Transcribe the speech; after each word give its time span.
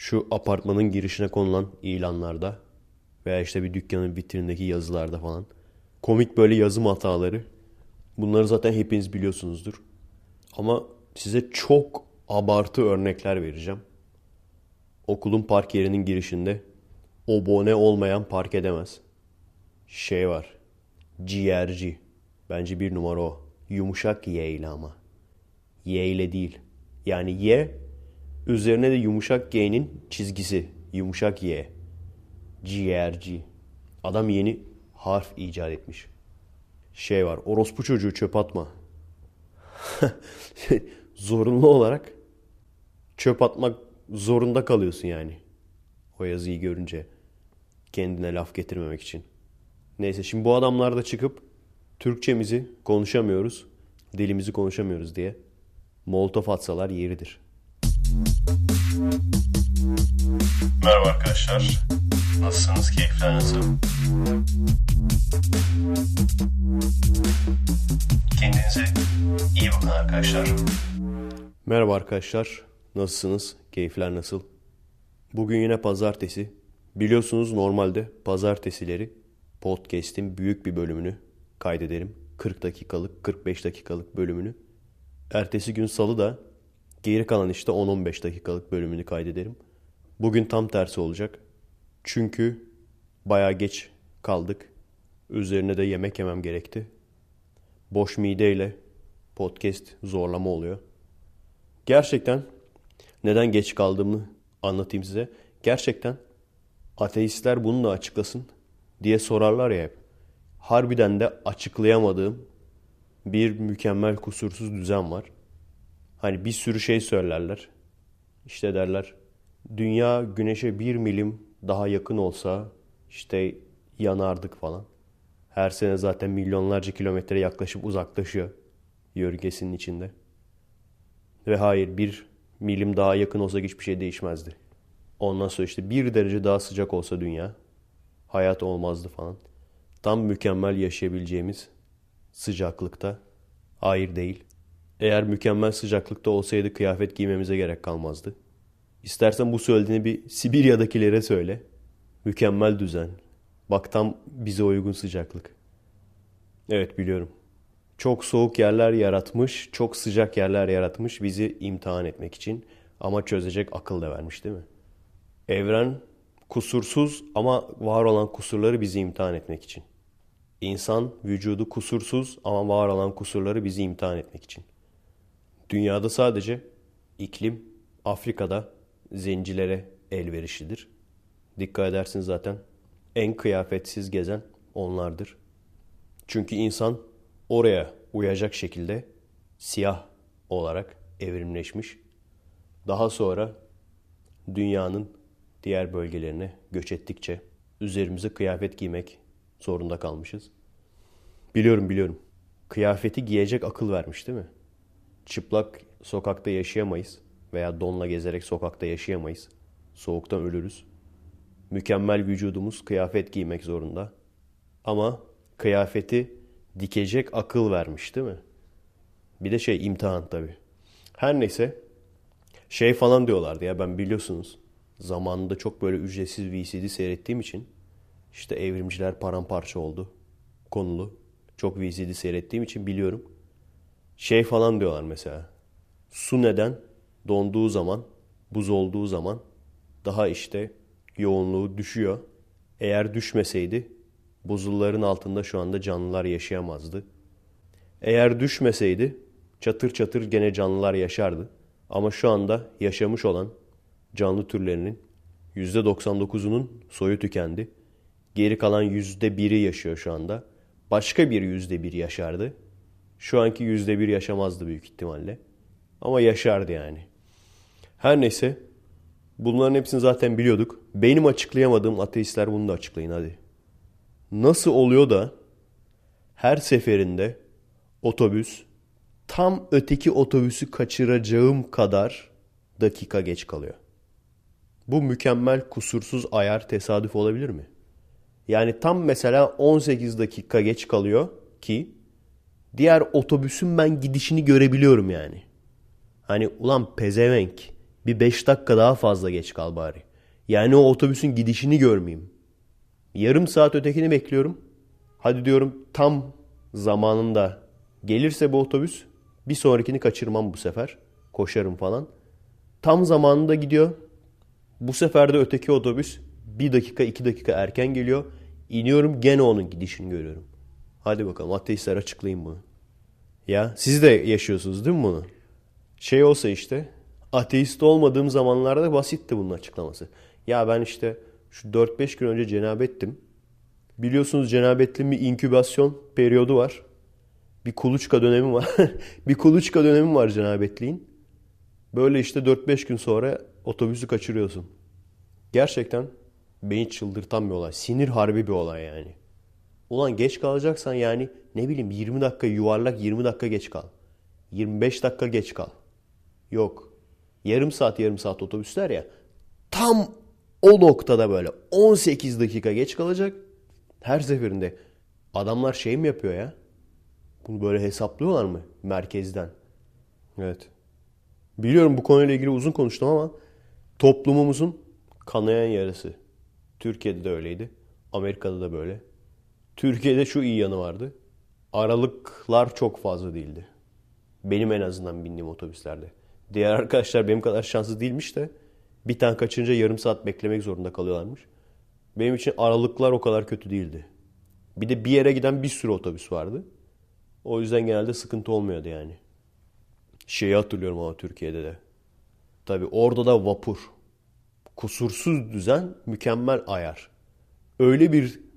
Şu 0.00 0.26
apartmanın 0.30 0.90
girişine 0.90 1.28
konulan 1.28 1.72
ilanlarda 1.82 2.58
veya 3.26 3.40
işte 3.40 3.62
bir 3.62 3.74
dükkanın 3.74 4.16
vitrinindeki 4.16 4.64
yazılarda 4.64 5.18
falan. 5.18 5.46
Komik 6.02 6.36
böyle 6.36 6.54
yazım 6.54 6.86
hataları. 6.86 7.44
Bunları 8.18 8.48
zaten 8.48 8.72
hepiniz 8.72 9.12
biliyorsunuzdur. 9.12 9.82
Ama 10.56 10.84
size 11.14 11.50
çok 11.50 12.04
abartı 12.28 12.82
örnekler 12.82 13.42
vereceğim. 13.42 13.80
Okulun 15.06 15.42
park 15.42 15.74
yerinin 15.74 16.04
girişinde 16.04 16.62
obone 17.26 17.74
olmayan 17.74 18.28
park 18.28 18.54
edemez. 18.54 19.00
Şey 19.86 20.28
var. 20.28 20.54
Ciğerci. 21.24 21.98
Bence 22.50 22.80
bir 22.80 22.94
numara 22.94 23.20
o. 23.20 23.40
Yumuşak 23.68 24.28
Y 24.28 24.50
ile 24.50 24.68
ama. 24.68 24.96
Y 25.84 26.06
ile 26.06 26.32
değil. 26.32 26.58
Yani 27.06 27.44
Y 27.44 27.87
üzerine 28.48 28.90
de 28.90 28.94
yumuşak 28.94 29.52
G'nin 29.52 30.04
çizgisi. 30.10 30.68
Yumuşak 30.92 31.42
Y. 31.42 31.70
Ciğerci. 32.64 33.42
Adam 34.04 34.28
yeni 34.28 34.60
harf 34.94 35.32
icat 35.36 35.70
etmiş. 35.70 36.06
Şey 36.94 37.26
var. 37.26 37.40
Orospu 37.44 37.82
çocuğu 37.82 38.14
çöp 38.14 38.36
atma. 38.36 38.68
Zorunlu 41.14 41.68
olarak 41.68 42.12
çöp 43.16 43.42
atmak 43.42 43.78
zorunda 44.10 44.64
kalıyorsun 44.64 45.08
yani. 45.08 45.38
O 46.20 46.24
yazıyı 46.24 46.60
görünce. 46.60 47.06
Kendine 47.92 48.34
laf 48.34 48.54
getirmemek 48.54 49.02
için. 49.02 49.22
Neyse 49.98 50.22
şimdi 50.22 50.44
bu 50.44 50.54
adamlar 50.54 50.96
da 50.96 51.02
çıkıp 51.02 51.42
Türkçemizi 51.98 52.68
konuşamıyoruz, 52.84 53.66
dilimizi 54.18 54.52
konuşamıyoruz 54.52 55.16
diye 55.16 55.36
molotof 56.06 56.48
atsalar 56.48 56.90
yeridir. 56.90 57.40
Merhaba 60.84 61.08
arkadaşlar. 61.08 61.86
Nasılsınız? 62.40 62.90
Keyifler 62.90 63.34
nasıl? 63.34 63.62
Kendinize 68.40 68.84
iyi 69.60 69.70
bakın 69.76 69.88
arkadaşlar. 69.88 70.48
Merhaba 71.66 71.94
arkadaşlar, 71.94 72.62
nasılsınız? 72.94 73.56
Keyifler 73.72 74.14
nasıl? 74.14 74.42
Bugün 75.32 75.60
yine 75.60 75.80
pazartesi. 75.80 76.52
Biliyorsunuz 76.96 77.52
normalde 77.52 78.12
pazartesileri 78.24 79.12
podcast'in 79.60 80.38
büyük 80.38 80.66
bir 80.66 80.76
bölümünü 80.76 81.18
kaydederim. 81.58 82.16
40 82.38 82.62
dakikalık, 82.62 83.24
45 83.24 83.64
dakikalık 83.64 84.16
bölümünü. 84.16 84.54
Ertesi 85.32 85.74
gün 85.74 85.86
salı 85.86 86.18
da 86.18 86.47
geri 87.10 87.26
kalan 87.26 87.50
işte 87.50 87.72
10-15 87.72 88.22
dakikalık 88.22 88.72
bölümünü 88.72 89.04
kaydederim. 89.04 89.56
Bugün 90.20 90.44
tam 90.44 90.68
tersi 90.68 91.00
olacak. 91.00 91.38
Çünkü 92.04 92.68
bayağı 93.26 93.52
geç 93.52 93.90
kaldık. 94.22 94.72
Üzerine 95.30 95.76
de 95.76 95.82
yemek 95.82 96.18
yemem 96.18 96.42
gerekti. 96.42 96.86
Boş 97.90 98.18
mideyle 98.18 98.76
podcast 99.36 99.88
zorlama 100.02 100.50
oluyor. 100.50 100.78
Gerçekten 101.86 102.42
neden 103.24 103.52
geç 103.52 103.74
kaldığımı 103.74 104.30
anlatayım 104.62 105.04
size. 105.04 105.28
Gerçekten 105.62 106.16
ateistler 106.96 107.64
bunu 107.64 107.84
da 107.84 107.90
açıklasın 107.90 108.46
diye 109.02 109.18
sorarlar 109.18 109.70
ya 109.70 109.82
hep. 109.82 109.96
Harbiden 110.58 111.20
de 111.20 111.28
açıklayamadığım 111.44 112.46
bir 113.26 113.58
mükemmel 113.58 114.16
kusursuz 114.16 114.72
düzen 114.72 115.10
var. 115.10 115.24
Hani 116.18 116.44
bir 116.44 116.52
sürü 116.52 116.80
şey 116.80 117.00
söylerler. 117.00 117.68
İşte 118.46 118.74
derler 118.74 119.14
dünya 119.76 120.22
güneşe 120.22 120.78
bir 120.78 120.96
milim 120.96 121.42
daha 121.68 121.88
yakın 121.88 122.16
olsa 122.16 122.68
işte 123.10 123.54
yanardık 123.98 124.56
falan. 124.56 124.84
Her 125.50 125.70
sene 125.70 125.96
zaten 125.96 126.30
milyonlarca 126.30 126.92
kilometre 126.92 127.38
yaklaşıp 127.38 127.84
uzaklaşıyor 127.84 128.50
yörüngesinin 129.14 129.72
içinde. 129.72 130.10
Ve 131.46 131.56
hayır 131.56 131.96
bir 131.96 132.26
milim 132.60 132.96
daha 132.96 133.14
yakın 133.14 133.40
olsa 133.40 133.58
hiçbir 133.58 133.84
şey 133.84 134.00
değişmezdi. 134.00 134.56
Ondan 135.20 135.48
sonra 135.48 135.66
işte 135.66 135.90
bir 135.90 136.14
derece 136.14 136.44
daha 136.44 136.60
sıcak 136.60 136.94
olsa 136.94 137.20
dünya 137.20 137.54
hayat 138.28 138.62
olmazdı 138.62 139.08
falan. 139.08 139.36
Tam 140.02 140.20
mükemmel 140.20 140.76
yaşayabileceğimiz 140.76 141.68
sıcaklıkta 142.32 143.18
hayır 143.80 144.16
değil. 144.16 144.44
Eğer 145.00 145.24
mükemmel 145.24 145.72
sıcaklıkta 145.72 146.30
olsaydı 146.30 146.72
kıyafet 146.72 147.16
giymemize 147.16 147.56
gerek 147.56 147.82
kalmazdı. 147.82 148.34
İstersen 149.02 149.52
bu 149.52 149.58
söylediğini 149.58 150.04
bir 150.04 150.28
Sibirya'dakilere 150.28 151.22
söyle. 151.22 151.62
Mükemmel 152.24 152.78
düzen. 152.78 153.08
Bak 153.70 153.92
tam 153.92 154.16
bize 154.26 154.62
uygun 154.62 154.92
sıcaklık. 154.92 155.54
Evet 156.70 156.98
biliyorum. 156.98 157.28
Çok 157.98 158.24
soğuk 158.24 158.58
yerler 158.58 158.92
yaratmış, 158.92 159.68
çok 159.72 159.96
sıcak 159.96 160.36
yerler 160.36 160.68
yaratmış 160.68 161.22
bizi 161.22 161.56
imtihan 161.60 162.04
etmek 162.04 162.34
için. 162.34 162.64
Ama 163.00 163.24
çözecek 163.24 163.68
akıl 163.72 164.02
da 164.02 164.10
vermiş 164.10 164.44
değil 164.44 164.54
mi? 164.54 164.64
Evren 165.48 166.00
kusursuz 166.48 167.24
ama 167.34 167.68
var 167.80 168.04
olan 168.04 168.32
kusurları 168.32 168.80
bizi 168.80 169.00
imtihan 169.00 169.34
etmek 169.34 169.64
için. 169.64 169.84
İnsan 170.60 171.14
vücudu 171.24 171.68
kusursuz 171.68 172.38
ama 172.44 172.68
var 172.68 172.88
olan 172.88 173.14
kusurları 173.14 173.64
bizi 173.64 173.82
imtihan 173.82 174.18
etmek 174.18 174.44
için. 174.44 174.64
Dünyada 175.70 176.08
sadece 176.08 176.60
iklim 177.18 177.64
Afrika'da 178.04 178.72
zencilere 179.12 179.88
elverişlidir. 180.10 180.88
Dikkat 181.58 181.90
edersiniz 181.90 182.26
zaten 182.26 182.58
en 183.16 183.34
kıyafetsiz 183.34 184.10
gezen 184.10 184.42
onlardır. 184.74 185.36
Çünkü 186.26 186.54
insan 186.54 187.00
oraya 187.48 187.94
uyacak 188.12 188.54
şekilde 188.54 189.04
siyah 189.58 190.06
olarak 190.50 190.96
evrimleşmiş. 191.20 191.98
Daha 192.86 193.10
sonra 193.10 193.56
dünyanın 194.54 195.12
diğer 195.62 195.92
bölgelerine 195.92 196.56
göç 196.72 196.92
ettikçe 196.92 197.40
üzerimize 197.80 198.28
kıyafet 198.28 198.78
giymek 198.78 199.18
zorunda 199.60 199.98
kalmışız. 199.98 200.50
Biliyorum 201.54 201.88
biliyorum. 201.88 202.18
Kıyafeti 202.68 203.24
giyecek 203.24 203.64
akıl 203.64 203.92
vermiş 203.92 204.26
değil 204.26 204.38
mi? 204.38 204.46
Çıplak 205.28 205.80
sokakta 206.02 206.50
yaşayamayız 206.50 207.18
veya 207.52 207.80
donla 207.80 208.06
gezerek 208.06 208.44
sokakta 208.44 208.86
yaşayamayız. 208.86 209.48
Soğuktan 209.94 210.42
ölürüz. 210.42 210.84
Mükemmel 211.70 212.26
vücudumuz 212.26 212.84
kıyafet 212.84 213.32
giymek 213.32 213.64
zorunda. 213.64 214.12
Ama 214.84 215.20
kıyafeti 215.56 216.34
dikecek 216.78 217.34
akıl 217.34 217.70
vermiş 217.70 218.16
değil 218.16 218.26
mi? 218.26 218.38
Bir 219.40 219.52
de 219.52 219.58
şey 219.58 219.86
imtihan 219.86 220.28
tabii. 220.28 220.56
Her 221.16 221.40
neyse 221.40 221.80
şey 222.68 222.94
falan 222.94 223.26
diyorlardı 223.26 223.64
ya 223.64 223.78
ben 223.78 223.98
biliyorsunuz 223.98 224.58
zamanında 224.98 225.58
çok 225.58 225.82
böyle 225.82 225.96
ücretsiz 225.96 226.52
VCD 226.52 226.86
seyrettiğim 226.86 227.40
için 227.40 227.68
işte 228.32 228.54
evrimciler 228.54 229.18
paramparça 229.18 229.80
oldu 229.80 230.12
konulu. 230.70 231.16
Çok 231.56 231.80
VCD 231.80 232.12
seyrettiğim 232.12 232.62
için 232.62 232.86
biliyorum. 232.86 233.37
Şey 234.18 234.44
falan 234.44 234.80
diyorlar 234.80 235.02
mesela. 235.02 235.50
Su 236.10 236.42
neden 236.42 236.80
donduğu 237.28 237.68
zaman, 237.68 238.04
buz 238.50 238.70
olduğu 238.70 239.06
zaman 239.06 239.40
daha 240.04 240.28
işte 240.28 240.72
yoğunluğu 241.16 241.78
düşüyor. 241.78 242.18
Eğer 242.80 243.14
düşmeseydi 243.14 243.92
buzulların 244.44 245.02
altında 245.02 245.42
şu 245.42 245.58
anda 245.58 245.80
canlılar 245.80 246.24
yaşayamazdı. 246.24 247.04
Eğer 248.02 248.40
düşmeseydi 248.40 249.16
çatır 249.60 249.90
çatır 249.90 250.30
gene 250.30 250.52
canlılar 250.52 250.94
yaşardı. 250.94 251.48
Ama 251.90 252.10
şu 252.10 252.28
anda 252.28 252.66
yaşamış 252.80 253.24
olan 253.24 253.48
canlı 254.14 254.48
türlerinin 254.48 254.98
%99'unun 255.56 256.66
soyu 256.90 257.18
tükendi. 257.18 257.70
Geri 258.34 258.58
kalan 258.58 258.84
%1'i 258.84 259.58
yaşıyor 259.58 259.96
şu 259.96 260.12
anda. 260.12 260.44
Başka 260.90 261.30
bir 261.30 261.42
%1 261.42 261.96
yaşardı. 261.96 262.54
Şu 263.18 263.40
anki 263.40 263.64
%1 263.64 264.10
yaşamazdı 264.10 264.66
büyük 264.66 264.84
ihtimalle. 264.84 265.38
Ama 266.00 266.20
yaşardı 266.20 266.72
yani. 266.72 267.06
Her 267.98 268.20
neyse. 268.20 268.58
Bunların 269.38 269.74
hepsini 269.74 270.00
zaten 270.00 270.38
biliyorduk. 270.38 270.80
Benim 270.94 271.26
açıklayamadığım 271.26 272.00
ateistler 272.00 272.52
bunu 272.52 272.68
da 272.68 272.72
açıklayın 272.72 273.10
hadi. 273.10 273.38
Nasıl 274.32 274.70
oluyor 274.70 275.10
da 275.10 275.32
her 276.34 276.56
seferinde 276.56 277.36
otobüs 278.02 278.62
tam 279.28 279.66
öteki 279.70 280.10
otobüsü 280.10 280.70
kaçıracağım 280.70 281.70
kadar 281.70 282.30
dakika 282.80 283.20
geç 283.20 283.46
kalıyor? 283.46 283.74
Bu 284.88 285.02
mükemmel 285.02 285.68
kusursuz 285.68 286.26
ayar 286.32 286.68
tesadüf 286.68 287.16
olabilir 287.16 287.50
mi? 287.50 287.66
Yani 288.48 288.80
tam 288.80 289.04
mesela 289.04 289.46
18 289.46 290.18
dakika 290.18 290.60
geç 290.60 290.88
kalıyor 290.88 291.28
ki 291.60 291.88
diğer 292.78 293.02
otobüsün 293.12 293.78
ben 293.78 294.00
gidişini 294.00 294.44
görebiliyorum 294.44 295.10
yani. 295.10 295.42
Hani 296.22 296.48
ulan 296.48 296.96
pezevenk 296.96 297.70
Bir 298.06 298.20
5 298.20 298.46
dakika 298.46 298.76
daha 298.76 298.94
fazla 298.94 299.30
geç 299.30 299.54
kal 299.54 299.76
bari. 299.76 300.02
Yani 300.48 300.76
o 300.76 300.80
otobüsün 300.80 301.34
gidişini 301.34 301.78
görmeyeyim. 301.78 302.30
Yarım 303.14 303.48
saat 303.48 303.74
ötekini 303.74 304.10
bekliyorum. 304.10 304.60
Hadi 305.18 305.44
diyorum 305.44 305.74
tam 305.92 306.32
zamanında 306.74 307.62
gelirse 308.04 308.52
bu 308.52 308.60
otobüs 308.60 309.04
bir 309.48 309.54
sonrakini 309.54 310.00
kaçırmam 310.00 310.52
bu 310.52 310.56
sefer. 310.56 310.98
Koşarım 311.32 311.76
falan. 311.76 312.08
Tam 312.82 313.04
zamanında 313.04 313.54
gidiyor. 313.54 313.90
Bu 314.80 314.92
sefer 314.92 315.32
de 315.32 315.38
öteki 315.38 315.72
otobüs 315.72 316.18
bir 316.46 316.72
dakika 316.72 317.02
iki 317.02 317.24
dakika 317.24 317.52
erken 317.52 317.94
geliyor. 317.94 318.24
İniyorum 318.68 319.20
gene 319.20 319.42
onun 319.42 319.70
gidişini 319.70 320.10
görüyorum. 320.10 320.44
Hadi 321.00 321.26
bakalım 321.26 321.52
ateistler 321.52 321.96
açıklayın 321.96 322.44
bunu. 322.44 322.67
Ya 323.48 323.74
siz 323.76 324.02
de 324.02 324.08
yaşıyorsunuz 324.08 324.84
değil 324.84 324.96
mi 324.96 325.02
bunu? 325.02 325.24
Şey 326.00 326.24
olsa 326.24 326.48
işte 326.48 326.88
ateist 327.32 327.82
olmadığım 327.82 328.30
zamanlarda 328.30 328.92
basitti 328.92 329.36
bunun 329.36 329.50
açıklaması. 329.50 330.08
Ya 330.46 330.68
ben 330.68 330.82
işte 330.82 331.16
şu 331.50 331.68
4-5 331.68 332.18
gün 332.18 332.26
önce 332.26 332.46
cenabettim. 332.46 333.18
Biliyorsunuz 333.98 334.50
cenabetliğin 334.50 335.12
bir 335.12 335.20
inkübasyon 335.20 335.98
periyodu 336.16 336.56
var. 336.56 336.82
Bir 337.66 337.72
kuluçka 337.72 338.22
dönemi 338.22 338.52
var. 338.52 338.68
bir 339.28 339.34
kuluçka 339.34 339.84
dönemi 339.84 340.14
var 340.14 340.28
cenabetliğin. 340.28 341.08
Böyle 341.94 342.20
işte 342.20 342.40
4-5 342.40 342.88
gün 342.88 342.96
sonra 342.96 343.38
otobüsü 343.64 344.06
kaçırıyorsun. 344.06 344.66
Gerçekten 345.52 346.06
beni 346.62 346.90
çıldırtan 346.90 347.50
bir 347.50 347.54
olay. 347.54 347.72
Sinir 347.72 348.08
harbi 348.08 348.46
bir 348.46 348.52
olay 348.52 348.82
yani. 348.82 349.14
Ulan 349.90 350.16
geç 350.16 350.40
kalacaksan 350.40 350.94
yani 350.94 351.28
ne 351.54 351.68
bileyim 351.68 351.90
20 351.90 352.20
dakika 352.20 352.46
yuvarlak 352.46 353.00
20 353.00 353.24
dakika 353.24 353.46
geç 353.46 353.70
kal. 353.70 353.82
25 354.52 355.02
dakika 355.02 355.26
geç 355.26 355.54
kal. 355.54 355.68
Yok. 356.50 356.92
Yarım 357.44 357.72
saat 357.72 357.98
yarım 357.98 358.18
saat 358.18 358.42
otobüsler 358.42 358.90
ya. 358.90 359.06
Tam 359.70 360.08
o 360.62 360.80
noktada 360.80 361.30
böyle 361.30 361.48
18 361.70 362.40
dakika 362.40 362.72
geç 362.72 362.96
kalacak. 362.96 363.36
Her 364.00 364.20
seferinde 364.20 364.76
adamlar 365.34 365.72
şey 365.72 365.96
mi 365.96 366.06
yapıyor 366.06 366.34
ya? 366.34 366.54
Bunu 367.46 367.60
böyle 367.62 367.82
hesaplıyorlar 367.82 368.44
mı 368.44 368.60
merkezden? 368.82 369.50
Evet. 370.38 370.68
Biliyorum 371.58 371.98
bu 371.98 372.02
konuyla 372.02 372.34
ilgili 372.34 372.50
uzun 372.50 372.72
konuştum 372.72 373.08
ama 373.08 373.30
toplumumuzun 373.98 374.80
kanayan 375.26 375.68
yarası. 375.68 376.12
Türkiye'de 376.80 377.24
de 377.24 377.30
öyleydi. 377.30 377.70
Amerika'da 378.12 378.60
da 378.60 378.72
böyle. 378.72 379.00
Türkiye'de 379.78 380.26
şu 380.26 380.42
iyi 380.42 380.56
yanı 380.56 380.78
vardı. 380.78 381.14
Aralıklar 381.72 382.74
çok 382.74 383.02
fazla 383.02 383.34
değildi. 383.34 383.66
Benim 384.44 384.72
en 384.72 384.80
azından 384.80 385.24
bindiğim 385.24 385.48
otobüslerde. 385.48 386.12
Diğer 386.54 386.72
arkadaşlar 386.72 387.28
benim 387.28 387.40
kadar 387.40 387.62
şanslı 387.62 388.00
değilmiş 388.00 388.36
de 388.36 388.50
bir 389.06 389.18
tane 389.18 389.36
kaçınca 389.36 389.72
yarım 389.72 389.98
saat 389.98 390.26
beklemek 390.26 390.62
zorunda 390.62 390.92
kalıyorlarmış. 390.92 391.40
Benim 392.16 392.34
için 392.34 392.54
aralıklar 392.58 393.12
o 393.12 393.20
kadar 393.20 393.46
kötü 393.46 393.70
değildi. 393.70 394.06
Bir 394.76 394.88
de 394.88 395.04
bir 395.04 395.10
yere 395.10 395.32
giden 395.32 395.62
bir 395.62 395.68
sürü 395.68 395.92
otobüs 395.92 396.32
vardı. 396.32 396.64
O 397.44 397.60
yüzden 397.60 397.86
genelde 397.86 398.14
sıkıntı 398.14 398.52
olmuyordu 398.52 398.88
yani. 398.88 399.16
Şeyi 400.26 400.54
hatırlıyorum 400.54 400.98
ama 400.98 401.16
Türkiye'de 401.16 401.64
de. 401.64 401.76
Tabi 402.66 402.84
orada 402.84 403.26
da 403.26 403.44
vapur. 403.44 403.78
Kusursuz 404.76 405.52
düzen, 405.52 405.94
mükemmel 406.06 406.62
ayar. 406.66 407.10
Öyle 407.78 408.12
bir 408.12 408.47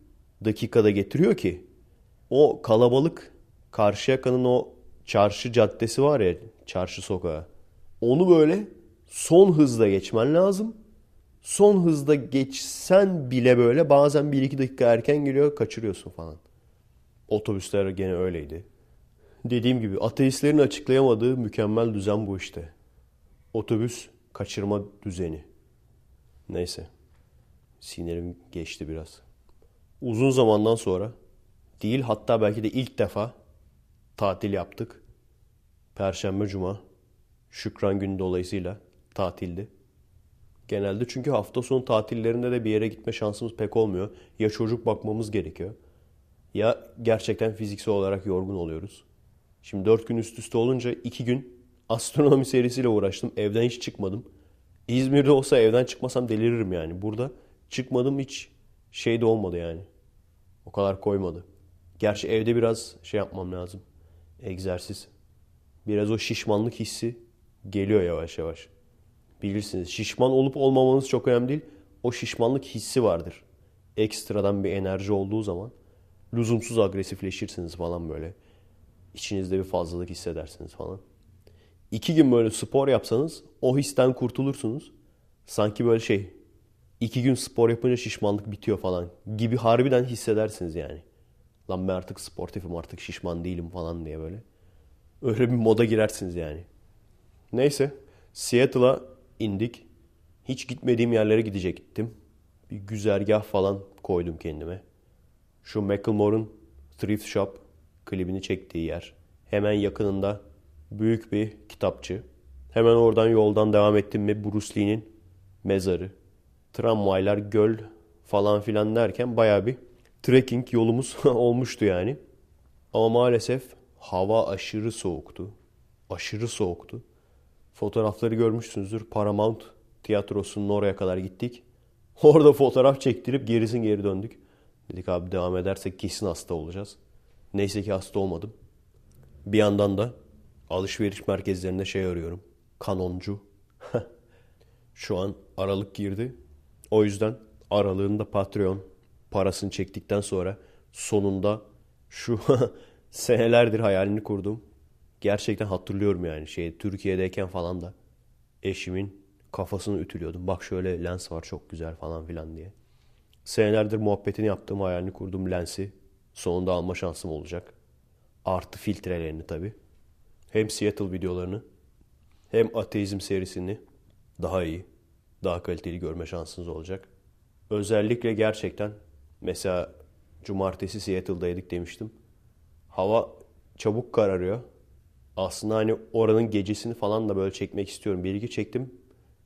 dakikada 0.46 0.90
getiriyor 0.90 1.38
ki 1.38 1.66
o 2.30 2.62
kalabalık 2.62 3.34
Karşıyaka'nın 3.72 4.46
o 4.46 4.70
çarşı 5.06 5.54
caddesi 5.54 6.04
var 6.04 6.20
ya, 6.20 6.36
çarşı 6.66 7.02
sokağı. 7.02 7.46
Onu 8.02 8.30
böyle 8.30 8.68
son 9.08 9.54
hızla 9.54 9.90
geçmen 9.90 10.36
lazım. 10.36 10.76
Son 11.42 11.84
hızda 11.84 12.16
geçsen 12.16 13.32
bile 13.32 13.58
böyle 13.58 13.90
bazen 13.90 14.26
1-2 14.26 14.58
dakika 14.58 14.94
erken 14.94 15.26
geliyor 15.26 15.56
kaçırıyorsun 15.56 16.12
falan. 16.12 16.36
Otobüsler 17.28 17.90
gene 17.90 18.14
öyleydi. 18.14 18.66
Dediğim 19.46 19.82
gibi 19.82 20.00
ateistlerin 20.00 20.58
açıklayamadığı 20.58 21.38
mükemmel 21.38 21.94
düzen 21.94 22.28
bu 22.28 22.38
işte. 22.38 22.74
Otobüs 23.54 24.08
kaçırma 24.34 24.84
düzeni. 25.04 25.44
Neyse. 26.50 26.88
Sinirim 27.80 28.38
geçti 28.52 28.90
biraz. 28.90 29.22
Uzun 30.02 30.30
zamandan 30.30 30.76
sonra 30.76 31.12
değil 31.82 32.02
hatta 32.02 32.42
belki 32.42 32.64
de 32.64 32.70
ilk 32.70 33.00
defa 33.00 33.34
tatil 34.18 34.54
yaptık. 34.54 35.04
Perşembe, 35.96 36.48
Cuma. 36.48 36.80
Şükran 37.50 38.00
günü 38.00 38.20
dolayısıyla 38.20 38.78
tatildi. 39.14 39.68
Genelde 40.68 41.08
çünkü 41.08 41.32
hafta 41.32 41.62
sonu 41.62 41.86
tatillerinde 41.86 42.52
de 42.52 42.64
bir 42.64 42.70
yere 42.70 42.88
gitme 42.88 43.14
şansımız 43.14 43.56
pek 43.56 43.78
olmuyor. 43.78 44.10
Ya 44.40 44.50
çocuk 44.50 44.86
bakmamız 44.86 45.32
gerekiyor. 45.32 45.74
Ya 46.54 46.80
gerçekten 47.02 47.54
fiziksel 47.54 47.94
olarak 47.94 48.26
yorgun 48.26 48.56
oluyoruz. 48.56 49.04
Şimdi 49.62 49.86
dört 49.86 50.08
gün 50.08 50.18
üst 50.18 50.40
üste 50.40 50.58
olunca 50.58 50.92
iki 50.92 51.26
gün 51.26 51.66
astronomi 51.90 52.46
serisiyle 52.46 52.88
uğraştım. 52.88 53.32
Evden 53.38 53.64
hiç 53.64 53.82
çıkmadım. 53.82 54.26
İzmir'de 54.88 55.32
olsa 55.32 55.58
evden 55.58 55.86
çıkmasam 55.86 56.30
deliririm 56.30 56.74
yani. 56.74 57.02
Burada 57.02 57.32
çıkmadım 57.70 58.20
hiç 58.20 58.50
şey 58.92 59.22
de 59.22 59.26
olmadı 59.26 59.58
yani. 59.58 59.82
O 60.66 60.72
kadar 60.72 61.02
koymadı. 61.02 61.46
Gerçi 62.00 62.28
evde 62.28 62.56
biraz 62.56 62.96
şey 63.04 63.18
yapmam 63.18 63.52
lazım. 63.52 63.82
Egzersiz. 64.42 65.08
Biraz 65.88 66.12
o 66.12 66.18
şişmanlık 66.18 66.74
hissi 66.74 67.20
geliyor 67.70 68.02
yavaş 68.02 68.38
yavaş. 68.38 68.68
Bilirsiniz 69.42 69.90
şişman 69.90 70.32
olup 70.32 70.58
olmamanız 70.58 71.08
çok 71.08 71.28
önemli 71.28 71.50
değil. 71.50 71.62
O 72.04 72.12
şişmanlık 72.12 72.66
hissi 72.66 73.04
vardır. 73.04 73.44
Ekstradan 73.98 74.64
bir 74.64 74.72
enerji 74.72 75.14
olduğu 75.14 75.42
zaman 75.42 75.72
lüzumsuz 76.34 76.80
agresifleşirsiniz 76.80 77.76
falan 77.76 78.10
böyle. 78.10 78.34
İçinizde 79.14 79.58
bir 79.60 79.64
fazlalık 79.64 80.10
hissedersiniz 80.10 80.72
falan. 80.72 81.00
İki 81.92 82.16
gün 82.16 82.32
böyle 82.32 82.52
spor 82.52 82.88
yapsanız 82.88 83.44
o 83.62 83.78
histen 83.78 84.14
kurtulursunuz. 84.14 84.92
Sanki 85.46 85.86
böyle 85.86 86.00
şey 86.00 86.34
iki 87.02 87.24
gün 87.24 87.36
spor 87.36 87.70
yapınca 87.70 87.98
şişmanlık 87.98 88.52
bitiyor 88.52 88.78
falan 88.78 89.10
gibi 89.38 89.58
harbiden 89.58 90.04
hissedersiniz 90.04 90.76
yani. 90.76 91.02
Lan 91.70 91.88
ben 91.88 91.94
artık 91.94 92.20
sportifim 92.20 92.76
artık 92.76 93.00
şişman 93.00 93.44
değilim 93.46 93.70
falan 93.70 94.06
diye 94.06 94.20
böyle. 94.20 94.44
Öyle 95.22 95.52
bir 95.52 95.56
moda 95.56 95.86
girersiniz 95.86 96.36
yani. 96.36 96.64
Neyse 97.54 97.94
Seattle'a 98.34 99.02
indik. 99.40 99.86
Hiç 100.46 100.68
gitmediğim 100.68 101.14
yerlere 101.14 101.42
gidecektim. 101.42 102.14
Bir 102.72 102.78
güzergah 102.78 103.44
falan 103.44 103.80
koydum 104.04 104.38
kendime. 104.38 104.82
Şu 105.64 105.82
Macklemore'un 105.82 106.54
Thrift 106.98 107.26
Shop 107.26 107.60
klibini 108.06 108.42
çektiği 108.42 108.86
yer. 108.86 109.14
Hemen 109.50 109.72
yakınında 109.72 110.42
büyük 110.92 111.32
bir 111.32 111.54
kitapçı. 111.70 112.24
Hemen 112.72 112.96
oradan 112.96 113.28
yoldan 113.28 113.74
devam 113.74 113.98
ettim 113.98 114.22
mi 114.22 114.44
Bruce 114.44 114.80
Lee'nin 114.80 115.10
mezarı. 115.64 116.12
Tramvaylar, 116.74 117.38
göl 117.38 117.78
falan 118.26 118.62
filan 118.62 118.96
derken 118.96 119.38
baya 119.38 119.66
bir 119.66 119.78
trekking 120.24 120.74
yolumuz 120.74 121.18
olmuştu 121.26 121.86
yani. 121.86 122.18
Ama 122.94 123.10
maalesef 123.10 123.64
hava 124.00 124.48
aşırı 124.48 124.92
soğuktu. 124.92 125.52
Aşırı 126.10 126.48
soğuktu. 126.48 127.02
Fotoğrafları 127.74 128.36
görmüşsünüzdür. 128.36 129.04
Paramount 129.04 129.64
tiyatrosunun 130.04 130.70
oraya 130.70 130.96
kadar 130.96 131.18
gittik. 131.18 131.64
Orada 132.24 132.54
fotoğraf 132.54 133.02
çektirip 133.02 133.48
gerisin 133.48 133.84
geri 133.84 134.04
döndük. 134.04 134.40
Dedik 134.92 135.10
abi 135.10 135.32
devam 135.32 135.58
edersek 135.58 136.00
kesin 136.00 136.26
hasta 136.26 136.54
olacağız. 136.54 136.98
Neyse 137.54 137.84
ki 137.84 137.92
hasta 137.92 138.20
olmadım. 138.20 138.54
Bir 139.46 139.58
yandan 139.58 139.98
da 139.98 140.14
alışveriş 140.70 141.28
merkezlerinde 141.28 141.86
şey 141.86 142.06
arıyorum. 142.06 142.44
Kanoncu. 142.80 143.40
Şu 144.94 145.18
an 145.18 145.36
Aralık 145.58 145.96
girdi. 145.96 146.36
O 146.92 147.04
yüzden 147.04 147.38
aralığında 147.70 148.32
Patreon 148.32 148.84
parasını 149.32 149.70
çektikten 149.70 150.22
sonra 150.22 150.58
sonunda 150.92 151.62
şu 152.10 152.40
senelerdir 153.12 153.80
hayalini 153.80 154.24
kurdum. 154.24 154.64
Gerçekten 155.22 155.66
hatırlıyorum 155.66 156.26
yani 156.26 156.48
şey 156.48 156.78
Türkiye'deyken 156.78 157.48
falan 157.48 157.82
da 157.82 157.94
eşimin 158.64 159.26
kafasını 159.52 160.00
ütülüyordum. 160.00 160.48
Bak 160.48 160.64
şöyle 160.64 161.04
lens 161.04 161.32
var 161.32 161.42
çok 161.42 161.70
güzel 161.70 161.96
falan 161.96 162.26
filan 162.26 162.56
diye. 162.56 162.74
Senelerdir 163.44 163.98
muhabbetini 163.98 164.46
yaptığım 164.46 164.82
hayalini 164.82 165.14
kurduğum 165.14 165.52
lensi 165.52 165.94
sonunda 166.34 166.72
alma 166.72 166.96
şansım 166.96 167.32
olacak. 167.32 167.74
Artı 168.46 168.80
filtrelerini 168.80 169.48
tabi. 169.48 169.74
Hem 170.52 170.70
Seattle 170.70 171.12
videolarını 171.12 171.64
hem 172.52 172.78
ateizm 172.78 173.20
serisini 173.20 173.82
daha 174.42 174.64
iyi, 174.64 174.86
daha 175.44 175.64
kaliteli 175.64 176.00
görme 176.00 176.26
şansınız 176.26 176.68
olacak. 176.68 177.08
Özellikle 177.70 178.34
gerçekten 178.34 178.92
mesela 179.42 179.94
cumartesi 180.44 181.00
Seattle'daydık 181.00 181.72
demiştim. 181.72 182.12
Hava 182.90 183.30
çabuk 183.78 184.14
kararıyor. 184.14 184.60
Aslında 185.38 185.76
hani 185.76 185.96
oranın 186.14 186.50
gecesini 186.52 186.94
falan 186.94 187.30
da 187.30 187.36
böyle 187.36 187.54
çekmek 187.54 187.90
istiyorum. 187.90 188.24
Bir 188.24 188.36
iki 188.36 188.50
çektim. 188.50 188.94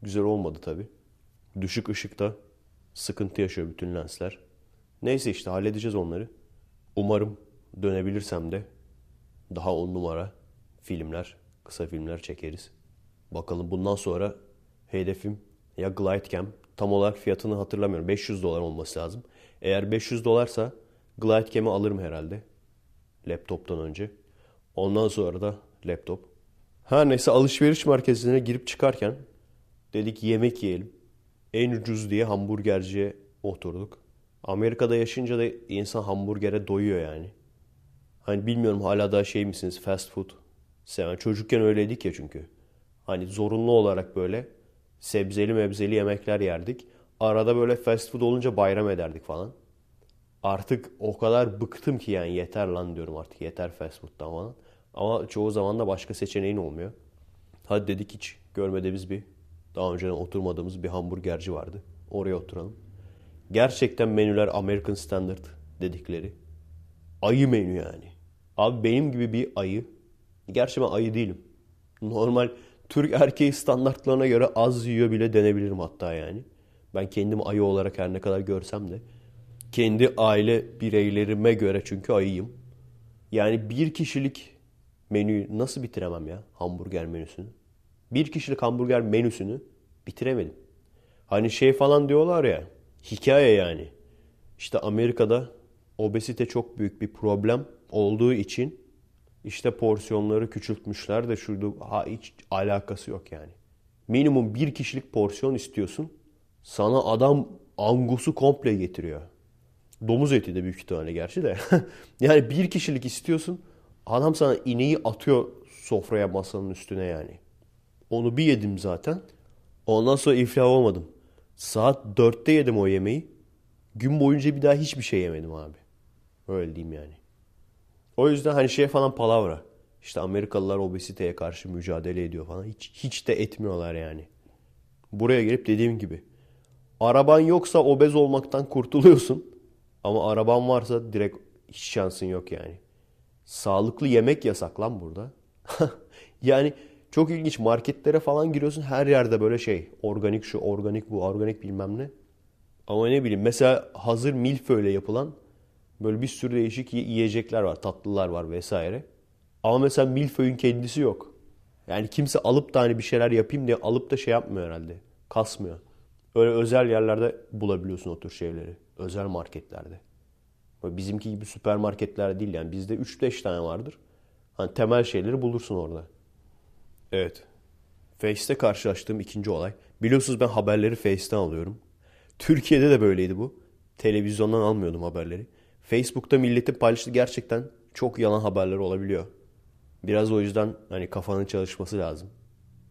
güzel 0.02 0.24
olmadı 0.24 0.60
tabi. 0.62 0.88
Düşük 1.62 1.90
ışıkta 1.90 2.36
sıkıntı 2.94 3.42
yaşıyor 3.42 3.70
bütün 3.70 3.96
lensler. 3.96 4.40
Neyse 5.02 5.32
işte 5.32 5.50
halledeceğiz 5.50 5.96
onları. 5.96 6.30
Umarım 6.96 7.38
dönebilirsem 7.82 8.52
de 8.52 8.64
daha 9.56 9.76
on 9.76 9.94
numara 9.94 10.34
filmler, 10.82 11.38
kısa 11.64 11.88
filmler 11.88 12.22
çekeriz. 12.22 12.72
Bakalım 13.32 13.72
bundan 13.72 13.96
sonra 13.96 14.36
hedefim 14.88 15.42
ya 15.78 15.90
Glidecam 15.90 16.48
tam 16.78 16.94
olarak 16.94 17.18
fiyatını 17.18 17.56
hatırlamıyorum. 17.56 18.08
500 18.08 18.44
dolar 18.44 18.62
olması 18.62 19.00
lazım. 19.00 19.24
Eğer 19.62 19.92
500 19.92 20.26
dolarsa 20.26 20.72
Glidecam'i 21.18 21.70
alırım 21.70 22.00
herhalde. 22.00 22.42
Laptoptan 23.28 23.80
önce. 23.80 24.12
Ondan 24.76 25.08
sonra 25.08 25.42
da 25.42 25.56
laptop. 25.86 26.26
Her 26.84 27.10
neyse 27.10 27.32
alışveriş 27.32 27.86
merkezine 27.86 28.40
girip 28.40 28.68
çıkarken 28.68 29.16
dedik 29.94 30.24
yemek 30.24 30.64
yiyelim. 30.64 30.92
En 31.54 31.72
ucuz 31.72 32.10
diye 32.10 32.26
hamburgerciye 32.26 33.18
oturduk. 33.44 33.98
Amerika'da 34.44 34.96
yaşayınca 34.96 35.38
da 35.38 35.46
insan 35.70 36.02
hamburgere 36.04 36.68
doyuyor 36.68 37.00
yani. 37.02 37.30
Hani 38.22 38.48
bilmiyorum 38.48 38.82
hala 38.82 39.12
daha 39.12 39.24
şey 39.24 39.46
misiniz 39.46 39.82
fast 39.82 40.12
food 40.12 40.30
seven. 40.86 41.16
Çocukken 41.16 41.62
öyleydik 41.62 42.06
ya 42.06 42.14
çünkü. 42.14 42.50
Hani 43.04 43.28
zorunlu 43.28 43.72
olarak 43.72 44.16
böyle 44.16 44.48
sebzeli 45.06 45.54
mebzeli 45.54 45.96
yemekler 45.96 46.40
yerdik. 46.40 46.88
Arada 47.20 47.56
böyle 47.56 47.76
fast 47.76 48.12
food 48.12 48.22
olunca 48.22 48.58
bayram 48.58 48.90
ederdik 48.90 49.24
falan. 49.24 49.52
Artık 50.44 50.92
o 51.00 51.18
kadar 51.18 51.62
bıktım 51.62 51.98
ki 51.98 52.12
yani 52.12 52.34
yeter 52.34 52.68
lan 52.68 52.96
diyorum 52.96 53.18
artık 53.18 53.42
yeter 53.42 53.72
fast 53.72 54.00
food'dan 54.02 54.30
falan. 54.30 54.56
Ama 54.94 55.28
çoğu 55.28 55.52
zaman 55.52 55.80
da 55.80 55.88
başka 55.88 56.14
seçeneğin 56.14 56.58
olmuyor. 56.58 56.92
Hadi 57.66 57.88
dedik 57.88 58.14
hiç 58.14 58.38
görmediğimiz 58.54 59.10
bir 59.10 59.24
daha 59.76 59.94
önceden 59.94 60.12
oturmadığımız 60.12 60.84
bir 60.84 60.90
hamburgerci 60.90 61.54
vardı. 61.54 61.84
Oraya 62.12 62.36
oturalım. 62.36 62.76
Gerçekten 63.52 64.10
menüler 64.10 64.50
American 64.54 64.94
Standard 64.94 65.46
dedikleri. 65.82 66.34
Ayı 67.22 67.48
menü 67.48 67.78
yani. 67.78 68.12
Abi 68.58 68.84
benim 68.84 69.12
gibi 69.12 69.34
bir 69.34 69.50
ayı. 69.56 69.86
Gerçi 70.52 70.82
ben 70.82 70.88
ayı 70.88 71.14
değilim. 71.14 71.42
Normal 72.02 72.50
Türk 72.90 73.14
erkeği 73.14 73.54
standartlarına 73.54 74.28
göre 74.28 74.46
az 74.56 74.86
yiyor 74.86 75.12
bile 75.12 75.34
denebilirim 75.34 75.80
hatta 75.80 76.14
yani. 76.14 76.44
Ben 76.96 77.10
kendim 77.10 77.48
ayı 77.48 77.64
olarak 77.64 77.98
her 77.98 78.14
ne 78.14 78.22
kadar 78.22 78.40
görsem 78.40 78.92
de. 78.92 79.02
Kendi 79.72 80.14
aile 80.18 80.80
bireylerime 80.82 81.54
göre 81.54 81.82
çünkü 81.86 82.14
ayıyım. 82.14 82.54
Yani 83.32 83.70
bir 83.70 83.94
kişilik 83.94 84.56
menüyü 85.10 85.58
nasıl 85.58 85.84
bitiremem 85.84 86.28
ya 86.28 86.44
hamburger 86.54 87.06
menüsünü? 87.06 87.48
Bir 88.12 88.32
kişilik 88.32 88.62
hamburger 88.62 89.02
menüsünü 89.02 89.62
bitiremedim. 90.08 90.54
Hani 91.28 91.50
şey 91.52 91.74
falan 91.74 92.10
diyorlar 92.10 92.44
ya 92.44 92.64
hikaye 93.12 93.54
yani. 93.54 93.88
İşte 94.58 94.80
Amerika'da 94.80 95.52
obezite 95.98 96.46
çok 96.46 96.78
büyük 96.78 97.02
bir 97.02 97.14
problem 97.14 97.66
olduğu 97.90 98.34
için 98.34 98.80
işte 99.46 99.78
porsiyonları 99.78 100.50
küçültmüşler 100.50 101.30
de 101.30 101.36
şurada 101.36 101.68
ha, 101.90 102.06
hiç 102.06 102.34
alakası 102.52 103.12
yok 103.12 103.32
yani. 103.32 103.52
Minimum 104.08 104.56
bir 104.56 104.74
kişilik 104.74 105.14
porsiyon 105.14 105.56
istiyorsun. 105.56 106.14
Sana 106.64 107.00
adam 107.04 107.48
angusu 107.78 108.36
komple 108.36 108.76
getiriyor. 108.76 109.22
Domuz 110.08 110.34
eti 110.34 110.56
de 110.56 110.64
büyük 110.64 110.78
ihtimalle 110.78 111.14
gerçi 111.14 111.44
de. 111.44 111.58
yani 112.20 112.50
bir 112.50 112.70
kişilik 112.70 113.06
istiyorsun. 113.06 113.62
Adam 114.06 114.36
sana 114.36 114.56
ineği 114.66 114.98
atıyor 115.04 115.48
sofraya 115.70 116.28
masanın 116.28 116.70
üstüne 116.70 117.04
yani. 117.06 117.40
Onu 118.10 118.38
bir 118.38 118.44
yedim 118.44 118.78
zaten. 118.78 119.22
Ondan 119.88 120.16
sonra 120.16 120.36
iflah 120.36 120.66
olmadım. 120.66 121.12
Saat 121.56 122.18
dörtte 122.18 122.52
yedim 122.52 122.78
o 122.78 122.88
yemeği. 122.88 123.28
Gün 123.96 124.20
boyunca 124.20 124.56
bir 124.56 124.62
daha 124.62 124.74
hiçbir 124.74 125.04
şey 125.04 125.20
yemedim 125.20 125.54
abi. 125.54 125.78
Öyle 126.48 126.76
diyeyim 126.76 126.94
yani. 126.94 127.14
O 128.18 128.30
yüzden 128.30 128.54
hani 128.54 128.70
şey 128.70 128.88
falan 128.88 129.16
palavra. 129.16 129.62
İşte 130.02 130.20
Amerikalılar 130.20 130.78
obeziteye 130.78 131.36
karşı 131.36 131.70
mücadele 131.70 132.24
ediyor 132.24 132.46
falan. 132.46 132.64
Hiç, 132.64 132.92
hiç 132.94 133.28
de 133.28 133.42
etmiyorlar 133.42 133.96
yani. 133.96 134.28
Buraya 135.12 135.44
gelip 135.44 135.68
dediğim 135.68 136.00
gibi. 136.00 136.24
Araban 137.00 137.40
yoksa 137.40 137.80
obez 137.80 138.16
olmaktan 138.16 138.70
kurtuluyorsun. 138.70 139.46
Ama 140.04 140.32
araban 140.32 140.70
varsa 140.70 141.14
direkt 141.14 141.38
hiç 141.72 141.84
şansın 141.84 142.26
yok 142.26 142.52
yani. 142.52 142.80
Sağlıklı 143.46 144.08
yemek 144.08 144.46
yasak 144.46 144.80
lan 144.80 145.02
burada. 145.02 145.32
yani 146.42 146.74
çok 147.12 147.32
ilginç 147.32 147.60
marketlere 147.60 148.20
falan 148.20 148.54
giriyorsun 148.54 148.82
her 148.82 149.08
yerde 149.08 149.42
böyle 149.42 149.58
şey. 149.58 149.90
Organik 150.02 150.44
şu, 150.44 150.58
organik 150.58 151.12
bu, 151.12 151.24
organik 151.24 151.64
bilmem 151.64 151.98
ne. 151.98 152.10
Ama 152.88 153.08
ne 153.08 153.24
bileyim 153.24 153.42
mesela 153.42 153.90
hazır 153.94 154.34
milföyle 154.34 154.92
yapılan 154.92 155.32
böyle 156.02 156.22
bir 156.22 156.28
sürü 156.28 156.56
değişik 156.56 156.94
yiyecekler 156.94 157.62
var. 157.62 157.76
Tatlılar 157.76 158.28
var 158.28 158.52
vesaire. 158.52 159.06
Ama 159.64 159.80
mesela 159.80 160.10
milföyün 160.12 160.58
kendisi 160.58 161.02
yok. 161.02 161.36
Yani 161.88 162.08
kimse 162.08 162.40
alıp 162.40 162.74
da 162.74 162.80
hani 162.80 162.98
bir 162.98 163.04
şeyler 163.04 163.32
yapayım 163.32 163.68
diye 163.68 163.78
alıp 163.78 164.12
da 164.12 164.18
şey 164.18 164.32
yapmıyor 164.32 164.68
herhalde. 164.68 164.98
Kasmıyor. 165.30 165.80
Öyle 166.36 166.52
özel 166.52 166.90
yerlerde 166.90 167.36
bulabiliyorsun 167.52 168.12
o 168.12 168.20
tür 168.20 168.30
şeyleri. 168.30 168.78
Özel 168.98 169.26
marketlerde. 169.26 170.00
Bizimki 170.84 171.32
gibi 171.32 171.46
süpermarketler 171.46 172.40
değil 172.40 172.54
yani. 172.54 172.72
Bizde 172.72 172.96
3-5 172.96 173.42
tane 173.42 173.62
vardır. 173.62 173.98
Hani 174.54 174.74
temel 174.74 175.04
şeyleri 175.04 175.42
bulursun 175.42 175.76
orada. 175.76 176.08
Evet. 177.12 177.44
Face'te 178.18 178.56
karşılaştığım 178.56 179.20
ikinci 179.20 179.50
olay. 179.50 179.74
Biliyorsunuz 180.02 180.40
ben 180.40 180.48
haberleri 180.48 180.96
Face'ten 180.96 181.38
alıyorum. 181.38 181.78
Türkiye'de 182.40 182.90
de 182.90 183.02
böyleydi 183.02 183.38
bu. 183.38 183.60
Televizyondan 183.98 184.62
almıyordum 184.62 185.04
haberleri. 185.04 185.48
Facebook'ta 185.86 186.38
milletin 186.38 186.74
paylaştığı 186.74 187.12
gerçekten 187.12 187.64
çok 187.94 188.20
yalan 188.20 188.40
haberler 188.40 188.78
olabiliyor. 188.78 189.26
Biraz 190.04 190.32
o 190.32 190.42
yüzden 190.42 190.74
hani 190.90 191.10
kafanın 191.10 191.46
çalışması 191.46 191.98
lazım. 191.98 192.30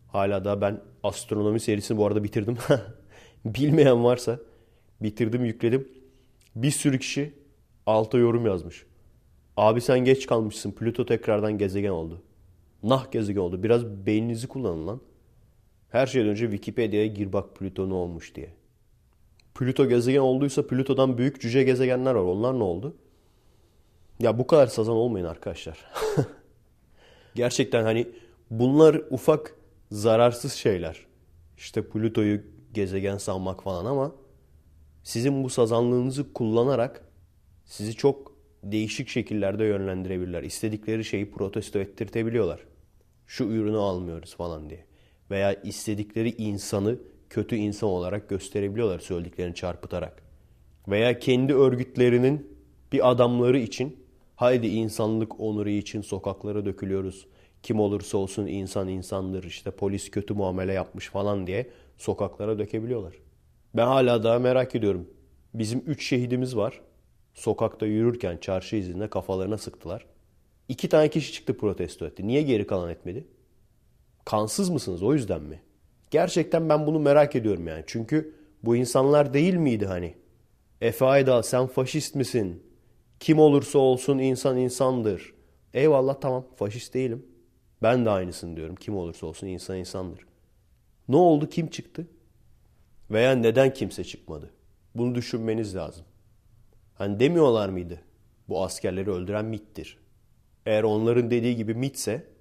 Hala 0.08 0.44
da 0.44 0.60
ben 0.60 0.80
astronomi 1.02 1.60
serisini 1.60 1.98
bu 1.98 2.06
arada 2.06 2.24
bitirdim. 2.24 2.56
Bilmeyen 3.44 4.04
varsa 4.04 4.38
bitirdim 5.00 5.44
yükledim. 5.44 5.88
Bir 6.56 6.70
sürü 6.70 6.98
kişi 6.98 7.34
alta 7.86 8.18
yorum 8.18 8.46
yazmış. 8.46 8.86
Abi 9.56 9.80
sen 9.80 9.98
geç 9.98 10.26
kalmışsın. 10.26 10.72
Plüto 10.72 11.06
tekrardan 11.06 11.58
gezegen 11.58 11.90
oldu. 11.90 12.22
Nah 12.82 13.10
gezegen 13.10 13.40
oldu. 13.40 13.62
Biraz 13.62 13.86
beyninizi 13.86 14.46
kullanın 14.46 14.86
lan. 14.86 15.00
Her 15.90 16.06
şeyden 16.06 16.30
önce 16.30 16.44
Wikipedia'ya 16.44 17.06
gir 17.06 17.32
bak 17.32 17.56
Plüto 17.56 17.88
ne 17.88 17.94
olmuş 17.94 18.34
diye. 18.34 18.54
Plüto 19.54 19.88
gezegen 19.88 20.20
olduysa 20.20 20.66
Plüto'dan 20.66 21.18
büyük 21.18 21.40
cüce 21.40 21.62
gezegenler 21.62 22.14
var. 22.14 22.24
Onlar 22.24 22.58
ne 22.58 22.62
oldu? 22.62 22.96
Ya 24.20 24.38
bu 24.38 24.46
kadar 24.46 24.66
sazan 24.66 24.94
olmayın 24.94 25.26
arkadaşlar. 25.26 25.78
Gerçekten 27.34 27.82
hani 27.82 28.08
bunlar 28.50 29.02
ufak 29.10 29.56
zararsız 29.90 30.52
şeyler. 30.52 31.06
İşte 31.56 31.88
Plüto'yu 31.88 32.42
gezegen 32.72 33.16
sanmak 33.16 33.62
falan 33.62 33.84
ama 33.84 34.12
sizin 35.02 35.44
bu 35.44 35.50
sazanlığınızı 35.50 36.32
kullanarak 36.32 37.04
sizi 37.64 37.94
çok 37.94 38.34
değişik 38.62 39.08
şekillerde 39.08 39.64
yönlendirebilirler. 39.64 40.42
İstedikleri 40.42 41.04
şeyi 41.04 41.30
protesto 41.30 41.78
ettirtebiliyorlar. 41.78 42.60
Şu 43.26 43.44
ürünü 43.44 43.76
almıyoruz 43.76 44.36
falan 44.36 44.70
diye. 44.70 44.84
Veya 45.30 45.54
istedikleri 45.54 46.30
insanı 46.30 46.98
kötü 47.34 47.56
insan 47.56 47.88
olarak 47.88 48.28
gösterebiliyorlar 48.28 48.98
söylediklerini 48.98 49.54
çarpıtarak. 49.54 50.22
Veya 50.88 51.18
kendi 51.18 51.54
örgütlerinin 51.54 52.58
bir 52.92 53.10
adamları 53.10 53.58
için 53.58 53.96
haydi 54.36 54.66
insanlık 54.66 55.40
onuru 55.40 55.68
için 55.68 56.00
sokaklara 56.00 56.64
dökülüyoruz. 56.64 57.26
Kim 57.62 57.80
olursa 57.80 58.18
olsun 58.18 58.46
insan 58.46 58.88
insandır 58.88 59.44
işte 59.44 59.70
polis 59.70 60.10
kötü 60.10 60.34
muamele 60.34 60.72
yapmış 60.72 61.08
falan 61.08 61.46
diye 61.46 61.70
sokaklara 61.98 62.58
dökebiliyorlar. 62.58 63.14
Ben 63.76 63.86
hala 63.86 64.24
daha 64.24 64.38
merak 64.38 64.74
ediyorum. 64.74 65.08
Bizim 65.54 65.82
üç 65.86 66.06
şehidimiz 66.06 66.56
var. 66.56 66.80
Sokakta 67.34 67.86
yürürken 67.86 68.36
çarşı 68.36 68.76
izinde 68.76 69.10
kafalarına 69.10 69.58
sıktılar. 69.58 70.06
İki 70.68 70.88
tane 70.88 71.10
kişi 71.10 71.32
çıktı 71.32 71.58
protesto 71.58 72.06
etti. 72.06 72.26
Niye 72.26 72.42
geri 72.42 72.66
kalan 72.66 72.90
etmedi? 72.90 73.26
Kansız 74.24 74.70
mısınız 74.70 75.02
o 75.02 75.14
yüzden 75.14 75.42
mi? 75.42 75.60
Gerçekten 76.14 76.68
ben 76.68 76.86
bunu 76.86 76.98
merak 76.98 77.36
ediyorum 77.36 77.66
yani. 77.66 77.84
Çünkü 77.86 78.34
bu 78.62 78.76
insanlar 78.76 79.34
değil 79.34 79.54
miydi 79.54 79.86
hani? 79.86 80.14
Efe 80.80 81.04
Aydal 81.04 81.42
sen 81.42 81.66
faşist 81.66 82.14
misin? 82.14 82.62
Kim 83.20 83.38
olursa 83.38 83.78
olsun 83.78 84.18
insan 84.18 84.56
insandır. 84.56 85.34
Eyvallah 85.72 86.20
tamam 86.20 86.46
faşist 86.56 86.94
değilim. 86.94 87.26
Ben 87.82 88.04
de 88.04 88.10
aynısını 88.10 88.56
diyorum. 88.56 88.76
Kim 88.76 88.96
olursa 88.96 89.26
olsun 89.26 89.46
insan 89.46 89.76
insandır. 89.76 90.26
Ne 91.08 91.16
oldu? 91.16 91.48
Kim 91.48 91.66
çıktı? 91.66 92.06
Veya 93.10 93.32
neden 93.32 93.72
kimse 93.72 94.04
çıkmadı? 94.04 94.50
Bunu 94.94 95.14
düşünmeniz 95.14 95.76
lazım. 95.76 96.04
Hani 96.94 97.20
demiyorlar 97.20 97.68
mıydı? 97.68 98.00
Bu 98.48 98.64
askerleri 98.64 99.10
öldüren 99.10 99.44
MIT'tir. 99.44 99.98
Eğer 100.66 100.82
onların 100.82 101.30
dediği 101.30 101.56
gibi 101.56 101.74
MIT'se, 101.74 102.33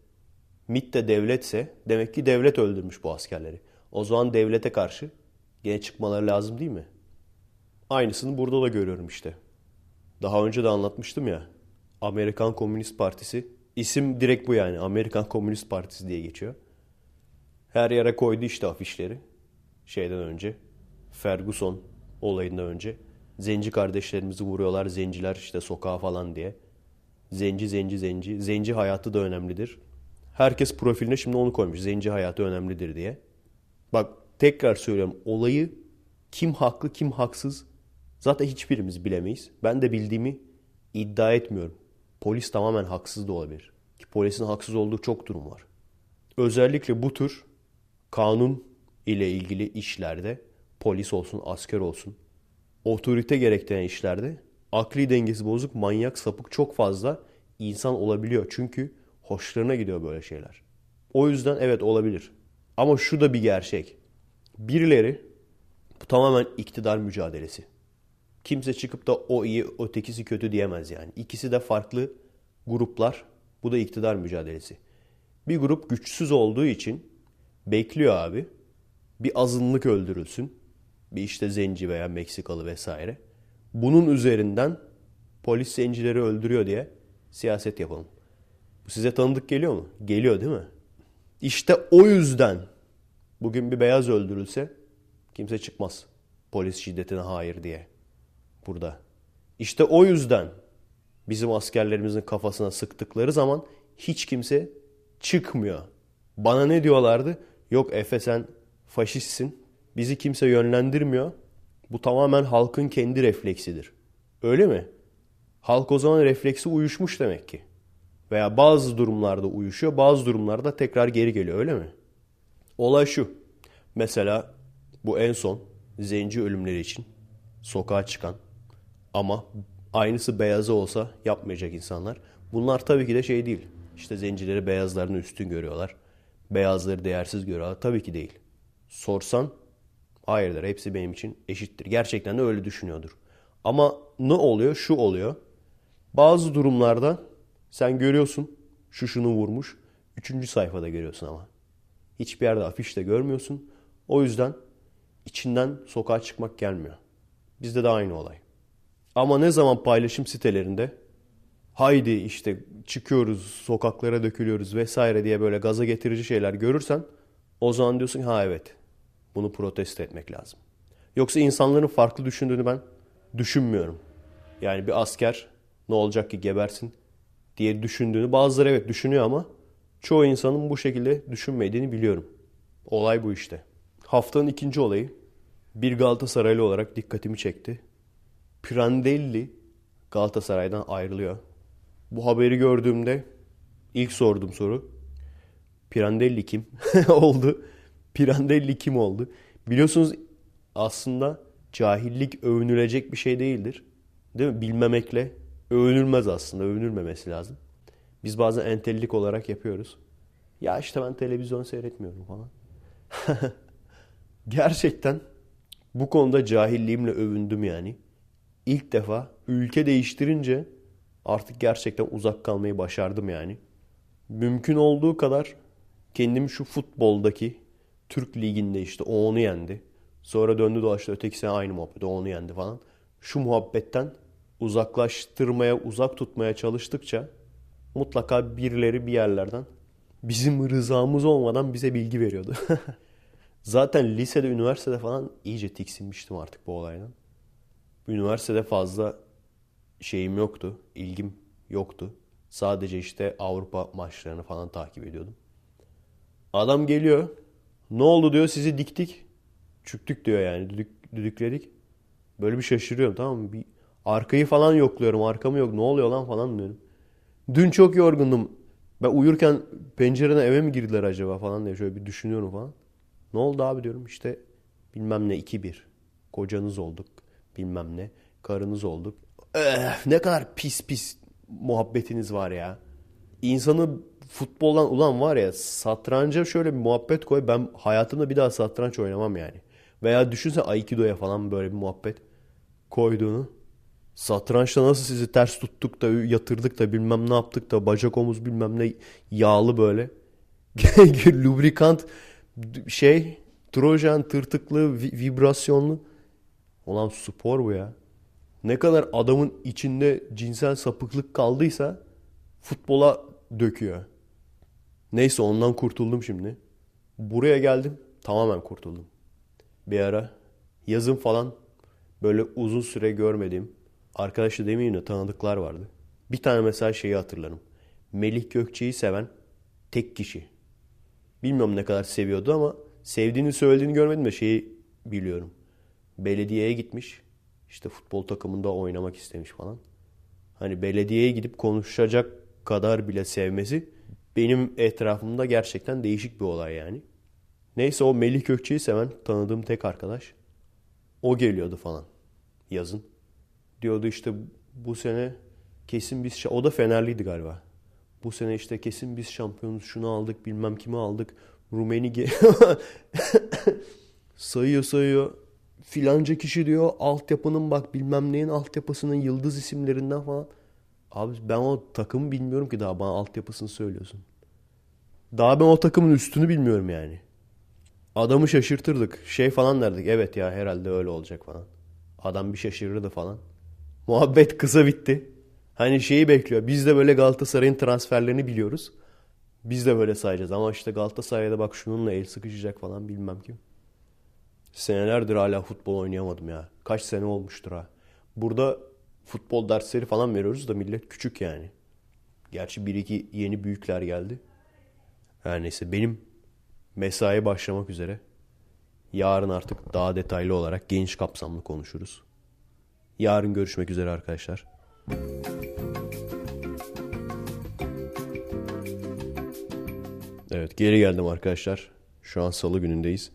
MIT 0.67 0.93
de 0.93 1.07
devletse 1.07 1.73
demek 1.89 2.13
ki 2.13 2.25
devlet 2.25 2.59
öldürmüş 2.59 3.03
bu 3.03 3.13
askerleri. 3.13 3.61
O 3.91 4.03
zaman 4.03 4.33
devlete 4.33 4.71
karşı 4.71 5.09
gene 5.63 5.81
çıkmaları 5.81 6.27
lazım 6.27 6.59
değil 6.59 6.71
mi? 6.71 6.85
Aynısını 7.89 8.37
burada 8.37 8.61
da 8.61 8.67
görüyorum 8.67 9.07
işte. 9.07 9.33
Daha 10.21 10.45
önce 10.45 10.63
de 10.63 10.67
anlatmıştım 10.67 11.27
ya. 11.27 11.47
Amerikan 12.01 12.55
Komünist 12.55 12.97
Partisi. 12.97 13.47
isim 13.75 14.21
direkt 14.21 14.47
bu 14.47 14.53
yani. 14.53 14.79
Amerikan 14.79 15.29
Komünist 15.29 15.69
Partisi 15.69 16.07
diye 16.07 16.21
geçiyor. 16.21 16.55
Her 17.69 17.91
yere 17.91 18.15
koydu 18.15 18.45
işte 18.45 18.67
afişleri. 18.67 19.17
Şeyden 19.85 20.19
önce. 20.19 20.55
Ferguson 21.11 21.81
olayından 22.21 22.65
önce. 22.65 22.97
Zenci 23.39 23.71
kardeşlerimizi 23.71 24.43
vuruyorlar. 24.43 24.85
Zenciler 24.85 25.35
işte 25.35 25.61
sokağa 25.61 25.97
falan 25.97 26.35
diye. 26.35 26.55
Zenci, 27.31 27.69
zenci, 27.69 27.97
zenci. 27.97 28.41
Zenci 28.41 28.73
hayatı 28.73 29.13
da 29.13 29.19
önemlidir. 29.19 29.79
Herkes 30.33 30.77
profiline 30.77 31.17
şimdi 31.17 31.37
onu 31.37 31.53
koymuş. 31.53 31.79
Zenci 31.79 32.09
hayatı 32.09 32.43
önemlidir 32.43 32.95
diye. 32.95 33.17
Bak 33.93 34.13
tekrar 34.39 34.75
söylüyorum. 34.75 35.15
Olayı 35.25 35.73
kim 36.31 36.53
haklı 36.53 36.93
kim 36.93 37.11
haksız 37.11 37.65
zaten 38.19 38.45
hiçbirimiz 38.45 39.05
bilemeyiz. 39.05 39.51
Ben 39.63 39.81
de 39.81 39.91
bildiğimi 39.91 40.39
iddia 40.93 41.33
etmiyorum. 41.33 41.77
Polis 42.21 42.51
tamamen 42.51 42.83
haksız 42.83 43.27
da 43.27 43.33
olabilir. 43.33 43.71
Ki 43.99 44.05
polisin 44.05 44.45
haksız 44.45 44.75
olduğu 44.75 44.97
çok 44.97 45.27
durum 45.27 45.51
var. 45.51 45.65
Özellikle 46.37 47.03
bu 47.03 47.13
tür 47.13 47.43
kanun 48.11 48.63
ile 49.05 49.31
ilgili 49.31 49.69
işlerde 49.69 50.41
polis 50.79 51.13
olsun, 51.13 51.41
asker 51.45 51.79
olsun, 51.79 52.15
otorite 52.85 53.37
gerektiren 53.37 53.83
işlerde 53.83 54.37
akli 54.71 55.09
dengesi 55.09 55.45
bozuk, 55.45 55.75
manyak, 55.75 56.17
sapık 56.17 56.51
çok 56.51 56.75
fazla 56.75 57.19
insan 57.59 57.93
olabiliyor. 57.93 58.47
Çünkü 58.49 58.93
hoşlarına 59.23 59.75
gidiyor 59.75 60.03
böyle 60.03 60.21
şeyler. 60.21 60.61
O 61.13 61.29
yüzden 61.29 61.57
evet 61.59 61.83
olabilir. 61.83 62.31
Ama 62.77 62.97
şu 62.97 63.21
da 63.21 63.33
bir 63.33 63.41
gerçek. 63.41 63.97
Birileri 64.57 65.21
bu 66.01 66.05
tamamen 66.05 66.47
iktidar 66.57 66.97
mücadelesi. 66.97 67.65
Kimse 68.43 68.73
çıkıp 68.73 69.07
da 69.07 69.15
o 69.15 69.45
iyi, 69.45 69.65
ötekisi 69.79 70.25
kötü 70.25 70.51
diyemez 70.51 70.91
yani. 70.91 71.11
İkisi 71.15 71.51
de 71.51 71.59
farklı 71.59 72.11
gruplar. 72.67 73.25
Bu 73.63 73.71
da 73.71 73.77
iktidar 73.77 74.15
mücadelesi. 74.15 74.77
Bir 75.47 75.57
grup 75.57 75.89
güçsüz 75.89 76.31
olduğu 76.31 76.65
için 76.65 77.07
bekliyor 77.67 78.15
abi. 78.15 78.45
Bir 79.19 79.31
azınlık 79.35 79.85
öldürülsün. 79.85 80.53
Bir 81.11 81.21
işte 81.21 81.49
zenci 81.49 81.89
veya 81.89 82.07
Meksikalı 82.07 82.65
vesaire. 82.65 83.17
Bunun 83.73 84.09
üzerinden 84.09 84.77
polis 85.43 85.75
zencileri 85.75 86.21
öldürüyor 86.21 86.65
diye 86.65 86.89
siyaset 87.31 87.79
yapalım. 87.79 88.07
Bu 88.85 88.89
size 88.89 89.13
tanıdık 89.13 89.49
geliyor 89.49 89.73
mu? 89.73 89.87
Geliyor 90.05 90.41
değil 90.41 90.51
mi? 90.51 90.67
İşte 91.41 91.75
o 91.91 92.01
yüzden 92.01 92.57
bugün 93.41 93.71
bir 93.71 93.79
beyaz 93.79 94.09
öldürülse 94.09 94.73
kimse 95.35 95.57
çıkmaz. 95.57 96.05
Polis 96.51 96.75
şiddetine 96.75 97.19
hayır 97.19 97.63
diye. 97.63 97.87
Burada. 98.67 98.99
İşte 99.59 99.83
o 99.83 100.05
yüzden 100.05 100.47
bizim 101.29 101.51
askerlerimizin 101.51 102.21
kafasına 102.21 102.71
sıktıkları 102.71 103.31
zaman 103.31 103.65
hiç 103.97 104.25
kimse 104.25 104.69
çıkmıyor. 105.19 105.81
Bana 106.37 106.65
ne 106.65 106.83
diyorlardı? 106.83 107.37
Yok 107.71 107.93
Efe 107.93 108.19
sen 108.19 108.47
faşistsin. 108.87 109.63
Bizi 109.97 110.17
kimse 110.17 110.47
yönlendirmiyor. 110.47 111.31
Bu 111.91 112.01
tamamen 112.01 112.43
halkın 112.43 112.89
kendi 112.89 113.23
refleksidir. 113.23 113.91
Öyle 114.43 114.67
mi? 114.67 114.87
Halk 115.61 115.91
o 115.91 115.99
zaman 115.99 116.23
refleksi 116.23 116.69
uyuşmuş 116.69 117.19
demek 117.19 117.47
ki. 117.47 117.61
Veya 118.33 118.57
bazı 118.57 118.97
durumlarda 118.97 119.47
uyuşuyor, 119.47 119.97
bazı 119.97 120.25
durumlarda 120.25 120.75
tekrar 120.75 121.07
geri 121.07 121.33
geliyor 121.33 121.59
öyle 121.59 121.73
mi? 121.73 121.87
Olay 122.77 123.05
şu. 123.05 123.31
Mesela 123.95 124.53
bu 125.05 125.19
en 125.19 125.33
son 125.33 125.59
zenci 125.99 126.43
ölümleri 126.43 126.79
için 126.79 127.05
sokağa 127.61 128.05
çıkan 128.05 128.35
ama 129.13 129.45
aynısı 129.93 130.39
beyazı 130.39 130.73
olsa 130.73 131.11
yapmayacak 131.25 131.73
insanlar. 131.73 132.17
Bunlar 132.53 132.85
tabii 132.85 133.05
ki 133.05 133.15
de 133.15 133.23
şey 133.23 133.45
değil. 133.45 133.67
İşte 133.95 134.17
zencileri 134.17 134.67
beyazlarını 134.67 135.17
üstün 135.17 135.49
görüyorlar. 135.49 135.95
Beyazları 136.51 137.05
değersiz 137.05 137.45
görüyorlar. 137.45 137.81
Tabii 137.81 138.03
ki 138.03 138.13
değil. 138.13 138.39
Sorsan 138.89 139.49
hayırdır 140.25 140.63
hepsi 140.63 140.93
benim 140.93 141.11
için 141.11 141.37
eşittir. 141.47 141.85
Gerçekten 141.85 142.37
de 142.37 142.41
öyle 142.41 142.63
düşünüyordur. 142.63 143.17
Ama 143.63 143.95
ne 144.19 144.33
oluyor? 144.33 144.75
Şu 144.75 144.95
oluyor. 144.95 145.35
Bazı 146.13 146.53
durumlarda 146.53 147.32
sen 147.73 147.99
görüyorsun 147.99 148.51
şu 148.91 149.07
şunu 149.07 149.27
vurmuş. 149.27 149.77
Üçüncü 150.17 150.47
sayfada 150.47 150.89
görüyorsun 150.89 151.27
ama. 151.27 151.47
Hiçbir 152.19 152.45
yerde 152.45 152.63
afişte 152.63 153.03
görmüyorsun. 153.03 153.69
O 154.07 154.23
yüzden 154.23 154.53
içinden 155.25 155.79
sokağa 155.87 156.21
çıkmak 156.21 156.57
gelmiyor. 156.57 156.95
Bizde 157.61 157.83
de 157.83 157.89
aynı 157.89 158.15
olay. 158.15 158.37
Ama 159.15 159.37
ne 159.37 159.51
zaman 159.51 159.83
paylaşım 159.83 160.27
sitelerinde 160.27 160.93
haydi 161.73 162.11
işte 162.11 162.59
çıkıyoruz, 162.85 163.41
sokaklara 163.41 164.23
dökülüyoruz 164.23 164.75
vesaire 164.75 165.23
diye 165.23 165.41
böyle 165.41 165.57
gaza 165.57 165.85
getirici 165.85 166.23
şeyler 166.23 166.53
görürsen 166.53 167.03
o 167.61 167.73
zaman 167.73 167.99
diyorsun 167.99 168.21
ha 168.21 168.45
evet 168.45 168.75
bunu 169.35 169.51
protesto 169.51 170.03
etmek 170.03 170.31
lazım. 170.31 170.59
Yoksa 171.15 171.39
insanların 171.39 171.87
farklı 171.87 172.25
düşündüğünü 172.25 172.65
ben 172.65 172.79
düşünmüyorum. 173.37 173.99
Yani 174.61 174.87
bir 174.87 175.01
asker 175.01 175.47
ne 175.89 175.95
olacak 175.95 176.31
ki 176.31 176.41
gebersin 176.41 176.93
diye 177.57 177.83
düşündüğünü 177.83 178.31
bazıları 178.31 178.69
evet 178.69 178.87
düşünüyor 178.87 179.23
ama 179.23 179.45
çoğu 180.01 180.25
insanın 180.25 180.69
bu 180.69 180.77
şekilde 180.77 181.31
düşünmediğini 181.31 181.91
biliyorum. 181.91 182.27
Olay 182.85 183.23
bu 183.23 183.33
işte. 183.33 183.63
Haftanın 184.05 184.47
ikinci 184.47 184.79
olayı 184.79 185.13
bir 185.75 185.97
Galatasaraylı 185.97 186.63
olarak 186.63 186.95
dikkatimi 186.95 187.37
çekti. 187.37 187.81
Prandelli 188.63 189.49
Galatasaray'dan 190.11 190.85
ayrılıyor. 190.87 191.37
Bu 192.11 192.25
haberi 192.25 192.57
gördüğümde 192.57 193.23
ilk 193.93 194.11
sorduğum 194.11 194.53
soru 194.53 194.93
Pirandelli 195.89 196.45
kim 196.45 196.65
oldu? 197.09 197.61
Pirandelli 198.13 198.77
kim 198.77 198.97
oldu? 198.97 199.29
Biliyorsunuz 199.67 200.13
aslında 200.75 201.39
cahillik 201.71 202.43
övünülecek 202.43 203.11
bir 203.11 203.17
şey 203.17 203.39
değildir. 203.39 203.83
Değil 204.35 204.49
mi? 204.49 204.61
Bilmemekle 204.61 205.31
övünülmez 205.73 206.27
aslında. 206.27 206.63
Övünülmemesi 206.63 207.29
lazım. 207.29 207.57
Biz 208.23 208.37
bazen 208.37 208.65
entellik 208.65 209.13
olarak 209.13 209.49
yapıyoruz. 209.49 209.97
Ya 210.61 210.79
işte 210.79 211.01
ben 211.01 211.13
televizyon 211.13 211.63
seyretmiyorum 211.63 212.25
falan. 212.25 212.49
Gerçekten 214.47 215.21
bu 215.93 216.09
konuda 216.09 216.45
cahilliğimle 216.45 217.11
övündüm 217.11 217.63
yani. 217.63 217.97
İlk 218.65 218.91
defa 218.91 219.31
ülke 219.47 219.85
değiştirince 219.85 220.65
artık 221.25 221.59
gerçekten 221.59 222.07
uzak 222.11 222.43
kalmayı 222.43 222.77
başardım 222.77 223.29
yani. 223.29 223.57
Mümkün 224.29 224.75
olduğu 224.75 225.17
kadar 225.17 225.55
kendim 226.13 226.49
şu 226.49 226.63
futboldaki 226.63 227.57
Türk 228.09 228.37
liginde 228.37 228.81
işte 228.81 229.03
o 229.03 229.15
onu 229.15 229.39
yendi. 229.39 229.81
Sonra 230.23 230.57
döndü 230.57 230.81
dolaştı 230.81 231.11
ötekisine 231.11 231.49
aynı 231.49 231.73
muhabbet 231.73 232.03
o 232.03 232.07
onu 232.07 232.29
yendi 232.29 232.53
falan. 232.53 232.79
Şu 233.21 233.39
muhabbetten 233.39 234.13
uzaklaştırmaya, 234.63 235.77
uzak 235.77 236.17
tutmaya 236.17 236.55
çalıştıkça 236.55 237.29
mutlaka 237.95 238.57
birileri 238.57 239.07
bir 239.07 239.11
yerlerden 239.11 239.65
bizim 240.23 240.69
rızamız 240.69 241.25
olmadan 241.25 241.73
bize 241.73 241.93
bilgi 241.93 242.19
veriyordu. 242.19 242.53
Zaten 243.63 244.17
lisede, 244.17 244.47
üniversitede 244.47 244.99
falan 244.99 245.31
iyice 245.43 245.69
tiksinmiştim 245.69 246.37
artık 246.37 246.67
bu 246.67 246.77
olaydan. 246.77 247.09
Üniversitede 248.07 248.63
fazla 248.63 249.19
şeyim 249.99 250.37
yoktu, 250.37 250.79
ilgim 250.95 251.33
yoktu. 251.69 252.13
Sadece 252.49 252.99
işte 252.99 253.35
Avrupa 253.39 253.89
maçlarını 253.93 254.43
falan 254.43 254.69
takip 254.69 255.07
ediyordum. 255.07 255.35
Adam 256.53 256.87
geliyor. 256.87 257.29
Ne 257.91 258.03
oldu 258.03 258.33
diyor 258.33 258.47
sizi 258.47 258.77
diktik. 258.77 259.25
Çüktük 259.83 260.25
diyor 260.25 260.39
yani 260.39 260.69
düdük, 260.69 261.15
düdükledik. 261.15 261.69
Böyle 262.39 262.57
bir 262.57 262.63
şaşırıyorum 262.63 263.15
tamam 263.15 263.37
mı? 263.37 263.53
Bir 263.53 263.65
arkayı 264.05 264.45
falan 264.45 264.73
yokluyorum. 264.73 265.23
Arkamı 265.23 265.57
yok. 265.57 265.73
Ne 265.73 265.81
oluyor 265.81 266.09
lan 266.09 266.25
falan 266.25 266.57
diyorum. 266.57 266.77
Dün 267.53 267.69
çok 267.69 267.95
yorgundum. 267.95 268.51
Ben 269.01 269.09
uyurken 269.09 269.61
pencereden 269.95 270.45
eve 270.45 270.61
mi 270.61 270.71
girdiler 270.71 271.03
acaba 271.03 271.37
falan 271.37 271.65
diye 271.65 271.75
şöyle 271.75 271.95
bir 271.95 272.05
düşünüyorum 272.05 272.51
falan. 272.51 272.73
Ne 273.33 273.39
oldu 273.39 273.63
abi 273.63 273.83
diyorum 273.83 274.05
işte 274.05 274.39
bilmem 274.95 275.29
ne 275.29 275.37
2-1. 275.39 275.75
Kocanız 276.31 276.79
olduk 276.79 277.07
bilmem 277.57 277.97
ne. 277.97 278.11
Karınız 278.41 278.83
olduk. 278.83 279.15
Öf, 279.53 280.07
ne 280.07 280.19
kadar 280.19 280.55
pis 280.55 280.81
pis 280.81 281.17
muhabbetiniz 281.47 282.33
var 282.33 282.51
ya. 282.51 282.79
İnsanı 283.41 283.89
futboldan 284.29 284.93
ulan 284.93 285.21
var 285.21 285.35
ya 285.37 285.53
satranca 285.53 286.45
şöyle 286.45 286.73
bir 286.73 286.79
muhabbet 286.79 287.25
koy. 287.25 287.47
Ben 287.47 287.69
hayatımda 287.73 288.29
bir 288.29 288.35
daha 288.35 288.49
satranç 288.49 288.99
oynamam 288.99 289.37
yani. 289.37 289.61
Veya 290.03 290.31
düşünse 290.31 290.61
Aikido'ya 290.61 291.15
falan 291.15 291.51
böyle 291.51 291.67
bir 291.67 291.77
muhabbet 291.77 292.17
koyduğunu. 292.89 293.49
Satrançta 294.15 294.83
nasıl 294.83 295.03
sizi 295.03 295.31
ters 295.31 295.59
tuttuk 295.59 296.01
da 296.01 296.07
yatırdık 296.07 296.79
da 296.79 296.93
bilmem 296.93 297.29
ne 297.29 297.33
yaptık 297.33 297.71
da 297.71 297.85
bacak 297.85 298.17
omuz 298.17 298.45
bilmem 298.45 298.79
ne 298.79 298.93
yağlı 299.31 299.77
böyle. 299.77 300.09
Lubrikant 301.27 302.05
şey 302.87 303.43
Trojan 303.71 304.27
tırtıklı, 304.27 304.79
vi- 304.79 305.19
vibrasyonlu. 305.19 305.99
Ulan 306.85 307.09
spor 307.09 307.63
bu 307.63 307.71
ya. 307.71 307.93
Ne 308.63 308.79
kadar 308.79 309.09
adamın 309.13 309.53
içinde 309.63 310.23
cinsel 310.33 310.75
sapıklık 310.75 311.33
kaldıysa 311.33 311.99
futbola 312.61 313.21
döküyor. 313.59 314.05
Neyse 315.13 315.41
ondan 315.41 315.75
kurtuldum 315.75 316.23
şimdi. 316.23 316.57
Buraya 317.17 317.57
geldim 317.57 317.97
tamamen 318.21 318.61
kurtuldum. 318.61 319.05
Bir 319.87 319.99
ara 319.99 320.29
yazın 320.87 321.15
falan 321.15 321.55
böyle 322.23 322.43
uzun 322.43 322.81
süre 322.81 323.11
görmediğim 323.11 323.71
arkadaşı 324.15 324.67
demeyeyim 324.67 324.93
de 324.93 325.05
tanıdıklar 325.05 325.57
vardı. 325.57 325.89
Bir 326.31 326.37
tane 326.37 326.61
mesela 326.61 326.93
şeyi 326.93 327.15
hatırlarım. 327.15 327.59
Melih 328.11 328.49
Gökçe'yi 328.49 328.93
seven 328.93 329.27
tek 329.91 330.15
kişi. 330.15 330.45
Bilmiyorum 331.43 331.75
ne 331.75 331.85
kadar 331.85 332.03
seviyordu 332.03 332.53
ama 332.53 332.75
sevdiğini 333.03 333.53
söylediğini 333.53 333.93
görmedim 333.93 334.25
de 334.25 334.31
şeyi 334.31 334.77
biliyorum. 335.05 335.53
Belediyeye 336.17 336.73
gitmiş. 336.73 337.21
İşte 337.69 337.89
futbol 337.89 338.27
takımında 338.27 338.73
oynamak 338.73 339.15
istemiş 339.15 339.49
falan. 339.49 339.77
Hani 340.59 340.81
belediyeye 340.81 341.31
gidip 341.31 341.57
konuşacak 341.57 342.31
kadar 342.65 343.07
bile 343.07 343.25
sevmesi 343.25 343.89
benim 344.35 344.73
etrafımda 344.77 345.45
gerçekten 345.45 346.03
değişik 346.03 346.39
bir 346.39 346.45
olay 346.45 346.73
yani. 346.73 347.01
Neyse 347.77 348.03
o 348.03 348.13
Melih 348.13 348.45
Gökçe'yi 348.45 348.79
seven 348.79 349.09
tanıdığım 349.25 349.61
tek 349.61 349.85
arkadaş. 349.85 350.33
O 351.21 351.37
geliyordu 351.37 351.75
falan 351.75 352.05
yazın. 352.69 353.12
Diyordu 353.83 354.07
işte 354.07 354.33
bu 354.73 354.95
sene 354.95 355.35
kesin 355.87 356.23
biz 356.23 356.45
o 356.49 356.63
da 356.63 356.69
Fenerliydi 356.69 357.23
galiba. 357.23 357.61
Bu 358.23 358.31
sene 358.31 358.55
işte 358.55 358.81
kesin 358.81 359.17
biz 359.17 359.29
şampiyonuz 359.29 359.83
şunu 359.83 360.09
aldık 360.09 360.45
bilmem 360.45 360.75
kimi 360.75 360.97
aldık. 360.97 361.33
Rumeni 361.73 362.13
sayıyor 364.35 364.83
sayıyor. 364.83 365.33
Filanca 365.81 366.35
kişi 366.35 366.65
diyor 366.65 366.91
altyapının 366.99 367.71
bak 367.71 367.93
bilmem 367.93 368.31
neyin 368.31 368.47
altyapısının 368.47 369.15
yıldız 369.15 369.57
isimlerinden 369.57 370.21
falan. 370.21 370.47
Abi 371.11 371.33
ben 371.49 371.57
o 371.57 371.83
takımı 371.93 372.31
bilmiyorum 372.31 372.69
ki 372.69 372.79
daha 372.79 372.99
bana 372.99 373.09
altyapısını 373.09 373.69
söylüyorsun. 373.69 374.19
Daha 375.37 375.59
ben 375.59 375.65
o 375.65 375.79
takımın 375.79 376.11
üstünü 376.11 376.49
bilmiyorum 376.49 376.89
yani. 376.89 377.19
Adamı 378.15 378.47
şaşırtırdık. 378.47 379.19
Şey 379.25 379.49
falan 379.49 379.81
derdik. 379.81 380.07
Evet 380.07 380.37
ya 380.37 380.51
herhalde 380.51 380.89
öyle 380.89 381.09
olacak 381.09 381.45
falan. 381.45 381.63
Adam 382.19 382.53
bir 382.53 382.57
şaşırırdı 382.57 383.09
falan. 383.09 383.37
Muhabbet 384.07 384.57
kısa 384.57 384.85
bitti. 384.85 385.29
Hani 385.75 386.01
şeyi 386.01 386.27
bekliyor. 386.27 386.67
Biz 386.67 386.85
de 386.85 386.95
böyle 386.95 387.13
Galatasaray'ın 387.13 387.75
transferlerini 387.75 388.47
biliyoruz. 388.47 388.91
Biz 389.63 389.85
de 389.85 389.97
böyle 389.97 390.15
sayacağız. 390.15 390.51
Ama 390.51 390.71
işte 390.71 390.91
Galatasaray'da 390.91 391.59
bak 391.59 391.75
şununla 391.75 392.11
el 392.11 392.25
sıkışacak 392.25 392.79
falan 392.79 393.07
bilmem 393.07 393.39
kim. 393.39 393.59
Senelerdir 394.71 395.35
hala 395.35 395.61
futbol 395.61 395.97
oynayamadım 395.97 396.49
ya. 396.49 396.69
Kaç 396.83 397.01
sene 397.01 397.25
olmuştur 397.25 397.71
ha. 397.71 397.87
Burada 398.35 398.77
futbol 399.25 399.69
dersleri 399.69 400.05
falan 400.05 400.35
veriyoruz 400.35 400.67
da 400.67 400.73
millet 400.73 401.09
küçük 401.09 401.41
yani. 401.41 401.71
Gerçi 402.51 402.85
bir 402.85 402.95
iki 402.95 403.29
yeni 403.33 403.63
büyükler 403.63 404.01
geldi. 404.01 404.39
Her 405.43 405.63
neyse 405.63 405.91
benim 405.91 406.21
mesai 406.95 407.45
başlamak 407.45 407.89
üzere. 407.89 408.19
Yarın 409.13 409.49
artık 409.49 409.93
daha 409.93 410.15
detaylı 410.15 410.55
olarak 410.55 410.89
geniş 410.89 411.15
kapsamlı 411.15 411.61
konuşuruz. 411.61 412.23
Yarın 413.19 413.53
görüşmek 413.53 413.89
üzere 413.89 414.09
arkadaşlar. 414.09 414.65
Evet 420.51 420.77
geri 420.77 420.99
geldim 420.99 421.25
arkadaşlar. 421.25 421.91
Şu 422.23 422.43
an 422.43 422.51
salı 422.51 422.79
günündeyiz. 422.79 423.31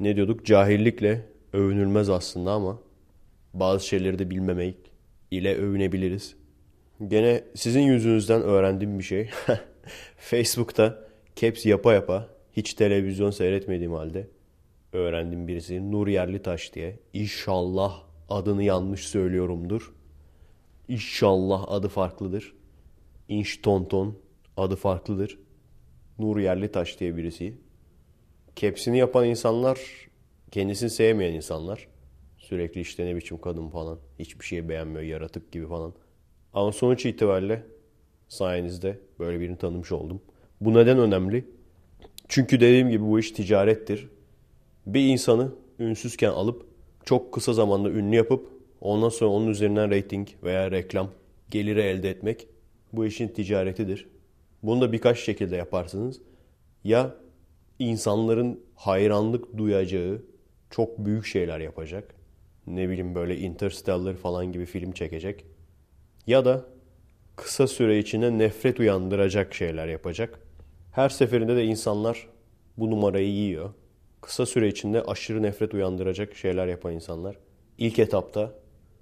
Ne 0.00 0.16
diyorduk? 0.16 0.46
Cahillikle 0.46 1.26
övünülmez 1.52 2.10
aslında 2.10 2.52
ama 2.52 2.78
bazı 3.54 3.86
şeyleri 3.86 4.18
de 4.18 4.30
bilmemek 4.30 4.76
ile 5.30 5.56
övünebiliriz. 5.56 6.36
Gene 7.08 7.44
sizin 7.54 7.80
yüzünüzden 7.80 8.42
öğrendiğim 8.42 8.98
bir 8.98 9.04
şey. 9.04 9.30
Facebook'ta 10.16 11.08
caps 11.36 11.66
yapa 11.66 11.92
yapa 11.92 12.28
hiç 12.56 12.74
televizyon 12.74 13.30
seyretmediğim 13.30 13.92
halde 13.92 14.26
öğrendim 14.92 15.48
birisi 15.48 15.92
Nur 15.92 16.06
Yerlitaş 16.08 16.74
diye. 16.74 16.98
İnşallah 17.12 18.02
adını 18.28 18.62
yanlış 18.62 19.08
söylüyorumdur. 19.08 19.92
İnşallah 20.88 21.64
adı 21.68 21.88
farklıdır. 21.88 22.54
İnş 23.28 23.56
Tonton 23.56 24.18
adı 24.56 24.76
farklıdır. 24.76 25.38
Nur 26.18 26.38
Yerlitaş 26.38 27.00
diye 27.00 27.16
birisi. 27.16 27.58
Kepsini 28.56 28.98
yapan 28.98 29.26
insanlar 29.26 29.80
kendisini 30.50 30.90
sevmeyen 30.90 31.32
insanlar. 31.32 31.88
Sürekli 32.38 32.80
işte 32.80 33.06
ne 33.06 33.16
biçim 33.16 33.40
kadın 33.40 33.68
falan. 33.68 33.98
Hiçbir 34.18 34.44
şeyi 34.44 34.68
beğenmiyor 34.68 35.02
yaratık 35.02 35.52
gibi 35.52 35.66
falan. 35.66 35.94
Ama 36.52 36.72
sonuç 36.72 37.06
itibariyle 37.06 37.66
sayenizde 38.28 39.00
böyle 39.18 39.40
birini 39.40 39.58
tanımış 39.58 39.92
oldum. 39.92 40.22
Bu 40.60 40.74
neden 40.74 40.98
önemli? 40.98 41.44
Çünkü 42.28 42.60
dediğim 42.60 42.90
gibi 42.90 43.04
bu 43.04 43.20
iş 43.20 43.30
ticarettir. 43.30 44.08
Bir 44.86 45.06
insanı 45.06 45.52
ünsüzken 45.78 46.30
alıp 46.30 46.66
çok 47.04 47.32
kısa 47.32 47.52
zamanda 47.52 47.90
ünlü 47.90 48.16
yapıp 48.16 48.48
ondan 48.80 49.08
sonra 49.08 49.30
onun 49.30 49.46
üzerinden 49.46 49.90
rating 49.90 50.28
veya 50.42 50.70
reklam 50.70 51.10
geliri 51.50 51.80
elde 51.80 52.10
etmek 52.10 52.46
bu 52.92 53.06
işin 53.06 53.28
ticaretidir. 53.28 54.08
Bunu 54.62 54.80
da 54.80 54.92
birkaç 54.92 55.18
şekilde 55.18 55.56
yaparsınız. 55.56 56.20
Ya 56.84 57.14
insanların 57.78 58.60
hayranlık 58.74 59.56
duyacağı 59.58 60.22
çok 60.70 60.98
büyük 60.98 61.26
şeyler 61.26 61.60
yapacak. 61.60 62.14
Ne 62.66 62.88
bileyim 62.88 63.14
böyle 63.14 63.38
Interstellar 63.38 64.14
falan 64.14 64.52
gibi 64.52 64.66
film 64.66 64.92
çekecek. 64.92 65.44
Ya 66.26 66.44
da 66.44 66.64
kısa 67.36 67.66
süre 67.66 67.98
içinde 67.98 68.38
nefret 68.38 68.80
uyandıracak 68.80 69.54
şeyler 69.54 69.86
yapacak. 69.88 70.40
Her 70.92 71.08
seferinde 71.08 71.56
de 71.56 71.64
insanlar 71.64 72.28
bu 72.76 72.90
numarayı 72.90 73.28
yiyor. 73.28 73.70
Kısa 74.22 74.46
süre 74.46 74.68
içinde 74.68 75.02
aşırı 75.02 75.42
nefret 75.42 75.74
uyandıracak 75.74 76.34
şeyler 76.34 76.66
yapan 76.66 76.92
insanlar. 76.92 77.36
İlk 77.78 77.98
etapta 77.98 78.54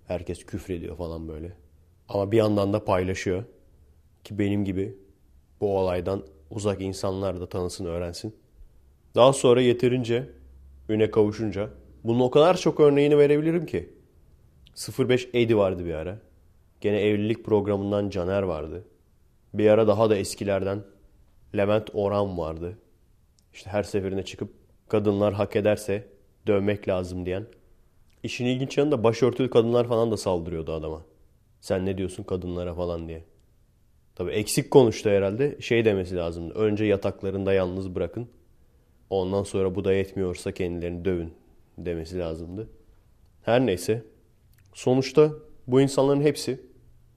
herkes 0.06 0.44
küfrediyor 0.44 0.96
falan 0.96 1.28
böyle. 1.28 1.52
Ama 2.08 2.32
bir 2.32 2.36
yandan 2.36 2.72
da 2.72 2.84
paylaşıyor. 2.84 3.44
Ki 4.24 4.38
benim 4.38 4.64
gibi 4.64 4.98
bu 5.60 5.78
olaydan 5.78 6.26
uzak 6.50 6.80
insanlar 6.80 7.40
da 7.40 7.48
tanısın, 7.48 7.84
öğrensin. 7.84 8.36
Daha 9.14 9.32
sonra 9.32 9.60
yeterince 9.60 10.30
üne 10.88 11.10
kavuşunca 11.10 11.70
bunun 12.04 12.20
o 12.20 12.30
kadar 12.30 12.56
çok 12.56 12.80
örneğini 12.80 13.18
verebilirim 13.18 13.66
ki. 13.66 13.90
05 14.98 15.28
Edi 15.32 15.56
vardı 15.56 15.84
bir 15.84 15.94
ara. 15.94 16.18
Gene 16.80 17.00
evlilik 17.00 17.44
programından 17.44 18.10
Caner 18.10 18.42
vardı. 18.42 18.84
Bir 19.54 19.70
ara 19.70 19.88
daha 19.88 20.10
da 20.10 20.16
eskilerden 20.16 20.84
Levent 21.56 21.90
Orhan 21.94 22.38
vardı. 22.38 22.78
İşte 23.52 23.70
her 23.70 23.82
seferinde 23.82 24.24
çıkıp 24.24 24.59
kadınlar 24.90 25.34
hak 25.34 25.56
ederse 25.56 26.08
dövmek 26.46 26.88
lazım 26.88 27.26
diyen. 27.26 27.46
İşin 28.22 28.46
ilginç 28.46 28.78
yanı 28.78 28.92
da 28.92 29.04
başörtülü 29.04 29.50
kadınlar 29.50 29.88
falan 29.88 30.10
da 30.10 30.16
saldırıyordu 30.16 30.72
adama. 30.72 31.02
Sen 31.60 31.86
ne 31.86 31.98
diyorsun 31.98 32.22
kadınlara 32.22 32.74
falan 32.74 33.08
diye. 33.08 33.24
Tabii 34.14 34.30
eksik 34.30 34.70
konuştu 34.70 35.10
herhalde. 35.10 35.60
Şey 35.60 35.84
demesi 35.84 36.16
lazımdı. 36.16 36.54
Önce 36.54 36.84
yataklarında 36.84 37.52
yalnız 37.52 37.94
bırakın. 37.94 38.28
Ondan 39.10 39.42
sonra 39.42 39.74
bu 39.74 39.84
da 39.84 39.92
yetmiyorsa 39.92 40.52
kendilerini 40.52 41.04
dövün 41.04 41.34
demesi 41.78 42.18
lazımdı. 42.18 42.68
Her 43.42 43.66
neyse. 43.66 44.04
Sonuçta 44.74 45.30
bu 45.66 45.80
insanların 45.80 46.20
hepsi 46.20 46.60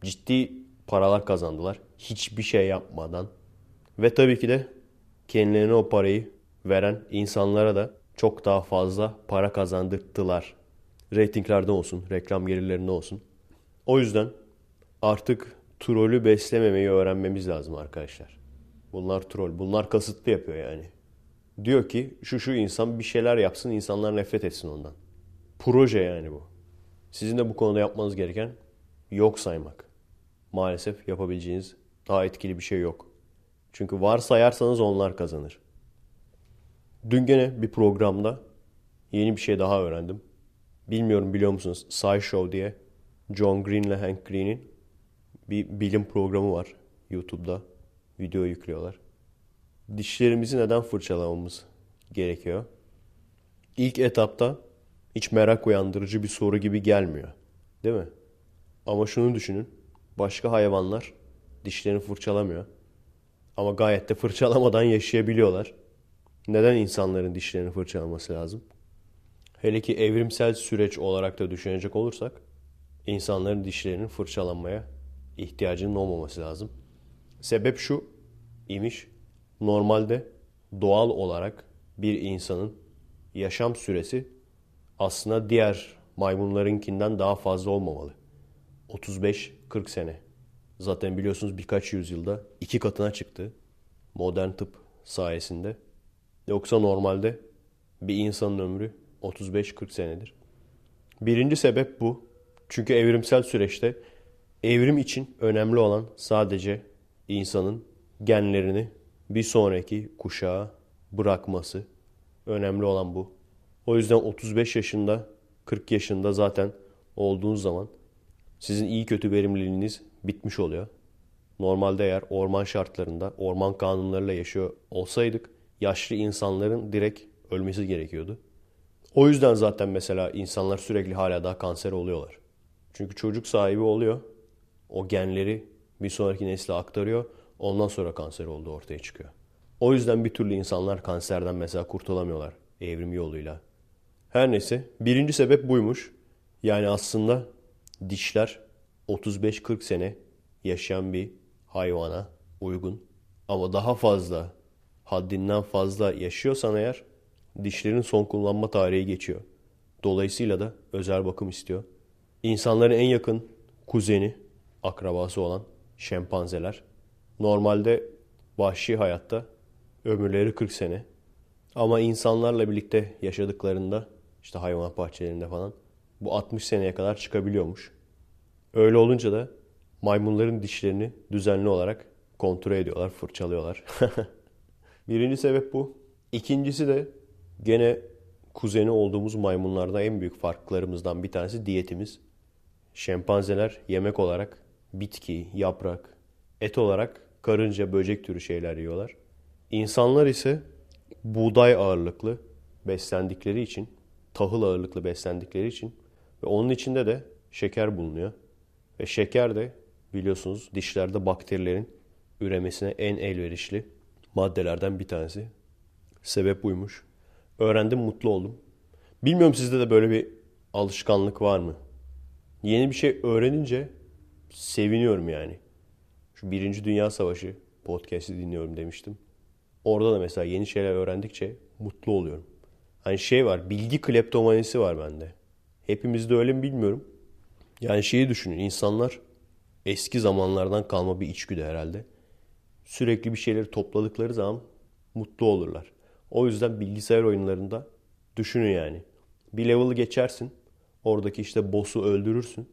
ciddi 0.04 0.52
paralar 0.88 1.26
kazandılar. 1.26 1.80
Hiçbir 1.98 2.44
şey 2.44 2.68
yapmadan. 2.68 3.28
Ve 4.00 4.14
tabii 4.14 4.40
ki 4.40 4.50
de 4.50 4.68
kendilerine 5.28 5.74
o 5.74 5.90
parayı 5.90 6.33
veren 6.66 7.06
insanlara 7.12 7.76
da 7.76 7.94
çok 8.16 8.46
daha 8.46 8.62
fazla 8.62 9.18
para 9.28 9.54
kazandırttılar. 9.54 10.54
Ratinglerden 11.16 11.72
olsun, 11.72 12.06
reklam 12.12 12.48
gelirlerinde 12.48 12.92
olsun. 12.92 13.22
O 13.86 14.00
yüzden 14.00 14.28
artık 15.02 15.56
trolü 15.80 16.26
beslememeyi 16.26 16.90
öğrenmemiz 16.90 17.48
lazım 17.48 17.76
arkadaşlar. 17.76 18.40
Bunlar 18.94 19.22
troll, 19.22 19.60
bunlar 19.60 19.90
kasıtlı 19.90 20.32
yapıyor 20.32 20.58
yani. 20.58 20.86
Diyor 21.64 21.90
ki 21.90 22.18
şu 22.24 22.40
şu 22.40 22.54
insan 22.54 23.00
bir 23.00 23.04
şeyler 23.04 23.38
yapsın, 23.38 23.72
insanlar 23.72 24.16
nefret 24.16 24.44
etsin 24.44 24.68
ondan. 24.68 24.94
Proje 25.60 26.00
yani 26.00 26.32
bu. 26.32 26.44
Sizin 27.12 27.38
de 27.38 27.50
bu 27.50 27.56
konuda 27.56 27.80
yapmanız 27.80 28.16
gereken 28.16 28.52
yok 29.12 29.40
saymak. 29.40 29.86
Maalesef 30.52 31.08
yapabileceğiniz 31.08 31.76
daha 32.08 32.26
etkili 32.26 32.58
bir 32.58 32.64
şey 32.64 32.80
yok. 32.80 33.08
Çünkü 33.74 34.02
varsayarsanız 34.02 34.80
onlar 34.80 35.18
kazanır. 35.18 35.60
Dün 37.10 37.26
gene 37.26 37.62
bir 37.62 37.72
programda 37.72 38.40
yeni 39.12 39.36
bir 39.36 39.42
şey 39.42 39.60
daha 39.60 39.82
öğrendim. 39.82 40.22
Bilmiyorum 40.88 41.34
biliyor 41.34 41.52
musunuz? 41.52 41.86
SciShow 41.90 42.52
diye 42.52 42.76
John 43.34 43.64
Green 43.64 43.84
ile 43.84 43.96
Hank 43.96 44.26
Green'in 44.26 44.72
bir 45.50 45.80
bilim 45.80 46.06
programı 46.06 46.54
var 46.54 46.76
YouTube'da. 47.10 47.62
Video 48.20 48.44
yüklüyorlar. 48.44 49.00
Dişlerimizi 49.98 50.58
neden 50.58 50.82
fırçalamamız 50.82 51.66
gerekiyor? 52.12 52.66
ilk 53.78 54.00
etapta 54.00 54.58
hiç 55.16 55.32
merak 55.32 55.68
uyandırıcı 55.68 56.24
bir 56.24 56.28
soru 56.28 56.58
gibi 56.58 56.82
gelmiyor. 56.82 57.34
Değil 57.84 57.96
mi? 57.96 58.08
Ama 58.86 59.06
şunu 59.06 59.36
düşünün. 59.36 59.70
Başka 60.18 60.52
hayvanlar 60.52 61.14
dişlerini 61.66 62.00
fırçalamıyor. 62.00 62.66
Ama 63.58 63.72
gayet 63.72 64.10
de 64.10 64.16
fırçalamadan 64.16 64.84
yaşayabiliyorlar. 64.84 65.74
Neden 66.48 66.76
insanların 66.76 67.36
dişlerini 67.36 67.72
fırçalaması 67.72 68.34
lazım? 68.34 68.64
Hele 69.58 69.82
ki 69.82 69.94
evrimsel 69.94 70.54
süreç 70.54 71.00
olarak 71.00 71.40
da 71.40 71.52
düşünecek 71.52 71.96
olursak 71.96 72.42
insanların 73.08 73.64
dişlerinin 73.64 74.08
fırçalanmaya 74.08 74.84
ihtiyacının 75.38 75.96
olmaması 75.96 76.42
lazım. 76.42 76.72
Sebep 77.42 77.78
şu 77.78 78.06
imiş. 78.70 79.08
Normalde 79.62 80.28
doğal 80.82 81.10
olarak 81.10 81.66
bir 81.98 82.22
insanın 82.22 82.76
yaşam 83.34 83.76
süresi 83.76 84.28
aslında 85.00 85.50
diğer 85.50 85.88
maymunlarınkinden 86.18 87.20
daha 87.20 87.36
fazla 87.36 87.72
olmamalı. 87.72 88.14
35-40 88.90 89.90
sene. 89.90 90.20
Zaten 90.80 91.18
biliyorsunuz 91.18 91.58
birkaç 91.58 91.94
yüzyılda 91.94 92.44
iki 92.62 92.80
katına 92.80 93.14
çıktı. 93.14 93.54
Modern 94.16 94.52
tıp 94.52 94.76
sayesinde. 95.04 95.78
Yoksa 96.48 96.80
normalde 96.80 97.40
bir 98.02 98.16
insanın 98.16 98.60
ömrü 98.60 98.92
35-40 99.22 99.92
senedir. 99.92 100.34
Birinci 101.22 101.56
sebep 101.56 102.00
bu. 102.00 102.26
Çünkü 102.70 102.94
evrimsel 102.94 103.44
süreçte 103.44 103.96
evrim 104.64 104.98
için 104.98 105.36
önemli 105.42 105.80
olan 105.80 106.06
sadece 106.16 106.82
insanın 107.28 107.86
genlerini 108.24 108.90
bir 109.30 109.44
sonraki 109.44 110.12
kuşağa 110.18 110.72
bırakması. 111.12 111.84
Önemli 112.46 112.86
olan 112.86 113.16
bu. 113.16 113.32
O 113.86 113.98
yüzden 113.98 114.16
35 114.16 114.76
yaşında, 114.76 115.28
40 115.66 115.92
yaşında 115.92 116.34
zaten 116.34 116.72
olduğunuz 117.16 117.62
zaman 117.62 117.88
sizin 118.60 118.88
iyi 118.88 119.06
kötü 119.06 119.32
verimliliğiniz 119.32 120.02
bitmiş 120.24 120.60
oluyor. 120.60 120.88
Normalde 121.60 122.06
eğer 122.06 122.24
orman 122.30 122.64
şartlarında, 122.64 123.34
orman 123.38 123.78
kanunlarıyla 123.78 124.34
yaşıyor 124.34 124.74
olsaydık 124.92 125.50
yaşlı 125.82 126.16
insanların 126.16 126.94
direkt 126.94 127.22
ölmesi 127.52 127.88
gerekiyordu. 127.88 128.40
O 129.16 129.28
yüzden 129.28 129.54
zaten 129.54 129.90
mesela 129.90 130.30
insanlar 130.30 130.78
sürekli 130.78 131.14
hala 131.14 131.44
daha 131.44 131.58
kanser 131.58 131.92
oluyorlar. 131.92 132.38
Çünkü 132.94 133.16
çocuk 133.16 133.48
sahibi 133.48 133.82
oluyor. 133.82 134.22
O 134.90 135.08
genleri 135.08 135.68
bir 136.02 136.10
sonraki 136.10 136.46
nesle 136.46 136.74
aktarıyor. 136.74 137.26
Ondan 137.60 137.88
sonra 137.88 138.14
kanser 138.14 138.46
olduğu 138.46 138.72
ortaya 138.72 139.00
çıkıyor. 139.00 139.30
O 139.80 139.94
yüzden 139.94 140.26
bir 140.26 140.34
türlü 140.34 140.54
insanlar 140.54 141.04
kanserden 141.04 141.56
mesela 141.56 141.88
kurtulamıyorlar 141.88 142.54
evrim 142.82 143.14
yoluyla. 143.14 143.62
Her 144.30 144.52
neyse 144.52 144.90
birinci 145.00 145.34
sebep 145.34 145.70
buymuş. 145.70 146.14
Yani 146.64 146.88
aslında 146.88 147.46
dişler 148.10 148.60
35-40 149.10 149.82
sene 149.82 150.16
yaşayan 150.64 151.14
bir 151.14 151.32
hayvana 151.68 152.30
uygun. 152.62 153.06
Ama 153.48 153.74
daha 153.74 153.96
fazla, 153.96 154.54
haddinden 155.14 155.62
fazla 155.62 156.14
yaşıyorsan 156.14 156.76
eğer 156.76 157.04
dişlerin 157.64 158.02
son 158.02 158.26
kullanma 158.26 158.70
tarihi 158.70 159.06
geçiyor. 159.06 159.42
Dolayısıyla 160.04 160.60
da 160.60 160.74
özel 160.94 161.26
bakım 161.26 161.50
istiyor. 161.50 161.84
İnsanların 162.44 162.94
en 162.94 163.06
yakın 163.06 163.48
kuzeni, 163.88 164.36
akrabası 164.84 165.42
olan 165.42 165.64
şempanzeler 165.98 166.84
normalde 167.40 168.04
vahşi 168.58 168.96
hayatta 168.96 169.46
ömürleri 170.06 170.56
40 170.56 170.72
sene. 170.72 171.06
Ama 171.76 172.00
insanlarla 172.00 172.70
birlikte 172.70 173.18
yaşadıklarında 173.22 174.08
işte 174.44 174.60
hayvanat 174.60 174.98
bahçelerinde 174.98 175.48
falan 175.48 175.74
bu 176.22 176.34
60 176.34 176.66
seneye 176.66 176.94
kadar 176.94 177.18
çıkabiliyormuş. 177.18 177.92
Öyle 178.74 178.98
olunca 178.98 179.32
da 179.32 179.50
maymunların 180.02 180.64
dişlerini 180.64 181.12
düzenli 181.32 181.70
olarak 181.70 182.06
kontrol 182.40 182.72
ediyorlar, 182.72 183.10
fırçalıyorlar. 183.10 183.84
Birinci 185.08 185.38
sebep 185.38 185.74
bu. 185.74 185.98
İkincisi 186.32 186.88
de 186.88 187.08
gene 187.64 188.00
kuzeni 188.54 188.92
olduğumuz 188.92 189.36
maymunlarda 189.36 190.02
en 190.02 190.20
büyük 190.20 190.40
farklarımızdan 190.40 191.24
bir 191.24 191.32
tanesi 191.32 191.66
diyetimiz. 191.66 192.20
Şempanzeler 192.94 193.78
yemek 193.88 194.20
olarak 194.20 194.58
bitki, 194.94 195.48
yaprak, 195.54 196.18
et 196.62 196.78
olarak 196.78 197.22
karınca, 197.42 197.94
böcek 197.94 198.24
türü 198.24 198.42
şeyler 198.42 198.78
yiyorlar. 198.78 199.16
İnsanlar 199.72 200.28
ise 200.28 200.62
buğday 201.24 201.74
ağırlıklı 201.76 202.38
beslendikleri 202.88 203.62
için, 203.62 203.90
tahıl 204.34 204.62
ağırlıklı 204.62 205.04
beslendikleri 205.04 205.68
için 205.68 205.96
ve 206.44 206.48
onun 206.48 206.70
içinde 206.70 207.06
de 207.06 207.24
şeker 207.52 207.98
bulunuyor. 207.98 208.34
Ve 209.00 209.06
şeker 209.06 209.56
de 209.56 209.72
biliyorsunuz 210.14 210.70
dişlerde 210.76 211.26
bakterilerin 211.26 211.90
üremesine 212.42 212.90
en 212.90 213.18
elverişli 213.18 213.86
maddelerden 214.36 215.00
bir 215.00 215.08
tanesi. 215.08 215.48
Sebep 216.24 216.64
buymuş. 216.64 217.06
Öğrendim, 217.60 218.00
mutlu 218.00 218.30
oldum. 218.30 218.58
Bilmiyorum 219.24 219.54
sizde 219.54 219.80
de 219.80 219.90
böyle 219.90 220.10
bir 220.10 220.28
alışkanlık 220.74 221.42
var 221.42 221.60
mı? 221.60 221.76
Yeni 222.64 222.90
bir 222.90 222.96
şey 222.96 223.20
öğrenince 223.24 223.90
seviniyorum 224.50 225.30
yani. 225.30 225.60
Şu 226.36 226.52
Birinci 226.52 226.84
Dünya 226.84 227.10
Savaşı 227.10 227.56
podcast'i 227.84 228.38
dinliyorum 228.38 228.78
demiştim. 228.78 229.18
Orada 229.86 230.14
da 230.14 230.20
mesela 230.20 230.46
yeni 230.46 230.68
şeyler 230.68 230.92
öğrendikçe 230.92 231.56
mutlu 231.80 232.12
oluyorum. 232.12 232.46
Hani 233.02 233.20
şey 233.20 233.46
var, 233.46 233.70
bilgi 233.70 234.02
kleptomanisi 234.02 234.80
var 234.80 235.00
bende. 235.00 235.34
Hepimizde 235.88 236.36
öyle 236.36 236.54
mi 236.54 236.64
bilmiyorum. 236.64 237.04
Yani 237.82 238.04
şeyi 238.04 238.30
düşünün, 238.30 238.60
insanlar 238.60 239.20
eski 239.86 240.20
zamanlardan 240.20 240.88
kalma 240.88 241.20
bir 241.20 241.28
içgüdü 241.28 241.64
herhalde. 241.64 242.06
Sürekli 242.86 243.34
bir 243.34 243.38
şeyleri 243.38 243.72
topladıkları 243.72 244.34
zaman 244.34 244.62
mutlu 245.16 245.46
olurlar. 245.46 245.92
O 246.32 246.48
yüzden 246.48 246.80
bilgisayar 246.80 247.24
oyunlarında 247.24 247.88
düşünün 248.38 248.72
yani. 248.72 249.02
Bir 249.54 249.68
level'ı 249.68 249.94
geçersin. 249.94 250.52
Oradaki 251.04 251.42
işte 251.42 251.74
boss'u 251.74 252.04
öldürürsün. 252.04 252.70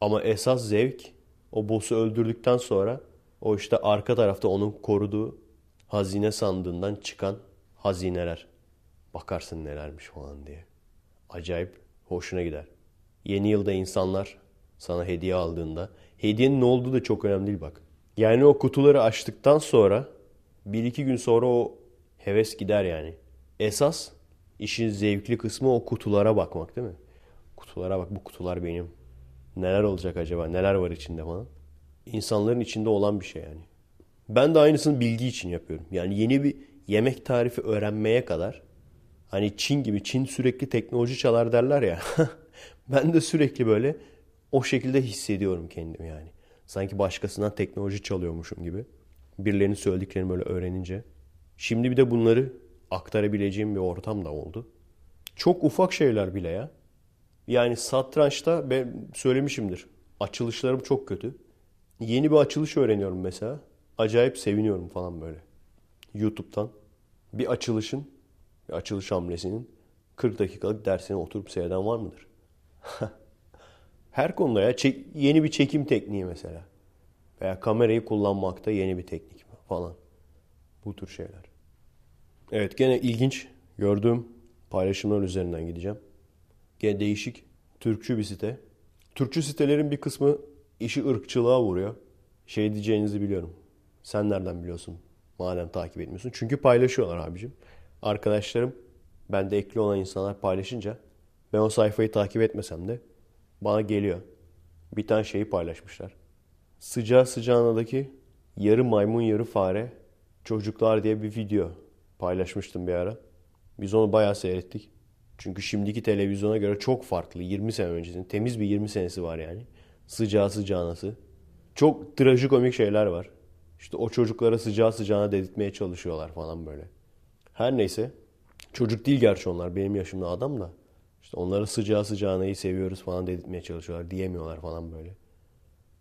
Ama 0.00 0.22
esas 0.22 0.68
zevk 0.68 1.12
o 1.52 1.68
boss'u 1.68 1.96
öldürdükten 1.96 2.56
sonra 2.56 3.00
o 3.40 3.56
işte 3.56 3.76
arka 3.76 4.14
tarafta 4.14 4.48
onun 4.48 4.70
koruduğu 4.82 5.38
hazine 5.86 6.32
sandığından 6.32 6.94
çıkan 6.94 7.36
hazineler. 7.76 8.46
Bakarsın 9.14 9.64
nelermiş 9.64 10.04
falan 10.04 10.46
diye. 10.46 10.64
Acayip 11.30 11.80
hoşuna 12.04 12.42
gider. 12.42 12.66
Yeni 13.24 13.48
yılda 13.48 13.72
insanlar 13.72 14.38
sana 14.78 15.04
hediye 15.04 15.34
aldığında 15.34 15.90
hediyenin 16.16 16.60
ne 16.60 16.64
olduğu 16.64 16.92
da 16.92 17.02
çok 17.02 17.24
önemli 17.24 17.46
değil 17.46 17.60
bak. 17.60 17.83
Yani 18.16 18.44
o 18.44 18.58
kutuları 18.58 19.02
açtıktan 19.02 19.58
sonra 19.58 20.08
bir 20.66 20.84
iki 20.84 21.04
gün 21.04 21.16
sonra 21.16 21.46
o 21.46 21.74
heves 22.18 22.56
gider 22.56 22.84
yani. 22.84 23.14
Esas 23.60 24.10
işin 24.58 24.88
zevkli 24.88 25.38
kısmı 25.38 25.74
o 25.74 25.84
kutulara 25.84 26.36
bakmak 26.36 26.76
değil 26.76 26.86
mi? 26.86 26.94
Kutulara 27.56 27.98
bak 27.98 28.10
bu 28.10 28.24
kutular 28.24 28.64
benim. 28.64 28.90
Neler 29.56 29.82
olacak 29.82 30.16
acaba? 30.16 30.46
Neler 30.46 30.74
var 30.74 30.90
içinde 30.90 31.24
falan. 31.24 31.46
İnsanların 32.06 32.60
içinde 32.60 32.88
olan 32.88 33.20
bir 33.20 33.24
şey 33.24 33.42
yani. 33.42 33.60
Ben 34.28 34.54
de 34.54 34.58
aynısını 34.58 35.00
bilgi 35.00 35.26
için 35.26 35.48
yapıyorum. 35.48 35.86
Yani 35.90 36.18
yeni 36.18 36.44
bir 36.44 36.56
yemek 36.88 37.26
tarifi 37.26 37.60
öğrenmeye 37.60 38.24
kadar 38.24 38.62
hani 39.28 39.56
Çin 39.56 39.82
gibi 39.82 40.02
Çin 40.02 40.24
sürekli 40.24 40.68
teknoloji 40.68 41.18
çalar 41.18 41.52
derler 41.52 41.82
ya. 41.82 41.98
ben 42.88 43.12
de 43.12 43.20
sürekli 43.20 43.66
böyle 43.66 43.96
o 44.52 44.62
şekilde 44.62 45.02
hissediyorum 45.02 45.68
kendimi 45.68 46.08
yani. 46.08 46.28
Sanki 46.66 46.98
başkasından 46.98 47.54
teknoloji 47.54 48.02
çalıyormuşum 48.02 48.64
gibi. 48.64 48.84
Birilerinin 49.38 49.74
söylediklerini 49.74 50.30
böyle 50.30 50.42
öğrenince. 50.42 51.04
Şimdi 51.56 51.90
bir 51.90 51.96
de 51.96 52.10
bunları 52.10 52.52
aktarabileceğim 52.90 53.74
bir 53.74 53.80
ortam 53.80 54.24
da 54.24 54.32
oldu. 54.32 54.68
Çok 55.36 55.64
ufak 55.64 55.92
şeyler 55.92 56.34
bile 56.34 56.48
ya. 56.48 56.70
Yani 57.46 57.76
satrançta 57.76 58.70
ben 58.70 59.08
söylemişimdir. 59.14 59.86
Açılışlarım 60.20 60.80
çok 60.80 61.08
kötü. 61.08 61.34
Yeni 62.00 62.30
bir 62.30 62.36
açılış 62.36 62.76
öğreniyorum 62.76 63.20
mesela. 63.20 63.60
Acayip 63.98 64.38
seviniyorum 64.38 64.88
falan 64.88 65.20
böyle. 65.20 65.38
YouTube'dan 66.14 66.70
bir 67.32 67.46
açılışın, 67.46 68.08
bir 68.68 68.74
açılış 68.74 69.10
hamlesinin 69.10 69.70
40 70.16 70.38
dakikalık 70.38 70.84
dersine 70.84 71.16
oturup 71.16 71.50
seyreden 71.50 71.86
var 71.86 71.98
mıdır? 71.98 72.26
Her 74.14 74.34
konuda 74.34 74.60
ya 74.60 74.76
çek, 74.76 75.06
yeni 75.14 75.44
bir 75.44 75.50
çekim 75.50 75.84
tekniği 75.84 76.24
mesela. 76.24 76.64
Veya 77.40 77.60
kamerayı 77.60 78.04
kullanmakta 78.04 78.70
yeni 78.70 78.98
bir 78.98 79.06
teknik 79.06 79.44
falan. 79.68 79.94
Bu 80.84 80.96
tür 80.96 81.06
şeyler. 81.06 81.44
Evet 82.52 82.78
gene 82.78 83.00
ilginç 83.00 83.48
gördüğüm 83.78 84.28
paylaşımlar 84.70 85.22
üzerinden 85.22 85.66
gideceğim. 85.66 85.98
Gene 86.78 87.00
değişik 87.00 87.44
Türkçü 87.80 88.18
bir 88.18 88.22
site. 88.22 88.60
Türkçü 89.14 89.42
sitelerin 89.42 89.90
bir 89.90 89.96
kısmı 89.96 90.38
işi 90.80 91.06
ırkçılığa 91.06 91.62
vuruyor. 91.62 91.94
Şey 92.46 92.72
diyeceğinizi 92.72 93.20
biliyorum. 93.20 93.52
Sen 94.02 94.30
nereden 94.30 94.62
biliyorsun? 94.62 94.98
Madem 95.38 95.68
takip 95.68 96.00
etmiyorsun. 96.00 96.30
Çünkü 96.34 96.56
paylaşıyorlar 96.56 97.16
abicim. 97.16 97.52
Arkadaşlarım 98.02 98.76
Ben 99.32 99.50
de 99.50 99.58
ekli 99.58 99.80
olan 99.80 99.98
insanlar 99.98 100.40
paylaşınca 100.40 100.98
ben 101.52 101.58
o 101.58 101.68
sayfayı 101.68 102.12
takip 102.12 102.42
etmesem 102.42 102.88
de 102.88 103.00
bana 103.60 103.80
geliyor. 103.80 104.20
Bir 104.96 105.06
tane 105.06 105.24
şeyi 105.24 105.50
paylaşmışlar. 105.50 106.14
Sıcağı 106.78 107.26
sıcağınadaki 107.26 108.10
yarı 108.56 108.84
maymun 108.84 109.22
yarı 109.22 109.44
fare 109.44 109.92
çocuklar 110.44 111.04
diye 111.04 111.22
bir 111.22 111.36
video 111.36 111.70
paylaşmıştım 112.18 112.86
bir 112.86 112.92
ara. 112.92 113.16
Biz 113.80 113.94
onu 113.94 114.12
bayağı 114.12 114.34
seyrettik. 114.34 114.90
Çünkü 115.38 115.62
şimdiki 115.62 116.02
televizyona 116.02 116.56
göre 116.56 116.78
çok 116.78 117.04
farklı. 117.04 117.42
20 117.42 117.72
sene 117.72 117.88
öncesinin 117.88 118.24
temiz 118.24 118.60
bir 118.60 118.64
20 118.66 118.88
senesi 118.88 119.22
var 119.22 119.38
yani. 119.38 119.62
Sıcağı 120.06 120.50
sıcağınası. 120.50 121.14
Çok 121.74 122.16
trajikomik 122.16 122.74
şeyler 122.74 123.06
var. 123.06 123.30
İşte 123.78 123.96
o 123.96 124.08
çocuklara 124.08 124.58
sıcağı 124.58 124.92
sıcağına 124.92 125.32
dedirtmeye 125.32 125.72
çalışıyorlar 125.72 126.32
falan 126.32 126.66
böyle. 126.66 126.88
Her 127.52 127.76
neyse. 127.76 128.10
Çocuk 128.72 129.06
değil 129.06 129.20
gerçi 129.20 129.48
onlar. 129.48 129.76
Benim 129.76 129.94
yaşımda 129.94 130.28
adam 130.28 130.60
da. 130.60 130.70
İşte 131.34 131.42
onlara 131.42 131.66
sıcağı 131.66 132.04
sıcağınayı 132.04 132.56
seviyoruz 132.56 133.02
falan 133.02 133.26
dedirtmeye 133.26 133.62
çalışıyorlar. 133.62 134.10
Diyemiyorlar 134.10 134.60
falan 134.60 134.92
böyle. 134.92 135.14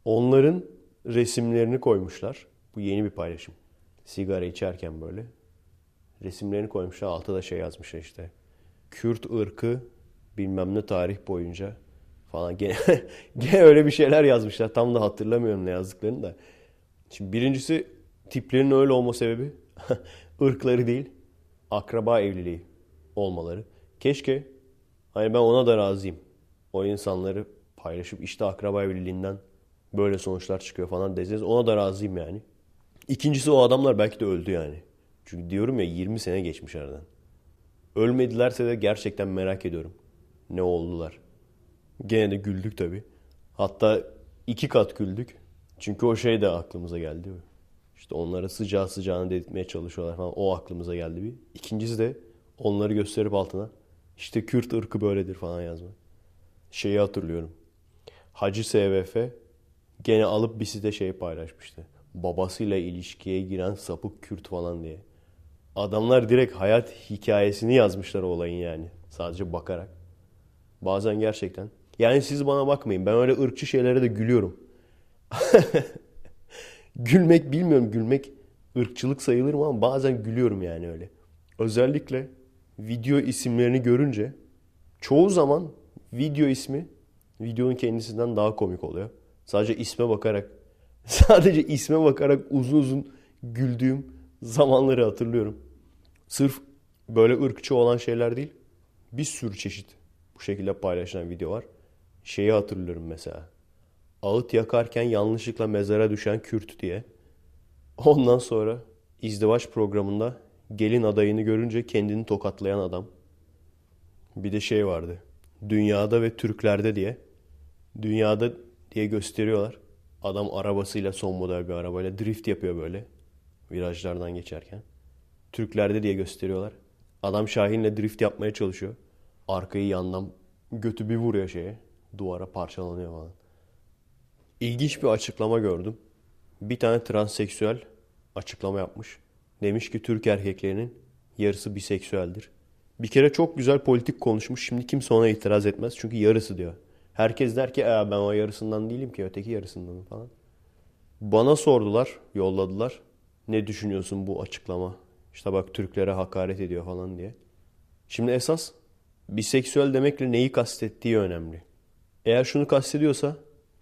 Onların 0.06 0.66
resimlerini 1.06 1.80
koymuşlar. 1.80 2.48
Bu 2.76 2.80
yeni 2.80 3.04
bir 3.04 3.10
paylaşım. 3.10 3.54
Sigara 4.06 4.46
içerken 4.46 5.02
böyle. 5.02 5.26
Resimlerini 6.24 6.70
koymuşlar. 6.70 7.08
Altta 7.08 7.34
da 7.34 7.42
şey 7.42 7.60
yazmışlar 7.60 8.00
işte. 8.00 8.32
Kürt 8.92 9.32
ırkı 9.32 9.84
bilmem 10.38 10.76
ne 10.76 10.86
tarih 10.86 11.18
boyunca 11.28 11.78
falan. 12.32 12.58
Gene, 12.58 12.76
gene 13.38 13.62
öyle 13.64 13.86
bir 13.86 13.92
şeyler 13.92 14.24
yazmışlar. 14.24 14.74
Tam 14.74 14.96
da 14.96 15.02
hatırlamıyorum 15.02 15.66
ne 15.66 15.70
yazdıklarını 15.70 16.24
da. 16.24 16.36
Şimdi 17.10 17.34
birincisi 17.34 17.88
tiplerinin 18.30 18.72
öyle 18.72 18.92
olma 18.92 19.14
sebebi 19.14 19.54
ırkları 20.42 20.88
değil 20.88 21.10
akraba 21.72 22.22
evliliği 22.22 22.62
olmaları. 23.16 23.64
Keşke 24.00 24.53
hani 25.14 25.34
ben 25.34 25.40
ona 25.40 25.68
da 25.68 25.78
razıyım. 25.78 26.18
O 26.74 26.86
insanları 26.86 27.46
paylaşıp 27.78 28.24
işte 28.24 28.46
akraba 28.46 28.84
evliliğinden 28.84 29.38
böyle 29.94 30.18
sonuçlar 30.18 30.60
çıkıyor 30.60 30.90
falan 30.90 31.18
deseniz 31.18 31.44
ona 31.44 31.68
da 31.68 31.76
razıyım 31.76 32.18
yani. 32.18 32.42
İkincisi 33.08 33.52
o 33.52 33.62
adamlar 33.62 33.98
belki 33.98 34.20
de 34.20 34.26
öldü 34.26 34.52
yani. 34.52 34.84
Çünkü 35.26 35.50
diyorum 35.50 35.80
ya 35.80 35.86
20 35.86 36.20
sene 36.20 36.42
geçmiş 36.42 36.76
aradan. 36.76 37.04
Ölmedilerse 37.96 38.66
de 38.66 38.76
gerçekten 38.76 39.28
merak 39.28 39.66
ediyorum. 39.66 39.94
Ne 40.50 40.62
oldular? 40.62 41.20
Gene 42.06 42.32
de 42.32 42.36
güldük 42.36 42.78
tabii. 42.78 43.04
Hatta 43.54 44.04
iki 44.48 44.68
kat 44.68 44.98
güldük. 44.98 45.38
Çünkü 45.80 46.06
o 46.06 46.16
şey 46.16 46.42
de 46.42 46.50
aklımıza 46.50 47.00
geldi. 47.00 47.30
İşte 47.96 48.16
onlara 48.16 48.50
sıcağı 48.50 48.90
sıcağına 48.90 49.30
dedirtmeye 49.30 49.68
çalışıyorlar 49.68 50.18
falan. 50.18 50.34
O 50.36 50.56
aklımıza 50.56 50.96
geldi 50.96 51.24
bir. 51.24 51.34
İkincisi 51.54 51.98
de 51.98 52.18
onları 52.58 52.94
gösterip 52.94 53.34
altına 53.34 53.70
işte 54.18 54.46
Kürt 54.46 54.74
ırkı 54.74 55.02
böyledir 55.02 55.34
falan 55.34 55.62
yazma. 55.62 55.90
Şeyi 56.72 57.00
hatırlıyorum. 57.00 57.52
Hacı 58.34 58.70
SVF 58.70 59.16
gene 60.04 60.26
alıp 60.26 60.60
bir 60.60 60.66
site 60.66 60.92
şey 60.92 61.14
paylaşmıştı. 61.14 61.86
Babasıyla 62.14 62.78
ilişkiye 62.78 63.42
giren 63.42 63.74
sapık 63.74 64.22
Kürt 64.22 64.48
falan 64.48 64.84
diye. 64.84 64.98
Adamlar 65.76 66.30
direkt 66.30 66.56
hayat 66.56 66.90
hikayesini 67.10 67.74
yazmışlar 67.76 68.24
olayın 68.24 68.58
yani. 68.58 68.86
Sadece 69.10 69.54
bakarak. 69.54 69.90
Bazen 70.82 71.20
gerçekten. 71.20 71.70
Yani 72.00 72.22
siz 72.22 72.48
bana 72.48 72.68
bakmayın. 72.68 73.06
Ben 73.06 73.16
öyle 73.16 73.42
ırkçı 73.42 73.66
şeylere 73.66 74.02
de 74.02 74.08
gülüyorum. 74.08 74.60
Gülmek 76.96 77.52
bilmiyorum 77.52 77.92
gülmek 77.92 78.32
ırkçılık 78.78 79.22
sayılır 79.22 79.54
mı 79.54 79.66
ama 79.66 79.82
bazen 79.82 80.24
gülüyorum 80.24 80.62
yani 80.62 80.90
öyle. 80.90 81.10
Özellikle 81.60 82.28
video 82.80 83.20
isimlerini 83.20 83.82
görünce 83.82 84.34
çoğu 85.02 85.30
zaman 85.30 85.72
video 86.14 86.48
ismi 86.48 86.88
videonun 87.42 87.76
kendisinden 87.76 88.36
daha 88.36 88.56
komik 88.56 88.84
oluyor. 88.84 89.10
Sadece 89.46 89.78
isme 89.78 90.10
bakarak 90.10 90.52
sadece 91.06 91.64
isme 91.64 92.04
bakarak 92.04 92.46
uzun 92.50 92.78
uzun 92.78 93.14
güldüğüm 93.44 94.08
zamanları 94.42 95.04
hatırlıyorum. 95.04 95.58
Sırf 96.28 96.62
böyle 97.10 97.44
ırkçı 97.44 97.76
olan 97.76 97.98
şeyler 97.98 98.36
değil. 98.36 98.54
Bir 99.12 99.24
sürü 99.24 99.58
çeşit 99.58 99.88
bu 100.36 100.40
şekilde 100.40 100.74
paylaşılan 100.74 101.30
video 101.30 101.52
var. 101.52 101.64
Şeyi 102.24 102.52
hatırlıyorum 102.52 103.04
mesela. 103.08 103.50
Ağıt 104.22 104.54
yakarken 104.54 105.04
yanlışlıkla 105.04 105.68
mezara 105.68 106.10
düşen 106.10 106.42
Kürt 106.42 106.80
diye. 106.80 107.04
Ondan 107.98 108.38
sonra 108.38 108.84
izdivaç 109.22 109.70
programında 109.70 110.42
gelin 110.76 111.04
adayını 111.04 111.42
görünce 111.42 111.86
kendini 111.86 112.26
tokatlayan 112.26 112.80
adam. 112.80 113.08
Bir 114.36 114.52
de 114.52 114.60
şey 114.60 114.88
vardı. 114.88 115.24
Dünyada 115.70 116.22
ve 116.22 116.36
Türklerde 116.36 116.96
diye. 116.96 117.18
Dünyada 118.02 118.54
diye 118.92 119.06
gösteriyorlar. 119.06 119.78
Adam 120.24 120.54
arabasıyla 120.54 121.14
son 121.14 121.36
model 121.36 121.68
bir 121.68 121.74
arabayla 121.74 122.18
drift 122.18 122.48
yapıyor 122.48 122.76
böyle. 122.76 123.06
Virajlardan 123.72 124.36
geçerken. 124.36 124.84
Türklerde 125.52 126.04
diye 126.04 126.14
gösteriyorlar. 126.14 126.74
Adam 127.24 127.48
Şahin'le 127.48 127.98
drift 127.98 128.22
yapmaya 128.22 128.54
çalışıyor. 128.54 128.96
Arkayı 129.48 129.88
yandan 129.88 130.30
götü 130.72 131.10
bir 131.10 131.16
vuruyor 131.16 131.48
şeye. 131.48 131.80
Duvara 132.18 132.52
parçalanıyor 132.52 133.12
falan. 133.12 133.32
İlginç 134.60 135.04
bir 135.04 135.08
açıklama 135.08 135.60
gördüm. 135.60 135.98
Bir 136.62 136.80
tane 136.80 137.04
transseksüel 137.04 137.82
açıklama 138.36 138.80
yapmış. 138.80 139.20
Demiş 139.64 139.92
ki 139.92 140.02
Türk 140.02 140.28
erkeklerinin 140.28 140.94
yarısı 141.38 141.76
biseksüeldir. 141.76 142.50
Bir 143.00 143.08
kere 143.08 143.34
çok 143.34 143.58
güzel 143.58 143.80
politik 143.80 144.22
konuşmuş. 144.22 144.66
Şimdi 144.66 144.88
kimse 144.88 145.14
ona 145.14 145.28
itiraz 145.28 145.66
etmez. 145.66 145.94
Çünkü 145.98 146.16
yarısı 146.16 146.58
diyor. 146.58 146.74
Herkes 147.14 147.56
der 147.56 147.74
ki 147.74 147.82
e, 147.82 147.86
ben 147.86 148.18
o 148.18 148.32
yarısından 148.32 148.90
değilim 148.90 149.12
ki 149.12 149.24
öteki 149.24 149.52
yarısından 149.52 150.04
falan. 150.04 150.28
Bana 151.22 151.56
sordular, 151.56 152.20
yolladılar. 152.36 153.00
Ne 153.48 153.68
düşünüyorsun 153.68 154.28
bu 154.28 154.42
açıklama? 154.42 154.96
İşte 155.34 155.54
bak 155.54 155.74
Türklere 155.74 156.12
hakaret 156.12 156.60
ediyor 156.60 156.86
falan 156.86 157.18
diye. 157.18 157.36
Şimdi 158.08 158.32
esas 158.32 158.72
biseksüel 159.30 159.94
demekle 159.94 160.32
neyi 160.32 160.52
kastettiği 160.52 161.18
önemli. 161.18 161.64
Eğer 162.26 162.44
şunu 162.44 162.68
kastediyorsa 162.68 163.36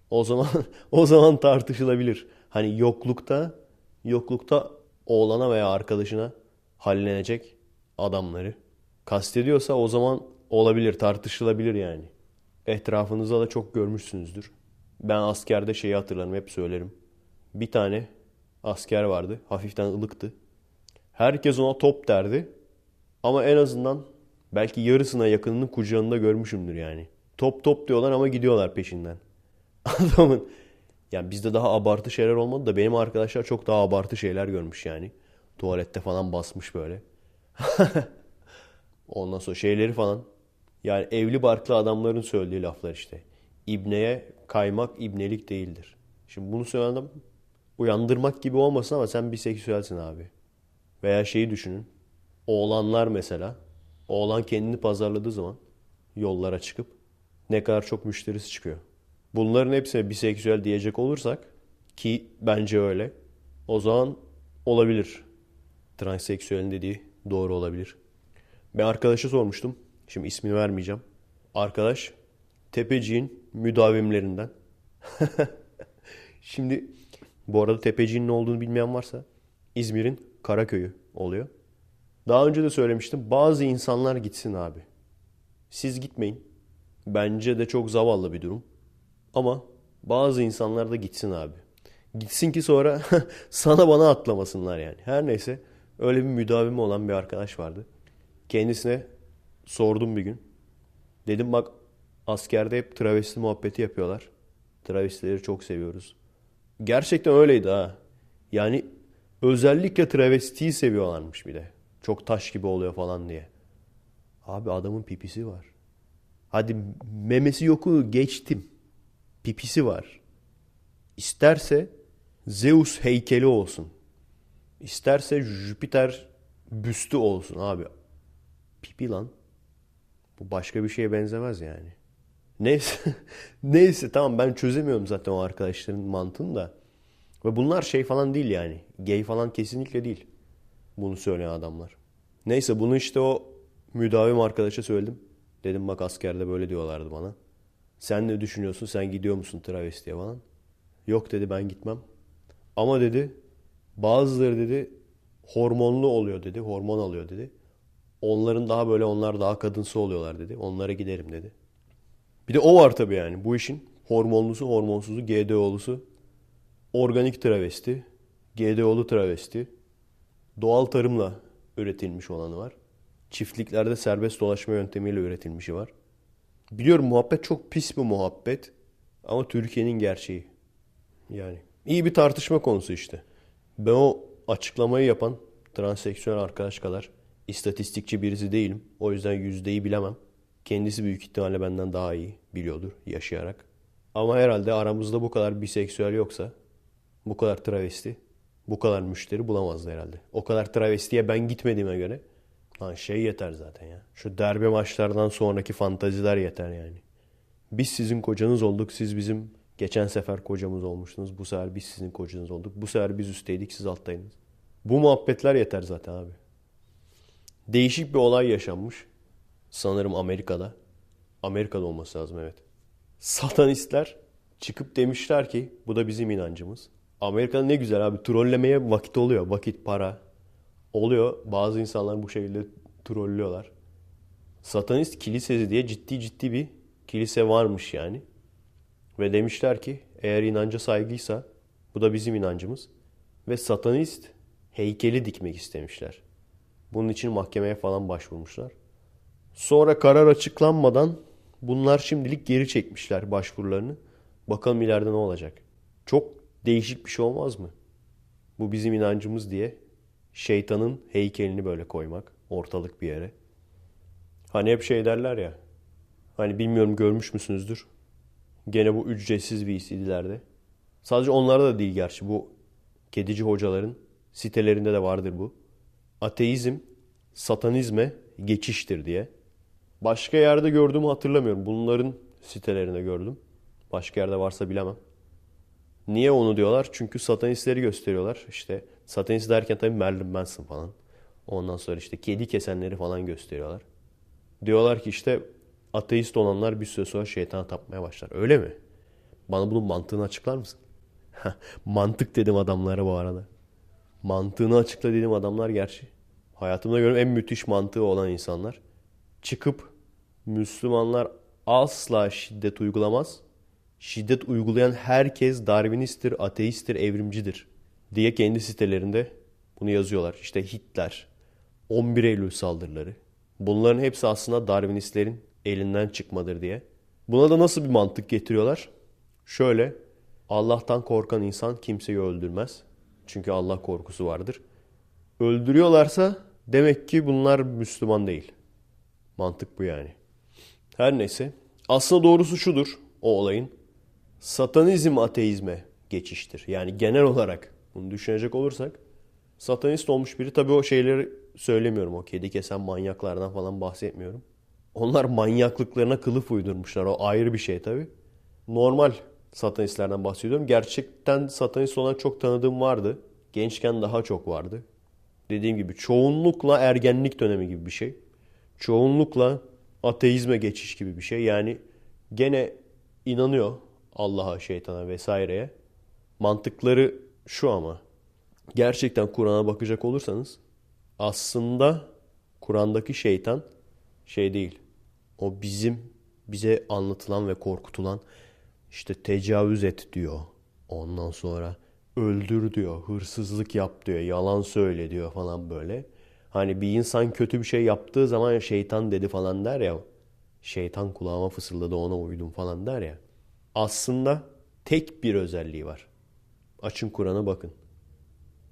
o 0.10 0.24
zaman 0.24 0.48
o 0.92 1.06
zaman 1.06 1.40
tartışılabilir. 1.40 2.28
Hani 2.50 2.80
yoklukta 2.80 3.56
yoklukta 4.04 4.81
oğlana 5.12 5.52
veya 5.52 5.70
arkadaşına 5.70 6.34
hallenecek 6.78 7.56
adamları 7.98 8.54
kastediyorsa 9.06 9.74
o 9.74 9.88
zaman 9.88 10.24
olabilir, 10.50 11.00
tartışılabilir 11.00 11.76
yani. 11.76 12.04
Etrafınızda 12.66 13.42
da 13.42 13.50
çok 13.50 13.74
görmüşsünüzdür. 13.74 14.52
Ben 15.00 15.22
askerde 15.22 15.74
şeyi 15.74 15.96
hatırlarım, 15.96 16.34
hep 16.34 16.52
söylerim. 16.52 16.94
Bir 17.54 17.72
tane 17.72 18.08
asker 18.64 19.04
vardı, 19.04 19.42
hafiften 19.50 19.86
ılıktı. 19.86 20.34
Herkes 21.12 21.60
ona 21.60 21.78
top 21.78 22.08
derdi. 22.08 22.50
Ama 23.24 23.46
en 23.46 23.58
azından 23.58 24.06
belki 24.52 24.82
yarısına 24.82 25.28
yakınının 25.28 25.68
kucağında 25.68 26.18
görmüşümdür 26.18 26.76
yani. 26.76 27.08
Top 27.38 27.64
top 27.64 27.88
diyorlar 27.88 28.12
ama 28.12 28.28
gidiyorlar 28.28 28.74
peşinden. 28.74 29.18
Adamın 29.86 30.50
yani 31.12 31.32
bizde 31.32 31.54
daha 31.54 31.72
abartı 31.72 32.12
şeyler 32.12 32.34
olmadı 32.34 32.66
da 32.66 32.78
benim 32.78 32.96
arkadaşlar 32.96 33.44
çok 33.44 33.68
daha 33.68 33.82
abartı 33.82 34.18
şeyler 34.18 34.48
görmüş 34.48 34.86
yani. 34.86 35.12
Tuvalette 35.58 36.00
falan 36.00 36.34
basmış 36.34 36.76
böyle. 36.76 37.02
Ondan 39.08 39.40
sonra 39.40 39.56
şeyleri 39.56 39.94
falan. 39.94 40.24
Yani 40.84 41.08
evli 41.12 41.44
barklı 41.44 41.76
adamların 41.76 42.22
söylediği 42.22 42.62
laflar 42.62 42.94
işte. 42.94 43.24
İbneye 43.68 44.34
kaymak 44.48 44.90
ibnelik 45.00 45.50
değildir. 45.50 45.96
Şimdi 46.28 46.52
bunu 46.52 46.66
söyleyen 46.66 46.92
adam 46.92 47.10
uyandırmak 47.78 48.42
gibi 48.44 48.58
olmasın 48.58 48.96
ama 48.96 49.08
sen 49.08 49.32
biseksüelsin 49.32 49.98
abi. 49.98 50.30
Veya 51.04 51.26
şeyi 51.26 51.50
düşünün. 51.50 51.88
Oğlanlar 52.48 53.08
mesela. 53.08 53.56
Oğlan 54.08 54.44
kendini 54.44 54.78
pazarladığı 54.78 55.32
zaman 55.32 55.56
yollara 56.16 56.60
çıkıp 56.60 56.88
ne 57.50 57.64
kadar 57.64 57.86
çok 57.86 58.06
müşterisi 58.06 58.50
çıkıyor. 58.50 58.78
Bunların 59.36 59.74
hepsine 59.74 60.10
biseksüel 60.10 60.64
diyecek 60.64 61.00
olursak 61.00 61.54
ki 61.98 62.28
bence 62.42 62.80
öyle. 62.80 63.14
O 63.68 63.80
zaman 63.80 64.18
olabilir. 64.66 65.24
Transseksüelin 65.98 66.72
dediği 66.72 67.02
doğru 67.30 67.56
olabilir. 67.56 67.96
Ben 68.74 68.84
arkadaşa 68.84 69.30
sormuştum. 69.30 69.76
Şimdi 70.08 70.28
ismini 70.28 70.56
vermeyeceğim. 70.56 71.02
Arkadaş 71.54 72.14
Tepeciğin 72.72 73.44
müdavimlerinden. 73.54 74.50
Şimdi 76.42 76.86
bu 77.48 77.64
arada 77.64 77.80
Tepeciğin 77.80 78.28
ne 78.28 78.32
olduğunu 78.32 78.62
bilmeyen 78.62 78.94
varsa 78.94 79.26
İzmir'in 79.76 80.20
Karaköy'ü 80.44 80.96
oluyor. 81.14 81.48
Daha 82.28 82.48
önce 82.48 82.64
de 82.64 82.70
söylemiştim. 82.70 83.32
Bazı 83.32 83.64
insanlar 83.64 84.16
gitsin 84.16 84.54
abi. 84.54 84.80
Siz 85.70 86.00
gitmeyin. 86.00 86.44
Bence 87.08 87.60
de 87.60 87.68
çok 87.68 87.92
zavallı 87.92 88.34
bir 88.34 88.42
durum. 88.42 88.64
Ama 89.34 89.64
bazı 90.04 90.42
insanlar 90.42 90.92
da 90.92 90.96
gitsin 90.96 91.32
abi. 91.32 91.54
Gitsin 92.20 92.52
ki 92.52 92.62
sonra 92.62 93.02
sana 93.50 93.88
bana 93.88 94.10
atlamasınlar 94.10 94.80
yani. 94.80 94.98
Her 95.06 95.26
neyse 95.26 95.60
öyle 96.00 96.18
bir 96.18 96.30
müdavimi 96.30 96.82
olan 96.82 97.08
bir 97.08 97.14
arkadaş 97.14 97.60
vardı. 97.60 97.86
Kendisine 98.50 99.06
sordum 99.66 100.16
bir 100.16 100.22
gün. 100.22 100.42
Dedim 101.28 101.52
bak 101.52 101.72
askerde 102.28 102.78
hep 102.78 102.96
travesti 102.96 103.40
muhabbeti 103.40 103.82
yapıyorlar. 103.82 104.30
Travestileri 104.84 105.42
çok 105.42 105.64
seviyoruz. 105.64 106.16
Gerçekten 106.84 107.34
öyleydi 107.34 107.70
ha. 107.70 107.98
Yani 108.52 108.86
özellikle 109.42 110.10
travestiyi 110.10 110.74
seviyorlarmış 110.74 111.46
bir 111.46 111.54
de. 111.54 111.72
Çok 112.02 112.28
taş 112.28 112.52
gibi 112.52 112.68
oluyor 112.68 112.94
falan 112.94 113.30
diye. 113.30 113.48
Abi 114.46 114.72
adamın 114.72 115.04
pipisi 115.04 115.48
var. 115.48 115.66
Hadi 116.50 116.76
memesi 117.24 117.66
yoku 117.66 118.12
geçtim. 118.12 118.68
Pipisi 119.44 119.86
var. 119.86 120.22
İsterse 121.18 121.90
Zeus 122.48 123.00
heykeli 123.00 123.46
olsun. 123.46 123.94
İsterse 124.80 125.42
Jüpiter 125.42 126.28
büstü 126.72 127.18
olsun 127.18 127.56
abi. 127.60 127.84
Pipi 128.82 129.10
lan. 129.10 129.30
Bu 130.40 130.52
başka 130.52 130.84
bir 130.84 130.90
şeye 130.90 131.12
benzemez 131.12 131.62
yani. 131.62 131.94
Neyse, 132.60 133.16
neyse 133.64 134.12
tamam 134.12 134.38
ben 134.38 134.54
çözemiyorum 134.54 135.08
zaten 135.08 135.32
o 135.32 135.40
arkadaşların 135.40 136.02
mantığını 136.02 136.56
da. 136.56 136.74
Ve 137.46 137.56
bunlar 137.56 137.82
şey 137.82 138.04
falan 138.04 138.34
değil 138.34 138.50
yani. 138.50 138.82
Gay 139.00 139.24
falan 139.24 139.54
kesinlikle 139.54 140.04
değil. 140.04 140.26
Bunu 140.98 141.18
söyleyen 141.18 141.50
adamlar. 141.50 141.96
Neyse 142.46 142.80
bunu 142.80 142.96
işte 142.96 143.20
o 143.20 143.54
müdavim 143.94 144.40
arkadaşa 144.40 144.84
söyledim. 144.84 145.20
Dedim 145.64 145.88
bak 145.88 146.02
askerde 146.02 146.48
böyle 146.48 146.70
diyorlardı 146.70 147.12
bana. 147.12 147.36
Sen 148.02 148.28
ne 148.28 148.42
düşünüyorsun? 148.42 148.86
Sen 148.86 149.12
gidiyor 149.12 149.36
musun 149.36 149.60
travestiye 149.60 150.16
falan? 150.16 150.38
Yok 151.08 151.32
dedi 151.32 151.50
ben 151.50 151.68
gitmem. 151.68 152.00
Ama 152.76 153.02
dedi 153.02 153.36
bazıları 153.98 154.58
dedi 154.58 154.90
hormonlu 155.44 156.08
oluyor 156.08 156.44
dedi. 156.44 156.60
Hormon 156.60 157.00
alıyor 157.00 157.30
dedi. 157.30 157.52
Onların 158.22 158.70
daha 158.70 158.88
böyle 158.88 159.06
onlar 159.06 159.40
daha 159.40 159.60
kadınsı 159.60 160.00
oluyorlar 160.00 160.40
dedi. 160.40 160.58
Onlara 160.58 160.94
giderim 160.94 161.32
dedi. 161.32 161.52
Bir 162.50 162.54
de 162.54 162.60
o 162.60 162.76
var 162.76 162.96
tabii 162.96 163.16
yani. 163.16 163.44
Bu 163.44 163.56
işin 163.56 163.90
hormonlusu, 164.08 164.70
hormonsuzu, 164.70 165.26
GDO'lusu, 165.26 166.06
organik 166.94 167.42
travesti, 167.42 168.06
GDO'lu 168.56 169.08
travesti, 169.08 169.68
doğal 170.62 170.86
tarımla 170.86 171.40
üretilmiş 171.78 172.30
olanı 172.32 172.58
var. 172.58 172.74
Çiftliklerde 173.32 173.96
serbest 173.96 174.42
dolaşma 174.42 174.74
yöntemiyle 174.74 175.20
üretilmişi 175.20 175.74
var. 175.76 175.90
Biliyorum 176.72 177.06
muhabbet 177.06 177.44
çok 177.44 177.72
pis 177.72 177.98
bir 177.98 178.02
muhabbet 178.02 178.72
ama 179.24 179.48
Türkiye'nin 179.48 180.00
gerçeği. 180.00 180.48
Yani 181.30 181.58
iyi 181.86 182.06
bir 182.06 182.14
tartışma 182.14 182.62
konusu 182.62 182.94
işte. 182.94 183.24
Ben 183.78 183.92
o 183.92 184.26
açıklamayı 184.48 185.06
yapan 185.06 185.38
transseksüel 185.74 186.38
arkadaş 186.38 186.80
kadar 186.80 187.10
istatistikçi 187.48 188.22
birisi 188.22 188.52
değilim. 188.52 188.84
O 189.00 189.12
yüzden 189.12 189.34
yüzdeyi 189.34 189.84
bilemem. 189.84 190.16
Kendisi 190.66 191.04
büyük 191.04 191.24
ihtimalle 191.24 191.62
benden 191.62 191.94
daha 191.94 192.14
iyi 192.14 192.36
biliyordur 192.56 192.92
yaşayarak. 193.06 193.66
Ama 194.16 194.38
herhalde 194.38 194.74
aramızda 194.74 195.22
bu 195.22 195.32
kadar 195.32 195.62
biseksüel 195.62 196.14
yoksa, 196.14 196.54
bu 197.26 197.38
kadar 197.38 197.58
travesti, 197.58 198.18
bu 198.68 198.80
kadar 198.80 199.02
müşteri 199.02 199.48
bulamazdı 199.48 199.92
herhalde. 199.92 200.22
O 200.34 200.44
kadar 200.44 200.74
travestiye 200.74 201.28
ben 201.28 201.48
gitmediğime 201.48 201.98
göre 201.98 202.22
lan 202.82 202.94
şey 202.94 203.22
yeter 203.22 203.52
zaten 203.52 203.88
ya. 203.88 204.06
Şu 204.16 204.38
derbe 204.38 204.68
maçlardan 204.68 205.30
sonraki 205.30 205.74
fantaziler 205.74 206.38
yeter 206.38 206.72
yani. 206.72 207.02
Biz 207.72 207.90
sizin 207.90 208.22
kocanız 208.22 208.64
olduk, 208.64 208.92
siz 208.92 209.18
bizim 209.18 209.52
geçen 209.78 210.08
sefer 210.08 210.44
kocamız 210.44 210.84
olmuştunuz. 210.84 211.38
Bu 211.38 211.46
sefer 211.46 211.76
biz 211.76 211.84
sizin 211.84 212.12
kocanız 212.12 212.52
olduk. 212.52 212.74
Bu 212.76 212.88
sefer 212.88 213.18
biz 213.18 213.30
üstteydik, 213.30 213.74
siz 213.74 213.86
alttaydınız. 213.86 214.34
Bu 214.86 215.00
muhabbetler 215.00 215.56
yeter 215.56 215.82
zaten 215.82 216.14
abi. 216.14 216.32
Değişik 217.68 218.14
bir 218.14 218.20
olay 218.20 218.48
yaşanmış. 218.48 219.06
Sanırım 219.70 220.16
Amerika'da. 220.16 220.74
Amerika'da 221.44 221.86
olması 221.86 222.20
lazım 222.20 222.40
evet. 222.40 222.56
Satanistler 223.20 224.16
çıkıp 224.60 224.96
demişler 224.96 225.50
ki 225.50 225.74
bu 225.88 225.96
da 225.96 226.08
bizim 226.08 226.32
inancımız. 226.32 226.90
Amerika'da 227.22 227.64
ne 227.64 227.76
güzel 227.76 228.08
abi 228.08 228.24
trollemeye 228.24 228.90
vakit 228.90 229.18
oluyor. 229.18 229.48
Vakit, 229.48 229.86
para 229.86 230.22
oluyor. 230.94 231.38
Bazı 231.46 231.80
insanlar 231.80 232.24
bu 232.24 232.30
şekilde 232.30 232.66
trollüyorlar. 233.06 233.72
Satanist 234.62 235.20
kilisesi 235.20 235.70
diye 235.70 235.88
ciddi 235.88 236.20
ciddi 236.20 236.52
bir 236.52 236.68
kilise 237.08 237.48
varmış 237.48 237.94
yani. 237.94 238.22
Ve 239.20 239.34
demişler 239.34 239.82
ki 239.82 240.00
eğer 240.22 240.44
inanca 240.44 240.80
saygıysa 240.80 241.44
bu 241.96 242.02
da 242.02 242.14
bizim 242.14 242.36
inancımız. 242.36 242.90
Ve 243.48 243.58
satanist 243.58 244.28
heykeli 244.72 245.26
dikmek 245.26 245.56
istemişler. 245.56 246.22
Bunun 246.94 247.10
için 247.10 247.32
mahkemeye 247.32 247.76
falan 247.76 248.10
başvurmuşlar. 248.10 248.72
Sonra 249.54 250.00
karar 250.00 250.28
açıklanmadan 250.28 251.16
bunlar 251.62 252.00
şimdilik 252.00 252.48
geri 252.48 252.68
çekmişler 252.68 253.32
başvurularını. 253.32 253.96
Bakalım 254.48 254.82
ileride 254.82 255.10
ne 255.10 255.16
olacak. 255.16 255.54
Çok 256.06 256.28
değişik 256.66 257.06
bir 257.06 257.12
şey 257.12 257.26
olmaz 257.26 257.60
mı? 257.60 257.70
Bu 258.60 258.72
bizim 258.72 258.94
inancımız 258.94 259.52
diye 259.52 259.76
şeytanın 260.34 261.02
heykelini 261.12 261.66
böyle 261.66 261.84
koymak 261.84 262.32
ortalık 262.50 263.02
bir 263.02 263.08
yere. 263.08 263.32
Hani 264.50 264.72
hep 264.72 264.84
şey 264.84 265.06
derler 265.06 265.38
ya. 265.38 265.54
Hani 266.38 266.60
bilmiyorum 266.60 266.96
görmüş 266.96 267.34
müsünüzdür. 267.34 267.88
Gene 268.70 268.96
bu 268.96 269.10
ücretsiz 269.10 269.66
VCD'lerde. 269.68 270.42
Sadece 271.04 271.32
onlarda 271.32 271.64
da 271.74 271.80
değil 271.80 271.94
gerçi. 271.94 272.28
Bu 272.28 272.50
kedici 273.12 273.44
hocaların 273.44 273.96
sitelerinde 274.34 274.94
de 274.94 275.02
vardır 275.02 275.40
bu. 275.40 275.54
Ateizm 276.22 276.76
satanizme 277.34 278.14
geçiştir 278.46 279.06
diye. 279.06 279.30
Başka 280.02 280.38
yerde 280.38 280.70
gördüğümü 280.70 281.08
hatırlamıyorum. 281.08 281.66
Bunların 281.66 282.14
sitelerinde 282.42 283.02
gördüm. 283.02 283.40
Başka 283.92 284.20
yerde 284.20 284.36
varsa 284.36 284.70
bilemem. 284.70 284.96
Niye 286.08 286.32
onu 286.32 286.58
diyorlar? 286.58 286.90
Çünkü 286.92 287.20
satanistleri 287.20 287.82
gösteriyorlar. 287.82 288.46
İşte 288.50 288.86
satanist 289.12 289.50
derken 289.50 289.78
tabii 289.78 289.96
Marilyn 289.96 290.28
Manson 290.28 290.64
falan. 290.64 290.92
Ondan 291.48 291.78
sonra 291.78 291.98
işte 291.98 292.18
kedi 292.18 292.48
kesenleri 292.48 292.96
falan 292.96 293.26
gösteriyorlar. 293.26 293.82
Diyorlar 294.66 295.04
ki 295.04 295.10
işte 295.10 295.40
ateist 295.94 296.38
olanlar 296.38 296.82
bir 296.82 296.86
süre 296.86 297.06
sonra 297.06 297.26
şeytana 297.26 297.68
tapmaya 297.68 298.02
başlar. 298.02 298.30
Öyle 298.32 298.58
mi? 298.58 298.74
Bana 299.50 299.72
bunun 299.72 299.84
mantığını 299.84 300.24
açıklar 300.24 300.58
mısın? 300.58 300.80
Mantık 301.86 302.36
dedim 302.36 302.56
adamlara 302.56 303.06
bu 303.06 303.12
arada. 303.12 303.44
Mantığını 304.24 304.78
açıkla 304.78 305.14
dedim 305.14 305.34
adamlar 305.34 305.70
gerçi. 305.70 306.08
Hayatımda 306.56 307.00
gördüğüm 307.00 307.18
en 307.18 307.28
müthiş 307.28 307.68
mantığı 307.68 308.04
olan 308.04 308.30
insanlar. 308.30 308.82
Çıkıp 309.42 309.90
Müslümanlar 310.46 311.28
asla 311.68 312.30
şiddet 312.30 312.82
uygulamaz. 312.82 313.40
Şiddet 314.00 314.50
uygulayan 314.50 314.92
herkes 314.92 315.68
Darwinisttir, 315.68 316.46
ateisttir, 316.46 316.96
evrimcidir 316.96 317.71
diye 318.16 318.36
kendi 318.36 318.60
sitelerinde 318.60 319.32
bunu 319.80 319.90
yazıyorlar. 319.90 320.36
İşte 320.42 320.64
Hitler, 320.64 321.28
11 321.90 322.24
Eylül 322.24 322.50
saldırıları. 322.50 323.16
Bunların 323.60 324.00
hepsi 324.00 324.28
aslında 324.28 324.68
Darwinistlerin 324.68 325.42
elinden 325.66 326.08
çıkmadır 326.08 326.62
diye. 326.62 326.84
Buna 327.28 327.50
da 327.50 327.60
nasıl 327.60 327.84
bir 327.84 327.90
mantık 327.90 328.30
getiriyorlar? 328.30 328.90
Şöyle, 329.46 329.96
Allah'tan 330.50 331.06
korkan 331.06 331.44
insan 331.44 331.82
kimseyi 331.82 332.20
öldürmez. 332.20 332.84
Çünkü 333.28 333.52
Allah 333.52 333.82
korkusu 333.82 334.26
vardır. 334.26 334.62
Öldürüyorlarsa 335.40 336.38
demek 336.68 337.10
ki 337.10 337.26
bunlar 337.26 337.60
Müslüman 337.60 338.28
değil. 338.28 338.52
Mantık 339.38 339.80
bu 339.80 339.84
yani. 339.84 340.14
Her 340.98 341.18
neyse. 341.18 341.54
Aslında 341.90 342.24
doğrusu 342.24 342.58
şudur 342.58 343.00
o 343.22 343.40
olayın. 343.40 343.72
Satanizm 344.40 345.18
ateizme 345.18 345.86
geçiştir. 346.10 346.64
Yani 346.68 346.98
genel 346.98 347.24
olarak 347.24 347.74
bunu 347.96 348.12
düşünecek 348.12 348.56
olursak 348.56 349.00
satanist 349.58 350.10
olmuş 350.10 350.40
biri 350.40 350.52
tabii 350.52 350.72
o 350.72 350.84
şeyleri 350.84 351.30
söylemiyorum. 351.56 352.16
O 352.16 352.24
kedi 352.24 352.50
kesen 352.50 352.82
manyaklardan 352.82 353.54
falan 353.54 353.82
bahsetmiyorum. 353.82 354.44
Onlar 354.96 355.26
manyaklıklarına 355.26 356.20
kılıf 356.20 356.52
uydurmuşlar. 356.52 357.06
O 357.06 357.26
ayrı 357.26 357.54
bir 357.54 357.58
şey 357.58 357.82
tabii. 357.82 358.08
Normal 358.68 359.12
satanistlerden 359.54 360.24
bahsediyorum. 360.24 360.68
Gerçekten 360.68 361.48
satanist 361.48 361.98
olan 361.98 362.14
çok 362.14 362.42
tanıdığım 362.42 362.82
vardı. 362.82 363.20
Gençken 363.54 364.02
daha 364.02 364.24
çok 364.24 364.48
vardı. 364.48 364.84
Dediğim 365.50 365.78
gibi 365.78 365.96
çoğunlukla 365.96 366.80
ergenlik 366.80 367.40
dönemi 367.40 367.68
gibi 367.68 367.86
bir 367.86 367.92
şey. 367.92 368.16
Çoğunlukla 368.78 369.62
ateizme 370.04 370.58
geçiş 370.58 370.96
gibi 370.96 371.18
bir 371.18 371.22
şey. 371.22 371.44
Yani 371.44 371.78
gene 372.34 372.74
inanıyor 373.26 373.78
Allah'a, 374.16 374.60
şeytana 374.60 375.08
vesaireye. 375.08 375.70
Mantıkları 376.40 377.16
şu 377.48 377.70
ama. 377.70 378.02
Gerçekten 378.76 379.32
Kur'an'a 379.32 379.68
bakacak 379.68 380.06
olursanız 380.06 380.60
aslında 381.20 382.06
Kur'an'daki 382.62 383.14
şeytan 383.14 383.64
şey 384.26 384.54
değil. 384.54 384.80
O 385.40 385.62
bizim 385.62 386.14
bize 386.48 386.86
anlatılan 386.90 387.48
ve 387.48 387.54
korkutulan 387.54 388.20
işte 388.92 389.14
tecavüz 389.14 389.84
et 389.84 390.08
diyor. 390.14 390.40
Ondan 390.90 391.32
sonra 391.32 391.76
öldür 392.18 392.74
diyor, 392.74 393.02
hırsızlık 393.04 393.76
yap 393.76 394.06
diyor, 394.06 394.20
yalan 394.20 394.62
söyle 394.62 395.10
diyor 395.10 395.32
falan 395.32 395.70
böyle. 395.70 396.06
Hani 396.50 396.82
bir 396.82 396.94
insan 396.94 397.34
kötü 397.34 397.60
bir 397.60 397.66
şey 397.66 397.84
yaptığı 397.84 398.28
zaman 398.28 398.60
şeytan 398.60 399.12
dedi 399.12 399.28
falan 399.28 399.66
der 399.66 399.82
ya. 399.82 399.98
Şeytan 400.62 401.14
kulağıma 401.14 401.50
fısıldadı 401.50 401.96
ona 401.96 402.20
uydum 402.20 402.52
falan 402.52 402.86
der 402.86 403.02
ya. 403.02 403.18
Aslında 403.76 404.44
tek 404.86 405.24
bir 405.24 405.36
özelliği 405.36 405.86
var. 405.86 406.08
Açın 406.82 407.10
Kur'an'a 407.10 407.46
bakın. 407.46 407.72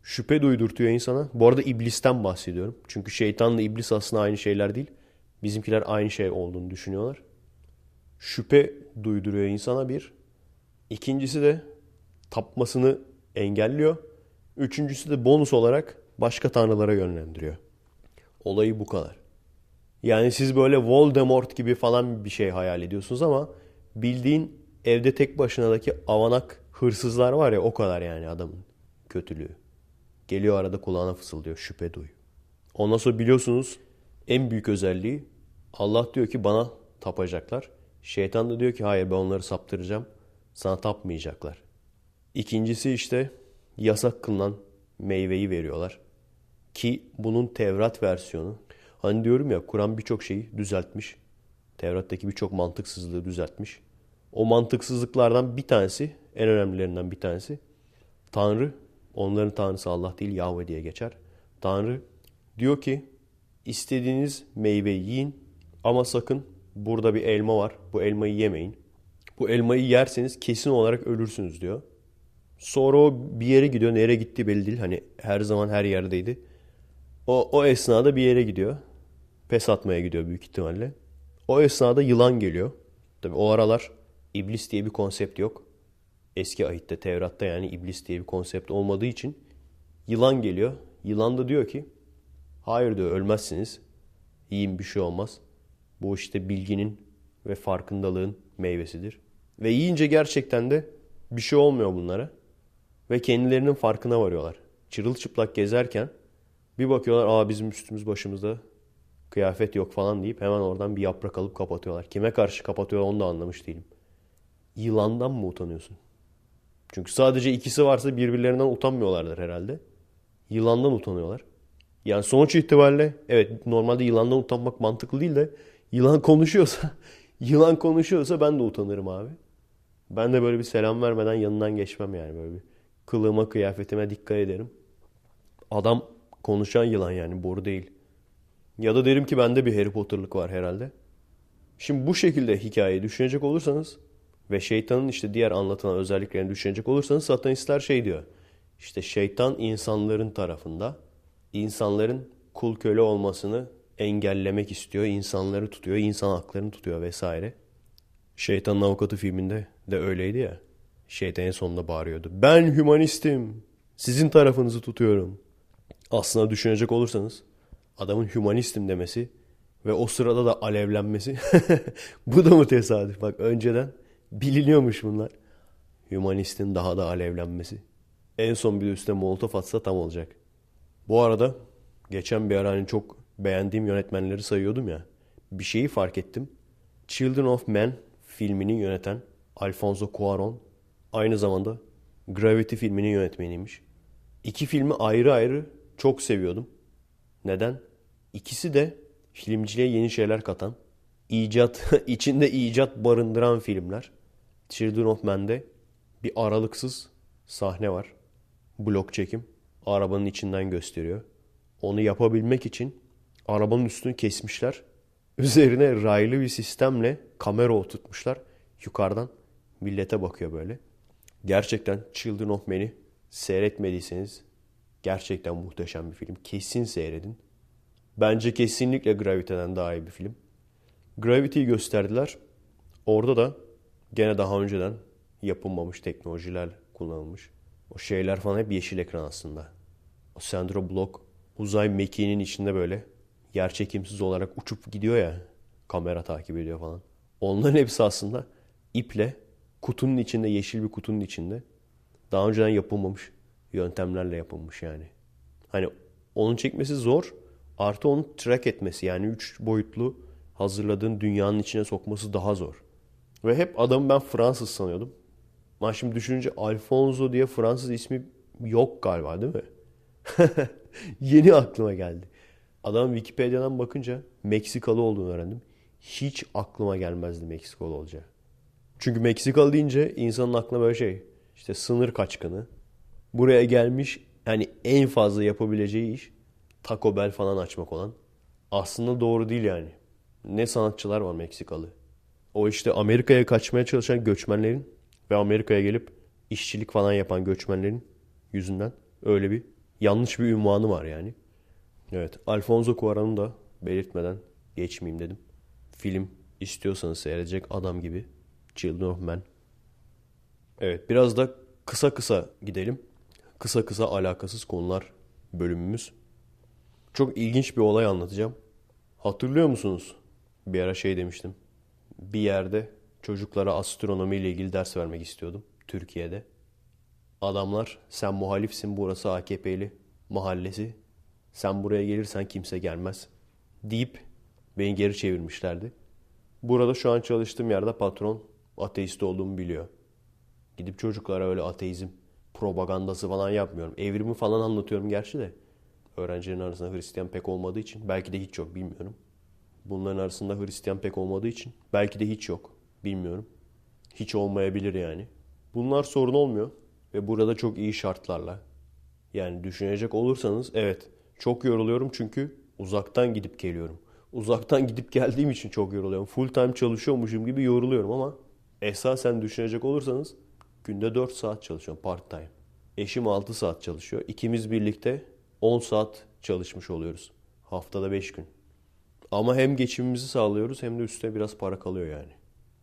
Şüphe 0.03 0.41
duydurtuyor 0.41 0.89
insana. 0.89 1.29
Bu 1.33 1.47
arada 1.47 1.61
iblisten 1.61 2.23
bahsediyorum. 2.23 2.77
Çünkü 2.87 3.11
şeytanla 3.11 3.61
iblis 3.61 3.91
aslında 3.91 4.23
aynı 4.23 4.37
şeyler 4.37 4.75
değil. 4.75 4.91
Bizimkiler 5.43 5.83
aynı 5.85 6.09
şey 6.09 6.31
olduğunu 6.31 6.69
düşünüyorlar. 6.69 7.21
Şüphe 8.19 8.73
duyduruyor 9.03 9.45
insana 9.45 9.89
bir. 9.89 10.13
İkincisi 10.89 11.41
de 11.41 11.61
tapmasını 12.31 12.99
engelliyor. 13.35 13.97
Üçüncüsü 14.57 15.09
de 15.09 15.25
bonus 15.25 15.53
olarak 15.53 15.97
başka 16.17 16.49
tanrılara 16.49 16.93
yönlendiriyor. 16.93 17.55
Olayı 18.43 18.79
bu 18.79 18.85
kadar. 18.85 19.15
Yani 20.03 20.31
siz 20.31 20.55
böyle 20.55 20.77
Voldemort 20.77 21.55
gibi 21.55 21.75
falan 21.75 22.25
bir 22.25 22.29
şey 22.29 22.49
hayal 22.49 22.81
ediyorsunuz 22.81 23.21
ama 23.21 23.49
bildiğin 23.95 24.59
evde 24.85 25.15
tek 25.15 25.37
başınadaki 25.37 25.93
avanak 26.07 26.63
hırsızlar 26.81 27.33
var 27.33 27.53
ya 27.53 27.61
o 27.61 27.73
kadar 27.73 28.01
yani 28.01 28.27
adamın 28.27 28.59
kötülüğü. 29.09 29.55
Geliyor 30.27 30.59
arada 30.59 30.81
kulağına 30.81 31.13
fısıldıyor 31.13 31.57
şüphe 31.57 31.93
duy. 31.93 32.07
Ondan 32.73 32.97
sonra 32.97 33.19
biliyorsunuz 33.19 33.79
en 34.27 34.51
büyük 34.51 34.69
özelliği 34.69 35.25
Allah 35.73 36.13
diyor 36.13 36.27
ki 36.27 36.43
bana 36.43 36.69
tapacaklar. 37.01 37.69
Şeytan 38.03 38.49
da 38.49 38.59
diyor 38.59 38.73
ki 38.73 38.83
hayır 38.83 39.11
ben 39.11 39.15
onları 39.15 39.43
saptıracağım. 39.43 40.05
Sana 40.53 40.81
tapmayacaklar. 40.81 41.61
İkincisi 42.33 42.91
işte 42.91 43.31
yasak 43.77 44.23
kılınan 44.23 44.55
meyveyi 44.99 45.49
veriyorlar. 45.49 45.99
Ki 46.73 47.03
bunun 47.17 47.47
Tevrat 47.47 48.03
versiyonu. 48.03 48.57
Hani 49.01 49.23
diyorum 49.23 49.51
ya 49.51 49.65
Kur'an 49.65 49.97
birçok 49.97 50.23
şeyi 50.23 50.57
düzeltmiş. 50.57 51.15
Tevrat'taki 51.77 52.27
birçok 52.27 52.51
mantıksızlığı 52.51 53.25
düzeltmiş. 53.25 53.79
O 54.33 54.45
mantıksızlıklardan 54.45 55.57
bir 55.57 55.67
tanesi, 55.67 56.15
en 56.39 56.49
önemlilerinden 56.49 57.11
bir 57.11 57.19
tanesi 57.19 57.59
Tanrı, 58.31 58.71
onların 59.13 59.55
tanrısı 59.55 59.89
Allah 59.89 60.15
değil 60.19 60.35
Yahve 60.35 60.67
diye 60.67 60.81
geçer. 60.81 61.11
Tanrı 61.61 62.01
diyor 62.59 62.81
ki 62.81 63.05
istediğiniz 63.65 64.43
meyveyi 64.55 65.03
yiyin 65.03 65.35
ama 65.83 66.05
sakın 66.05 66.45
burada 66.75 67.15
bir 67.15 67.21
elma 67.23 67.57
var. 67.57 67.75
Bu 67.93 68.01
elmayı 68.01 68.35
yemeyin. 68.35 68.75
Bu 69.39 69.49
elmayı 69.49 69.85
yerseniz 69.85 70.39
kesin 70.39 70.69
olarak 70.69 71.07
ölürsünüz 71.07 71.61
diyor. 71.61 71.81
Sonra 72.57 72.97
o 72.97 73.17
bir 73.31 73.45
yere 73.45 73.67
gidiyor. 73.67 73.95
Nereye 73.95 74.15
gitti 74.15 74.47
belli 74.47 74.65
değil. 74.65 74.77
Hani 74.77 75.03
her 75.17 75.41
zaman 75.41 75.69
her 75.69 75.83
yerdeydi. 75.83 76.39
O, 77.27 77.49
o 77.51 77.65
esnada 77.65 78.15
bir 78.15 78.21
yere 78.21 78.43
gidiyor. 78.43 78.77
Pes 79.49 79.69
atmaya 79.69 79.99
gidiyor 79.99 80.27
büyük 80.27 80.43
ihtimalle. 80.43 80.91
O 81.47 81.61
esnada 81.61 82.01
yılan 82.01 82.39
geliyor. 82.39 82.71
Tabi 83.21 83.35
o 83.35 83.49
aralar 83.49 83.91
iblis 84.33 84.71
diye 84.71 84.85
bir 84.85 84.89
konsept 84.89 85.39
yok. 85.39 85.68
Eski 86.39 86.67
ahitte, 86.67 86.99
Tevrat'ta 86.99 87.45
yani 87.45 87.67
iblis 87.67 88.05
diye 88.05 88.19
bir 88.19 88.25
konsept 88.25 88.71
olmadığı 88.71 89.05
için 89.05 89.37
yılan 90.07 90.41
geliyor. 90.41 90.73
Yılan 91.03 91.37
da 91.37 91.47
diyor 91.47 91.67
ki 91.67 91.85
hayır 92.65 92.97
diyor 92.97 93.11
ölmezsiniz. 93.11 93.81
Yiyin 94.49 94.79
bir 94.79 94.83
şey 94.83 95.01
olmaz. 95.01 95.39
Bu 96.01 96.15
işte 96.15 96.49
bilginin 96.49 97.01
ve 97.45 97.55
farkındalığın 97.55 98.37
meyvesidir. 98.57 99.19
Ve 99.59 99.69
yiyince 99.69 100.07
gerçekten 100.07 100.71
de 100.71 100.89
bir 101.31 101.41
şey 101.41 101.59
olmuyor 101.59 101.93
bunlara. 101.93 102.31
Ve 103.09 103.21
kendilerinin 103.21 103.73
farkına 103.73 104.21
varıyorlar. 104.21 104.55
Çırılçıplak 104.89 105.55
gezerken 105.55 106.09
bir 106.79 106.89
bakıyorlar 106.89 107.27
aa 107.27 107.49
bizim 107.49 107.69
üstümüz 107.69 108.07
başımızda 108.07 108.57
kıyafet 109.29 109.75
yok 109.75 109.91
falan 109.91 110.23
deyip 110.23 110.41
hemen 110.41 110.59
oradan 110.59 110.95
bir 110.95 111.01
yaprak 111.01 111.37
alıp 111.37 111.55
kapatıyorlar. 111.55 112.05
Kime 112.05 112.31
karşı 112.31 112.63
kapatıyor 112.63 113.01
onu 113.01 113.19
da 113.19 113.25
anlamış 113.25 113.67
değilim. 113.67 113.85
Yılandan 114.75 115.31
mı 115.31 115.47
utanıyorsun? 115.47 115.97
Çünkü 116.93 117.11
sadece 117.11 117.53
ikisi 117.53 117.85
varsa 117.85 118.17
birbirlerinden 118.17 118.65
utanmıyorlardır 118.65 119.37
herhalde. 119.37 119.79
Yılandan 120.49 120.91
utanıyorlar. 120.91 121.41
Yani 122.05 122.23
sonuç 122.23 122.55
itibariyle 122.55 123.13
evet 123.29 123.65
normalde 123.65 124.03
yılandan 124.03 124.37
utanmak 124.37 124.79
mantıklı 124.79 125.19
değil 125.19 125.35
de 125.35 125.49
yılan 125.91 126.21
konuşuyorsa 126.21 126.91
yılan 127.39 127.79
konuşuyorsa 127.79 128.41
ben 128.41 128.59
de 128.59 128.63
utanırım 128.63 129.07
abi. 129.07 129.29
Ben 130.09 130.33
de 130.33 130.41
böyle 130.41 130.59
bir 130.59 130.63
selam 130.63 131.01
vermeden 131.01 131.33
yanından 131.33 131.75
geçmem 131.75 132.15
yani 132.15 132.35
böyle 132.35 132.55
bir 132.55 132.61
kılığıma 133.05 133.49
kıyafetime 133.49 134.09
dikkat 134.09 134.37
ederim. 134.37 134.69
Adam 135.71 136.05
konuşan 136.43 136.83
yılan 136.83 137.11
yani 137.11 137.43
boru 137.43 137.65
değil. 137.65 137.91
Ya 138.77 138.95
da 138.95 139.05
derim 139.05 139.25
ki 139.25 139.37
bende 139.37 139.65
bir 139.65 139.75
Harry 139.75 139.91
Potter'lık 139.91 140.35
var 140.35 140.51
herhalde. 140.51 140.91
Şimdi 141.77 142.07
bu 142.07 142.15
şekilde 142.15 142.57
hikayeyi 142.57 143.03
düşünecek 143.03 143.43
olursanız 143.43 143.97
ve 144.51 144.59
şeytanın 144.59 145.07
işte 145.07 145.33
diğer 145.33 145.51
anlatılan 145.51 145.97
özelliklerini 145.97 146.49
düşünecek 146.49 146.87
olursanız 146.87 147.23
satanistler 147.23 147.79
şey 147.79 148.05
diyor. 148.05 148.23
İşte 148.79 149.01
şeytan 149.01 149.55
insanların 149.59 150.29
tarafında. 150.31 150.97
insanların 151.53 152.29
kul 152.53 152.75
köle 152.75 153.01
olmasını 153.01 153.67
engellemek 153.97 154.71
istiyor. 154.71 155.05
insanları 155.05 155.69
tutuyor, 155.69 155.97
insan 155.97 156.29
haklarını 156.29 156.71
tutuyor 156.71 157.01
vesaire. 157.01 157.53
Şeytanın 158.35 158.81
Avukatı 158.81 159.15
filminde 159.15 159.67
de 159.87 159.99
öyleydi 159.99 160.37
ya. 160.37 160.59
Şeytan 161.07 161.45
en 161.45 161.51
sonunda 161.51 161.87
bağırıyordu. 161.87 162.31
Ben 162.33 162.75
hümanistim. 162.75 163.63
Sizin 163.97 164.29
tarafınızı 164.29 164.81
tutuyorum. 164.81 165.39
Aslında 166.11 166.49
düşünecek 166.49 166.91
olursanız 166.91 167.43
adamın 167.97 168.25
hümanistim 168.25 168.89
demesi 168.89 169.29
ve 169.85 169.93
o 169.93 170.07
sırada 170.07 170.45
da 170.45 170.61
alevlenmesi 170.61 171.37
bu 172.27 172.45
da 172.45 172.49
mı 172.49 172.67
tesadüf? 172.67 173.21
Bak 173.21 173.39
önceden 173.39 173.91
biliniyormuş 174.31 175.03
bunlar. 175.03 175.31
Hümanistin 176.11 176.75
daha 176.75 176.97
da 176.97 177.05
alevlenmesi. 177.05 177.81
En 178.37 178.53
son 178.53 178.81
bir 178.81 178.85
de 178.85 178.91
üstüne 178.91 179.15
molotof 179.15 179.55
atsa 179.55 179.83
tam 179.83 179.97
olacak. 179.97 180.35
Bu 181.07 181.21
arada 181.21 181.55
geçen 182.11 182.49
bir 182.49 182.55
ara 182.55 182.69
hani 182.69 182.87
çok 182.87 183.17
beğendiğim 183.39 183.87
yönetmenleri 183.87 184.43
sayıyordum 184.43 184.87
ya. 184.87 185.05
Bir 185.51 185.63
şeyi 185.63 185.87
fark 185.87 186.17
ettim. 186.17 186.49
Children 187.07 187.45
of 187.45 187.67
Men 187.67 187.93
filmini 188.27 188.79
yöneten 188.81 189.21
Alfonso 189.55 190.05
Cuarón 190.05 190.55
aynı 191.13 191.37
zamanda 191.37 191.77
Gravity 192.27 192.75
filminin 192.75 193.09
yönetmeniymiş. 193.09 193.81
İki 194.43 194.65
filmi 194.65 194.93
ayrı 194.93 195.33
ayrı 195.33 195.65
çok 195.97 196.21
seviyordum. 196.21 196.69
Neden? 197.45 197.79
İkisi 198.33 198.73
de 198.73 198.97
filmciliğe 199.33 199.87
yeni 199.87 200.09
şeyler 200.09 200.41
katan, 200.41 200.75
icat 201.29 201.93
içinde 202.07 202.51
icat 202.51 202.97
barındıran 202.97 203.59
filmler. 203.59 204.11
Children 204.69 205.05
of 205.05 205.23
Men'de 205.23 205.63
bir 206.23 206.31
aralıksız 206.35 207.09
sahne 207.45 207.89
var. 207.89 208.13
Blok 208.79 209.13
çekim. 209.13 209.47
Arabanın 209.85 210.25
içinden 210.25 210.69
gösteriyor. 210.69 211.23
Onu 211.81 212.01
yapabilmek 212.01 212.65
için 212.65 213.01
arabanın 213.47 213.85
üstünü 213.85 214.15
kesmişler. 214.15 214.81
Üzerine 215.37 216.03
raylı 216.03 216.41
bir 216.41 216.47
sistemle 216.47 217.19
kamera 217.37 217.73
oturtmuşlar. 217.73 218.41
Yukarıdan 218.85 219.29
millete 219.81 220.21
bakıyor 220.21 220.53
böyle. 220.53 220.79
Gerçekten 221.45 222.03
Children 222.13 222.49
of 222.49 222.67
Men'i 222.67 222.93
seyretmediyseniz 223.29 224.43
gerçekten 225.03 225.55
muhteşem 225.55 226.11
bir 226.11 226.15
film. 226.15 226.35
Kesin 226.43 226.83
seyredin. 226.83 227.37
Bence 228.17 228.53
kesinlikle 228.53 229.13
Gravity'den 229.13 229.75
daha 229.75 229.93
iyi 229.93 230.05
bir 230.05 230.11
film. 230.11 230.35
Gravity'yi 231.17 231.65
gösterdiler. 231.65 232.37
Orada 233.05 233.37
da 233.37 233.57
gene 234.13 234.37
daha 234.37 234.61
önceden 234.61 234.93
yapılmamış 235.41 235.99
teknolojiler 235.99 236.69
kullanılmış. 236.93 237.49
O 237.95 237.97
şeyler 237.97 238.39
falan 238.39 238.59
hep 238.59 238.71
yeşil 238.71 238.97
ekran 238.97 239.23
aslında. 239.23 239.69
O 240.35 240.39
Sandra 240.39 240.89
Block 240.89 241.21
uzay 241.57 241.89
mekiğinin 241.89 242.39
içinde 242.39 242.73
böyle 242.73 243.05
yer 243.53 243.73
çekimsiz 243.73 244.21
olarak 244.21 244.57
uçup 244.57 244.91
gidiyor 244.91 245.17
ya. 245.17 245.41
Kamera 245.87 246.23
takip 246.23 246.57
ediyor 246.57 246.79
falan. 246.79 247.01
Onların 247.41 247.77
hepsi 247.77 248.03
aslında 248.03 248.45
iple 248.93 249.35
kutunun 249.81 250.17
içinde, 250.17 250.49
yeşil 250.49 250.83
bir 250.83 250.91
kutunun 250.91 251.19
içinde 251.19 251.63
daha 252.31 252.47
önceden 252.47 252.67
yapılmamış 252.67 253.31
yöntemlerle 253.73 254.35
yapılmış 254.35 254.81
yani. 254.81 255.03
Hani 255.67 255.87
onun 256.35 256.55
çekmesi 256.55 256.95
zor. 256.95 257.33
Artı 257.77 258.07
onu 258.07 258.35
track 258.37 258.67
etmesi 258.67 259.05
yani 259.05 259.25
üç 259.25 259.59
boyutlu 259.59 260.15
hazırladığın 260.53 261.21
dünyanın 261.21 261.59
içine 261.59 261.83
sokması 261.83 262.33
daha 262.33 262.55
zor. 262.55 262.83
Ve 263.45 263.55
hep 263.55 263.79
adamı 263.79 264.09
ben 264.09 264.19
Fransız 264.19 264.69
sanıyordum. 264.69 265.13
Ben 265.81 265.91
şimdi 265.91 266.15
düşününce 266.15 266.51
Alfonso 266.57 267.33
diye 267.33 267.45
Fransız 267.45 267.91
ismi 267.91 268.25
yok 268.59 269.03
galiba 269.03 269.41
değil 269.41 269.55
mi? 269.55 269.61
Yeni 271.21 271.53
aklıma 271.53 271.93
geldi. 271.93 272.27
Adam 272.83 273.13
Wikipedia'dan 273.13 273.79
bakınca 273.79 274.21
Meksikalı 274.43 275.01
olduğunu 275.01 275.29
öğrendim. 275.29 275.61
Hiç 276.01 276.43
aklıma 276.53 276.97
gelmezdi 276.97 277.45
Meksikalı 277.45 277.93
olacağı. 277.93 278.23
Çünkü 278.99 279.19
Meksikalı 279.19 279.73
deyince 279.73 280.15
insanın 280.15 280.53
aklına 280.53 280.81
böyle 280.81 280.95
şey 280.95 281.23
işte 281.55 281.73
sınır 281.73 282.11
kaçkını. 282.11 282.67
Buraya 283.33 283.63
gelmiş 283.63 284.19
yani 284.45 284.69
en 284.83 285.07
fazla 285.07 285.43
yapabileceği 285.43 286.13
iş 286.13 286.31
Taco 286.83 287.15
Bell 287.15 287.31
falan 287.31 287.57
açmak 287.57 287.93
olan. 287.93 288.13
Aslında 288.71 289.19
doğru 289.19 289.49
değil 289.49 289.63
yani. 289.63 289.89
Ne 290.45 290.67
sanatçılar 290.67 291.21
var 291.21 291.35
Meksikalı. 291.35 291.89
O 292.53 292.67
işte 292.67 292.91
Amerika'ya 292.91 293.45
kaçmaya 293.45 293.85
çalışan 293.85 294.23
göçmenlerin 294.23 294.89
ve 295.31 295.35
Amerika'ya 295.35 295.81
gelip 295.81 296.09
işçilik 296.49 296.91
falan 296.91 297.13
yapan 297.13 297.43
göçmenlerin 297.43 298.07
yüzünden 298.53 298.91
öyle 299.23 299.51
bir 299.51 299.63
yanlış 300.01 300.39
bir 300.39 300.45
ünvanı 300.45 300.89
var 300.89 301.05
yani. 301.05 301.33
Evet, 302.11 302.39
Alfonso 302.47 302.91
Cuarón'u 302.91 303.37
da 303.37 303.53
belirtmeden 303.81 304.37
geçmeyeyim 304.75 305.19
dedim. 305.19 305.37
Film 305.97 306.31
istiyorsanız 306.59 307.19
seyredecek 307.19 307.65
adam 307.69 308.01
gibi. 308.01 308.25
Children 308.75 309.05
of 309.05 309.21
Men. 309.21 309.43
Evet, 310.79 311.09
biraz 311.09 311.37
da 311.37 311.55
kısa 311.85 312.13
kısa 312.13 312.49
gidelim. 312.61 313.01
Kısa 313.59 313.85
kısa 313.85 314.05
alakasız 314.05 314.65
konular 314.65 315.11
bölümümüz. 315.53 316.11
Çok 317.13 317.37
ilginç 317.37 317.77
bir 317.77 317.81
olay 317.81 318.05
anlatacağım. 318.05 318.55
Hatırlıyor 319.17 319.67
musunuz? 319.67 320.15
Bir 320.67 320.81
ara 320.81 320.93
şey 320.93 321.17
demiştim. 321.17 321.55
Bir 322.19 322.39
yerde 322.39 322.89
çocuklara 323.21 323.73
astronomi 323.73 324.35
ile 324.35 324.49
ilgili 324.49 324.73
ders 324.73 324.97
vermek 324.97 325.21
istiyordum. 325.21 325.63
Türkiye'de. 325.87 326.43
Adamlar 327.41 327.97
sen 328.09 328.33
muhalifsin 328.33 328.97
burası 328.97 329.31
AKP'li 329.31 329.93
mahallesi. 330.29 330.95
Sen 331.53 331.83
buraya 331.83 332.05
gelirsen 332.05 332.47
kimse 332.47 332.79
gelmez. 332.79 333.27
Deyip 333.83 334.19
beni 334.77 334.95
geri 334.95 335.17
çevirmişlerdi. 335.17 335.91
Burada 336.63 336.93
şu 336.93 337.11
an 337.11 337.21
çalıştığım 337.21 337.71
yerde 337.71 337.97
patron 337.97 338.43
ateist 338.77 339.23
olduğumu 339.23 339.57
biliyor. 339.57 339.87
Gidip 340.77 340.99
çocuklara 340.99 341.49
öyle 341.49 341.61
ateizm 341.61 342.07
propagandası 342.53 343.29
falan 343.29 343.49
yapmıyorum. 343.49 343.93
Evrimi 343.97 344.33
falan 344.33 344.61
anlatıyorum 344.61 345.09
gerçi 345.09 345.39
de. 345.39 345.53
Öğrencilerin 346.17 346.59
arasında 346.59 346.91
Hristiyan 346.93 347.27
pek 347.27 347.49
olmadığı 347.49 347.79
için 347.79 348.09
belki 348.09 348.33
de 348.33 348.39
hiç 348.41 348.57
yok 348.57 348.75
bilmiyorum. 348.75 349.15
Bunların 349.89 350.17
arasında 350.17 350.59
Hristiyan 350.59 350.99
pek 350.99 351.17
olmadığı 351.17 351.47
için 351.47 351.73
belki 351.93 352.19
de 352.19 352.29
hiç 352.29 352.49
yok 352.49 352.75
bilmiyorum. 353.03 353.49
Hiç 354.15 354.35
olmayabilir 354.35 354.93
yani. 354.93 355.27
Bunlar 355.73 356.03
sorun 356.03 356.33
olmuyor 356.33 356.71
ve 357.13 357.27
burada 357.27 357.55
çok 357.55 357.77
iyi 357.77 357.93
şartlarla. 357.93 358.59
Yani 359.33 359.63
düşünecek 359.63 360.13
olursanız 360.13 360.71
evet 360.73 361.09
çok 361.39 361.63
yoruluyorum 361.65 362.09
çünkü 362.13 362.55
uzaktan 362.79 363.33
gidip 363.33 363.59
geliyorum. 363.59 363.99
Uzaktan 364.33 364.87
gidip 364.87 365.11
geldiğim 365.11 365.51
için 365.51 365.69
çok 365.69 365.93
yoruluyorum. 365.93 366.25
Full 366.25 366.47
time 366.47 366.73
çalışıyormuşum 366.73 367.45
gibi 367.45 367.63
yoruluyorum 367.63 368.11
ama 368.11 368.35
esasen 368.81 369.41
düşünecek 369.41 369.85
olursanız 369.85 370.35
günde 370.83 371.15
4 371.15 371.31
saat 371.31 371.63
çalışıyorum 371.63 372.01
part 372.03 372.29
time. 372.29 372.49
Eşim 372.97 373.27
6 373.27 373.53
saat 373.53 373.81
çalışıyor. 373.81 374.23
İkimiz 374.27 374.71
birlikte 374.71 375.25
10 375.61 375.79
saat 375.79 376.25
çalışmış 376.41 376.89
oluyoruz. 376.89 377.31
Haftada 377.63 378.11
5 378.11 378.31
gün. 378.31 378.45
Ama 379.31 379.55
hem 379.55 379.75
geçimimizi 379.75 380.27
sağlıyoruz 380.27 380.83
hem 380.83 380.99
de 380.99 381.03
üstüne 381.03 381.35
biraz 381.35 381.57
para 381.57 381.79
kalıyor 381.79 382.07
yani. 382.07 382.31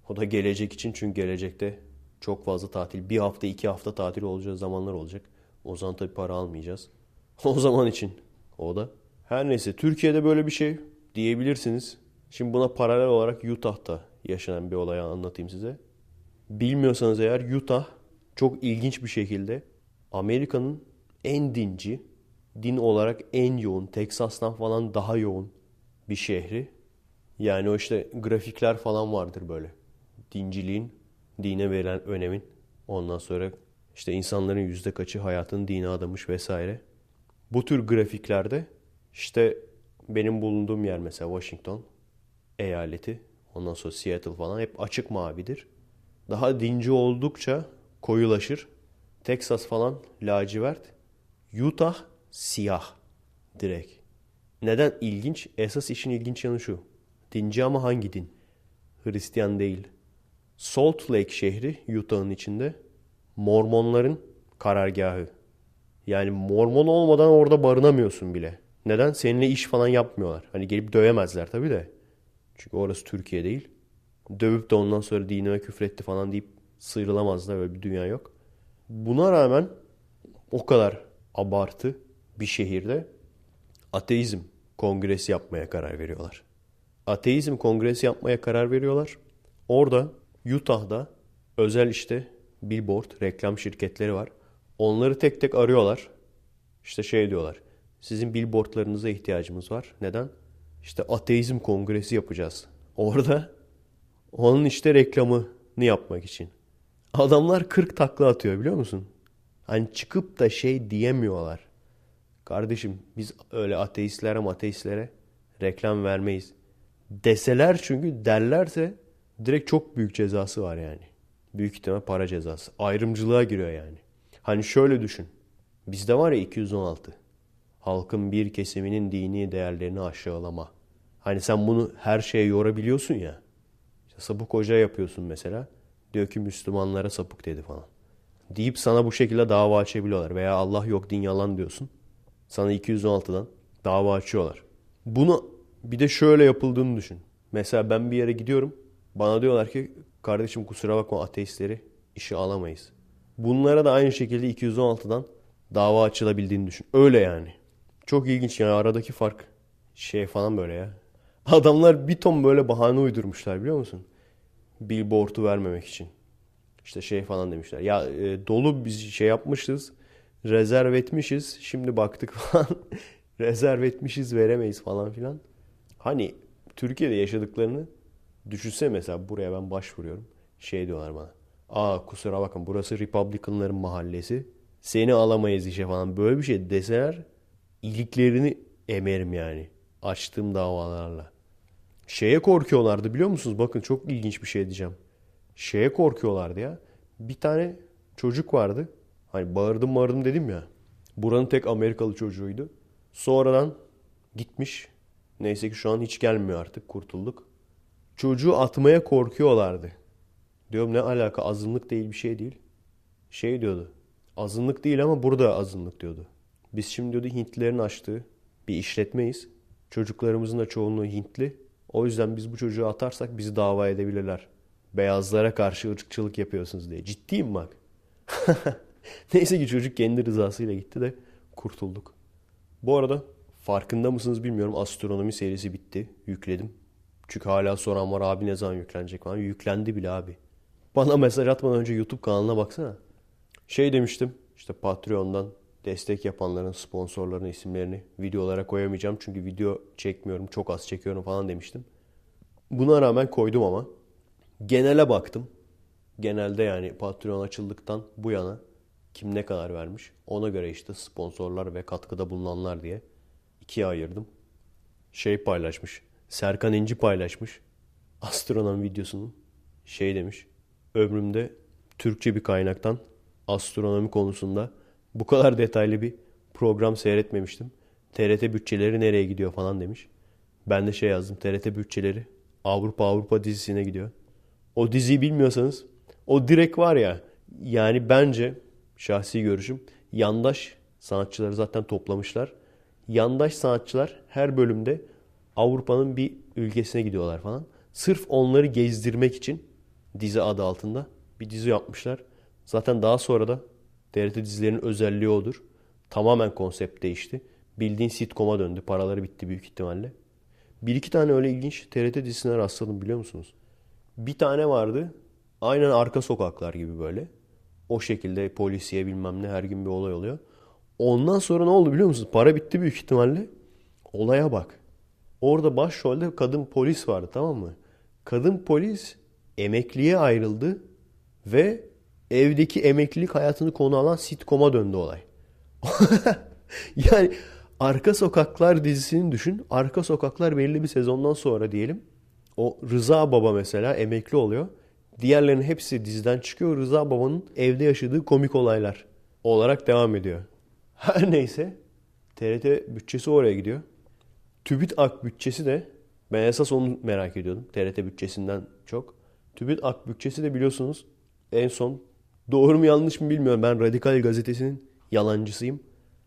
O 0.09 0.16
da 0.16 0.24
gelecek 0.24 0.72
için 0.72 0.92
çünkü 0.92 1.20
gelecekte 1.20 1.80
çok 2.20 2.44
fazla 2.44 2.68
tatil. 2.68 3.09
Bir 3.09 3.18
hafta 3.18 3.47
iki 3.47 3.68
hafta 3.68 3.94
tatil 3.94 4.22
olacağı 4.22 4.57
zamanlar 4.57 4.92
olacak. 4.92 5.22
O 5.64 5.76
zaman 5.76 5.97
tabii 5.97 6.14
para 6.14 6.34
almayacağız. 6.34 6.88
O 7.44 7.55
zaman 7.55 7.86
için 7.86 8.12
o 8.59 8.76
da. 8.76 8.90
Her 9.24 9.49
neyse 9.49 9.76
Türkiye'de 9.76 10.24
böyle 10.24 10.47
bir 10.47 10.51
şey 10.51 10.76
diyebilirsiniz. 11.14 11.99
Şimdi 12.30 12.53
buna 12.53 12.68
paralel 12.68 13.07
olarak 13.07 13.44
Utah'ta 13.44 14.01
yaşanan 14.24 14.70
bir 14.70 14.76
olayı 14.76 15.03
anlatayım 15.03 15.49
size. 15.49 15.78
Bilmiyorsanız 16.51 17.20
eğer 17.20 17.53
Utah 17.55 17.86
çok 18.36 18.64
ilginç 18.64 19.03
bir 19.03 19.09
şekilde 19.09 19.62
Amerika'nın 20.12 20.84
en 21.24 21.55
dinci, 21.55 22.03
din 22.62 22.76
olarak 22.76 23.20
en 23.32 23.57
yoğun, 23.57 23.86
Teksas'tan 23.86 24.53
falan 24.53 24.94
daha 24.94 25.16
yoğun 25.16 25.53
bir 26.09 26.16
şehri. 26.16 26.68
Yani 27.38 27.70
o 27.70 27.76
işte 27.76 28.09
grafikler 28.14 28.76
falan 28.76 29.12
vardır 29.12 29.48
böyle. 29.48 29.70
Dinciliğin, 30.32 30.94
dine 31.42 31.70
verilen 31.70 32.04
önemin. 32.04 32.44
Ondan 32.88 33.18
sonra 33.18 33.50
işte 33.94 34.12
insanların 34.12 34.61
yüzde 34.61 34.90
kaçı 34.90 35.18
hayatını 35.18 35.68
dine 35.68 35.88
adamış 35.88 36.28
vesaire. 36.28 36.80
Bu 37.50 37.64
tür 37.64 37.86
grafiklerde 37.86 38.66
işte 39.12 39.59
benim 40.09 40.42
bulunduğum 40.42 40.84
yer 40.84 40.98
mesela 40.98 41.40
Washington 41.40 41.82
eyaleti. 42.59 43.20
Ondan 43.54 43.74
sonra 43.74 43.94
Seattle 43.94 44.34
falan 44.34 44.61
hep 44.61 44.80
açık 44.80 45.11
mavidir. 45.11 45.68
Daha 46.30 46.61
dinci 46.61 46.92
oldukça 46.92 47.64
koyulaşır. 48.02 48.68
Texas 49.24 49.66
falan 49.66 49.98
lacivert. 50.22 50.92
Utah 51.62 51.96
siyah 52.30 52.94
direkt. 53.61 54.05
Neden 54.62 54.92
ilginç? 55.00 55.48
Esas 55.59 55.90
işin 55.90 56.11
ilginç 56.11 56.44
yanı 56.44 56.61
şu. 56.61 56.80
Dinci 57.32 57.64
ama 57.64 57.82
hangi 57.82 58.12
din? 58.12 58.30
Hristiyan 59.04 59.59
değil. 59.59 59.88
Salt 60.57 61.11
Lake 61.11 61.32
şehri 61.32 61.98
Utah'ın 61.98 62.30
içinde 62.30 62.74
Mormonların 63.36 64.20
karargahı. 64.59 65.28
Yani 66.07 66.30
Mormon 66.30 66.86
olmadan 66.86 67.28
orada 67.28 67.62
barınamıyorsun 67.62 68.34
bile. 68.34 68.59
Neden? 68.86 69.12
Seninle 69.12 69.46
iş 69.48 69.66
falan 69.66 69.88
yapmıyorlar. 69.88 70.44
Hani 70.52 70.68
gelip 70.68 70.92
dövemezler 70.92 71.50
tabii 71.50 71.70
de. 71.70 71.90
Çünkü 72.54 72.76
orası 72.76 73.04
Türkiye 73.04 73.44
değil. 73.44 73.68
Dövüp 74.40 74.70
de 74.70 74.74
ondan 74.74 75.00
sonra 75.00 75.28
dinime 75.28 75.61
küfretti 75.61 76.02
falan 76.02 76.32
deyip 76.32 76.46
sıyrılamazlar. 76.78 77.57
Öyle 77.57 77.74
bir 77.74 77.82
dünya 77.82 78.07
yok. 78.07 78.32
Buna 78.88 79.32
rağmen 79.32 79.68
o 80.50 80.66
kadar 80.66 81.04
abartı 81.34 81.98
bir 82.40 82.46
şehirde 82.46 83.07
ateizm 83.97 84.38
kongresi 84.78 85.32
yapmaya 85.32 85.70
karar 85.70 85.99
veriyorlar. 85.99 86.42
Ateizm 87.07 87.57
kongresi 87.57 88.07
yapmaya 88.07 88.40
karar 88.40 88.70
veriyorlar. 88.70 89.18
Orada 89.68 90.12
Utah'da 90.55 91.11
özel 91.57 91.88
işte 91.88 92.28
billboard 92.62 93.22
reklam 93.22 93.59
şirketleri 93.59 94.14
var. 94.14 94.28
Onları 94.78 95.18
tek 95.18 95.40
tek 95.40 95.55
arıyorlar. 95.55 96.09
İşte 96.84 97.03
şey 97.03 97.30
diyorlar. 97.30 97.61
Sizin 98.01 98.34
billboardlarınıza 98.34 99.09
ihtiyacımız 99.09 99.70
var. 99.70 99.94
Neden? 100.01 100.28
İşte 100.82 101.03
ateizm 101.03 101.59
kongresi 101.59 102.14
yapacağız. 102.14 102.66
Orada 102.97 103.51
onun 104.32 104.64
işte 104.64 104.94
reklamını 104.94 105.47
yapmak 105.78 106.24
için. 106.24 106.49
Adamlar 107.14 107.68
40 107.68 107.97
takla 107.97 108.26
atıyor 108.26 108.61
biliyor 108.61 108.76
musun? 108.76 109.09
Hani 109.64 109.92
çıkıp 109.92 110.38
da 110.38 110.51
şey 110.51 110.90
diyemiyorlar. 110.90 111.65
Kardeşim 112.47 112.99
biz 113.16 113.34
öyle 113.53 113.76
ateistlere 113.76 114.38
ateistlere 114.38 115.09
reklam 115.62 116.05
vermeyiz. 116.05 116.55
Deseler 117.11 117.80
çünkü 117.82 118.24
derlerse 118.24 118.94
direkt 119.44 119.68
çok 119.68 119.97
büyük 119.97 120.14
cezası 120.14 120.62
var 120.62 120.76
yani. 120.76 121.01
Büyük 121.55 121.74
ihtimal 121.74 122.01
para 122.01 122.26
cezası. 122.26 122.72
Ayrımcılığa 122.78 123.44
giriyor 123.44 123.70
yani. 123.70 123.99
Hani 124.42 124.64
şöyle 124.64 125.01
düşün. 125.01 125.26
Bizde 125.86 126.14
var 126.14 126.32
ya 126.32 126.38
216. 126.38 127.16
Halkın 127.80 128.32
bir 128.32 128.53
kesiminin 128.53 129.12
dini 129.12 129.53
değerlerini 129.53 130.01
aşağılama. 130.01 130.70
Hani 131.20 131.40
sen 131.40 131.66
bunu 131.66 131.90
her 131.99 132.20
şeye 132.20 132.44
yorabiliyorsun 132.44 133.14
ya. 133.14 133.40
İşte 134.09 134.20
sapık 134.20 134.55
hoca 134.55 134.74
yapıyorsun 134.74 135.24
mesela. 135.24 135.68
Diyor 136.14 136.26
ki 136.26 136.40
Müslümanlara 136.40 137.11
sapık 137.11 137.47
dedi 137.47 137.62
falan. 137.62 137.86
Deyip 138.51 138.78
sana 138.78 139.05
bu 139.05 139.12
şekilde 139.12 139.49
dava 139.49 139.78
açabiliyorlar. 139.78 140.34
Veya 140.34 140.55
Allah 140.55 140.86
yok 140.86 141.11
din 141.11 141.22
yalan 141.22 141.57
diyorsun. 141.57 141.90
Sana 142.49 142.72
216'dan 142.72 143.47
dava 143.84 144.14
açıyorlar. 144.14 144.62
Bunu 145.07 145.51
bir 145.84 145.99
de 145.99 146.09
şöyle 146.09 146.44
yapıldığını 146.44 146.97
düşün. 146.97 147.18
Mesela 147.53 147.90
ben 147.90 148.11
bir 148.11 148.16
yere 148.16 148.32
gidiyorum. 148.32 148.76
Bana 149.14 149.42
diyorlar 149.42 149.70
ki 149.70 149.92
kardeşim 150.22 150.64
kusura 150.64 150.97
bakma 150.97 151.22
ateistleri 151.22 151.80
işe 152.16 152.36
alamayız. 152.36 152.92
Bunlara 153.38 153.84
da 153.84 153.92
aynı 153.92 154.12
şekilde 154.12 154.51
216'dan 154.51 155.26
dava 155.74 156.03
açılabildiğini 156.05 156.66
düşün. 156.66 156.86
Öyle 156.92 157.18
yani. 157.18 157.55
Çok 158.07 158.28
ilginç 158.28 158.61
yani 158.61 158.72
aradaki 158.72 159.12
fark 159.12 159.44
şey 159.94 160.26
falan 160.26 160.57
böyle 160.57 160.72
ya. 160.72 160.90
Adamlar 161.47 162.09
bir 162.09 162.16
ton 162.16 162.44
böyle 162.44 162.68
bahane 162.68 163.01
uydurmuşlar 163.01 163.61
biliyor 163.61 163.78
musun? 163.78 164.07
Billboard'u 164.80 165.44
vermemek 165.44 165.84
için. 165.84 166.09
İşte 166.84 167.01
şey 167.01 167.22
falan 167.22 167.53
demişler. 167.53 167.80
Ya 167.80 168.05
e, 168.05 168.47
dolu 168.47 168.84
biz 168.84 169.12
şey 169.12 169.28
yapmışız. 169.28 169.92
Rezerv 170.45 170.95
etmişiz. 170.95 171.59
Şimdi 171.61 171.97
baktık 171.97 172.32
falan. 172.32 172.66
rezerv 173.41 173.82
etmişiz 173.82 174.34
veremeyiz 174.34 174.82
falan 174.82 175.11
filan. 175.12 175.41
Hani 175.99 176.34
Türkiye'de 176.76 177.14
yaşadıklarını 177.14 177.87
düşünse 178.51 178.89
mesela 178.89 179.28
buraya 179.28 179.53
ben 179.53 179.70
başvuruyorum. 179.70 180.24
Şey 180.61 180.87
diyorlar 180.87 181.14
bana. 181.14 181.34
Aa 181.68 182.05
kusura 182.07 182.41
bakın 182.41 182.66
burası 182.66 182.99
Republicanların 182.99 183.76
mahallesi. 183.76 184.47
Seni 184.80 185.14
alamayız 185.14 185.66
işe 185.66 185.87
falan. 185.87 186.16
Böyle 186.16 186.39
bir 186.39 186.43
şey 186.43 186.70
deseler 186.70 187.22
iliklerini 187.82 188.59
emerim 188.89 189.32
yani. 189.32 189.70
Açtığım 190.03 190.55
davalarla. 190.55 191.32
Şeye 192.07 192.39
korkuyorlardı 192.39 193.14
biliyor 193.14 193.28
musunuz? 193.28 193.59
Bakın 193.59 193.80
çok 193.80 194.12
ilginç 194.12 194.43
bir 194.43 194.47
şey 194.49 194.64
diyeceğim. 194.64 194.95
Şeye 195.57 195.93
korkuyorlardı 195.93 196.61
ya. 196.61 196.78
Bir 197.20 197.34
tane 197.34 197.76
çocuk 198.16 198.55
vardı. 198.55 198.89
Hani 199.33 199.55
bağırdım 199.55 199.95
bağırdım 199.95 200.24
dedim 200.24 200.49
ya. 200.51 200.64
Buranın 201.16 201.47
tek 201.47 201.66
Amerikalı 201.66 202.14
çocuğuydu. 202.14 202.68
Sonradan 203.12 203.74
Gitmiş. 204.37 204.89
Neyse 205.41 205.70
ki 205.70 205.74
şu 205.74 205.91
an 205.91 206.03
hiç 206.03 206.18
gelmiyor 206.18 206.61
artık. 206.61 206.89
Kurtulduk. 206.89 207.47
Çocuğu 208.16 208.57
atmaya 208.57 209.05
korkuyorlardı. 209.05 209.93
Diyorum 210.72 210.93
ne 210.93 211.01
alaka 211.01 211.43
azınlık 211.43 211.91
değil 211.91 212.11
bir 212.11 212.16
şey 212.16 212.39
değil. 212.39 212.59
Şey 213.31 213.61
diyordu. 213.61 213.93
Azınlık 214.37 214.85
değil 214.85 215.03
ama 215.03 215.22
burada 215.22 215.55
azınlık 215.55 216.01
diyordu. 216.01 216.27
Biz 216.72 216.87
şimdi 216.87 217.12
diyordu 217.12 217.29
Hintlilerin 217.29 217.79
açtığı 217.79 218.24
bir 218.68 218.74
işletmeyiz. 218.74 219.49
Çocuklarımızın 219.91 220.59
da 220.59 220.66
çoğunluğu 220.66 221.05
Hintli. 221.05 221.57
O 221.93 222.07
yüzden 222.07 222.37
biz 222.37 222.53
bu 222.53 222.57
çocuğu 222.57 222.87
atarsak 222.87 223.39
bizi 223.39 223.57
dava 223.57 223.89
edebilirler. 223.89 224.47
Beyazlara 224.95 225.55
karşı 225.55 225.91
ırkçılık 225.91 226.39
yapıyorsunuz 226.39 226.91
diye. 226.91 227.05
Ciddiyim 227.05 227.55
bak. 227.55 227.77
Neyse 229.34 229.59
ki 229.59 229.66
çocuk 229.66 229.96
kendi 229.96 230.26
rızasıyla 230.26 230.74
gitti 230.74 231.00
de 231.00 231.14
kurtulduk. 231.57 232.14
Bu 232.82 232.96
arada 232.96 233.22
farkında 233.59 234.11
mısınız 234.11 234.44
bilmiyorum 234.44 234.76
astronomi 234.76 235.32
serisi 235.32 235.72
bitti. 235.72 236.11
Yükledim. 236.26 236.72
Çünkü 237.28 237.48
hala 237.48 237.76
soran 237.76 238.12
var 238.12 238.20
abi 238.20 238.46
ne 238.46 238.57
zaman 238.57 238.74
yüklenecek 238.74 239.24
falan. 239.24 239.36
Yüklendi 239.36 239.96
bile 239.96 240.11
abi. 240.11 240.36
Bana 240.96 241.16
mesaj 241.16 241.48
atmadan 241.48 241.80
önce 241.80 241.94
YouTube 241.94 242.20
kanalına 242.20 242.57
baksana. 242.57 242.96
Şey 243.68 243.92
demiştim 243.92 244.34
işte 244.57 244.72
Patreon'dan 244.72 245.46
destek 245.84 246.24
yapanların 246.24 246.72
sponsorların 246.72 247.44
isimlerini 247.44 248.02
videolara 248.18 248.66
koyamayacağım. 248.66 249.16
Çünkü 249.20 249.44
video 249.44 249.80
çekmiyorum 249.96 250.46
çok 250.46 250.70
az 250.70 250.88
çekiyorum 250.88 251.22
falan 251.22 251.48
demiştim. 251.48 251.84
Buna 252.70 253.02
rağmen 253.02 253.30
koydum 253.30 253.62
ama. 253.62 253.86
Genele 254.66 255.09
baktım. 255.09 255.48
Genelde 256.20 256.62
yani 256.62 256.92
Patreon 256.92 257.40
açıldıktan 257.40 258.02
bu 258.16 258.30
yana 258.30 258.61
kim 259.16 259.34
ne 259.34 259.46
kadar 259.46 259.74
vermiş. 259.74 260.12
Ona 260.26 260.48
göre 260.48 260.70
işte 260.70 260.94
sponsorlar 260.94 261.74
ve 261.74 261.82
katkıda 261.82 262.30
bulunanlar 262.30 262.82
diye 262.82 263.02
ikiye 263.60 263.86
ayırdım. 263.86 264.26
Şey 265.12 265.38
paylaşmış. 265.38 266.02
Serkan 266.28 266.72
İnci 266.72 266.94
paylaşmış. 266.94 267.60
Astronom 268.22 268.82
videosunu. 268.82 269.32
Şey 269.84 270.14
demiş. 270.14 270.46
Ömrümde 270.94 271.52
Türkçe 271.98 272.34
bir 272.34 272.42
kaynaktan 272.42 272.98
astronomi 273.48 274.10
konusunda 274.10 274.70
bu 275.14 275.26
kadar 275.26 275.58
detaylı 275.58 276.02
bir 276.02 276.14
program 276.54 276.96
seyretmemiştim. 276.96 277.72
TRT 278.12 278.42
bütçeleri 278.42 279.00
nereye 279.00 279.24
gidiyor 279.24 279.52
falan 279.52 279.80
demiş. 279.80 280.08
Ben 280.66 280.86
de 280.86 280.92
şey 280.92 281.08
yazdım. 281.08 281.36
TRT 281.36 281.66
bütçeleri 281.66 282.26
Avrupa 282.64 283.04
Avrupa 283.04 283.44
dizisine 283.44 283.82
gidiyor. 283.82 284.10
O 284.76 284.92
diziyi 284.92 285.20
bilmiyorsanız 285.20 285.84
o 286.26 286.48
direkt 286.48 286.78
var 286.78 286.96
ya 286.96 287.20
yani 287.62 288.08
bence 288.08 288.65
şahsi 288.97 289.42
görüşüm 289.42 289.80
yandaş 290.12 290.76
sanatçıları 290.99 291.55
zaten 291.55 291.84
toplamışlar. 291.84 292.53
Yandaş 293.09 293.55
sanatçılar 293.55 294.20
her 294.28 294.57
bölümde 294.57 295.03
Avrupa'nın 295.57 296.16
bir 296.16 296.34
ülkesine 296.57 297.03
gidiyorlar 297.03 297.40
falan. 297.40 297.66
Sırf 297.92 298.24
onları 298.28 298.66
gezdirmek 298.66 299.34
için 299.34 299.66
dizi 300.20 300.42
adı 300.42 300.62
altında 300.62 301.07
bir 301.40 301.51
dizi 301.51 301.70
yapmışlar. 301.70 302.24
Zaten 302.64 303.03
daha 303.03 303.18
sonra 303.18 303.49
da 303.49 303.61
TRT 304.12 304.34
dizilerinin 304.34 304.84
özelliği 304.84 305.28
odur. 305.28 305.62
Tamamen 306.11 306.55
konsept 306.55 307.03
değişti. 307.03 307.40
Bildiğin 307.78 308.09
sitcom'a 308.09 308.59
döndü. 308.59 308.80
Paraları 308.80 309.22
bitti 309.22 309.49
büyük 309.49 309.64
ihtimalle. 309.64 310.12
Bir 310.82 310.94
iki 310.94 311.11
tane 311.11 311.32
öyle 311.32 311.51
ilginç 311.51 311.86
TRT 311.90 312.14
dizisine 312.14 312.57
rastladım 312.57 313.03
biliyor 313.03 313.18
musunuz? 313.18 313.55
Bir 314.16 314.38
tane 314.38 314.68
vardı. 314.68 315.14
Aynen 315.61 315.90
arka 315.90 316.22
sokaklar 316.22 316.74
gibi 316.74 316.99
böyle. 316.99 317.28
O 317.89 318.01
şekilde 318.01 318.49
polisiye 318.49 319.07
bilmem 319.07 319.43
ne 319.43 319.49
her 319.49 319.64
gün 319.64 319.84
bir 319.84 319.91
olay 319.91 320.12
oluyor. 320.12 320.39
Ondan 320.99 321.39
sonra 321.39 321.64
ne 321.64 321.70
oldu 321.70 321.93
biliyor 321.93 322.09
musunuz? 322.09 322.28
Para 322.32 322.57
bitti 322.57 322.80
büyük 322.80 322.97
ihtimalle. 322.97 323.47
Olaya 324.12 324.53
bak. 324.53 324.80
Orada 325.41 325.76
başrolde 325.76 326.37
kadın 326.37 326.64
polis 326.64 327.09
vardı 327.09 327.30
tamam 327.32 327.57
mı? 327.57 327.74
Kadın 328.24 328.59
polis 328.59 329.16
emekliye 329.59 330.18
ayrıldı 330.18 330.78
ve 331.47 331.84
evdeki 332.30 332.80
emeklilik 332.80 333.34
hayatını 333.34 333.72
konu 333.72 333.97
alan 333.97 334.16
sitcom'a 334.16 334.72
döndü 334.72 334.97
olay. 334.97 335.20
yani 336.97 337.32
Arka 337.80 338.14
Sokaklar 338.14 338.84
dizisini 338.84 339.32
düşün. 339.32 339.66
Arka 339.70 340.03
Sokaklar 340.03 340.57
belli 340.57 340.82
bir 340.82 340.89
sezondan 340.89 341.32
sonra 341.32 341.72
diyelim. 341.72 342.03
O 342.57 342.78
Rıza 342.91 343.32
Baba 343.32 343.53
mesela 343.53 343.95
emekli 343.95 344.37
oluyor. 344.37 344.68
Diğerlerinin 345.20 345.62
hepsi 345.62 346.04
diziden 346.04 346.38
çıkıyor. 346.38 346.76
Rıza 346.76 347.10
Baba'nın 347.10 347.44
evde 347.56 347.84
yaşadığı 347.84 348.24
komik 348.24 348.54
olaylar 348.54 349.04
olarak 349.44 349.86
devam 349.86 350.16
ediyor. 350.16 350.40
Her 350.94 351.30
neyse 351.30 351.76
TRT 352.36 352.64
bütçesi 352.88 353.30
oraya 353.30 353.54
gidiyor. 353.54 353.80
TÜBİTAK 354.64 355.24
bütçesi 355.24 355.66
de 355.66 355.88
ben 356.32 356.42
esas 356.42 356.72
onu 356.72 356.98
merak 357.02 357.36
ediyordum. 357.36 357.66
TRT 357.72 357.98
bütçesinden 357.98 358.66
çok. 358.86 359.14
TÜBİTAK 359.56 360.08
bütçesi 360.08 360.42
de 360.42 360.54
biliyorsunuz 360.54 361.06
en 361.52 361.68
son 361.68 362.02
doğru 362.50 362.78
mu 362.78 362.86
yanlış 362.86 363.20
mı 363.20 363.30
bilmiyorum. 363.30 363.62
Ben 363.62 363.80
Radikal 363.80 364.22
Gazetesi'nin 364.22 364.84
yalancısıyım. 365.12 365.80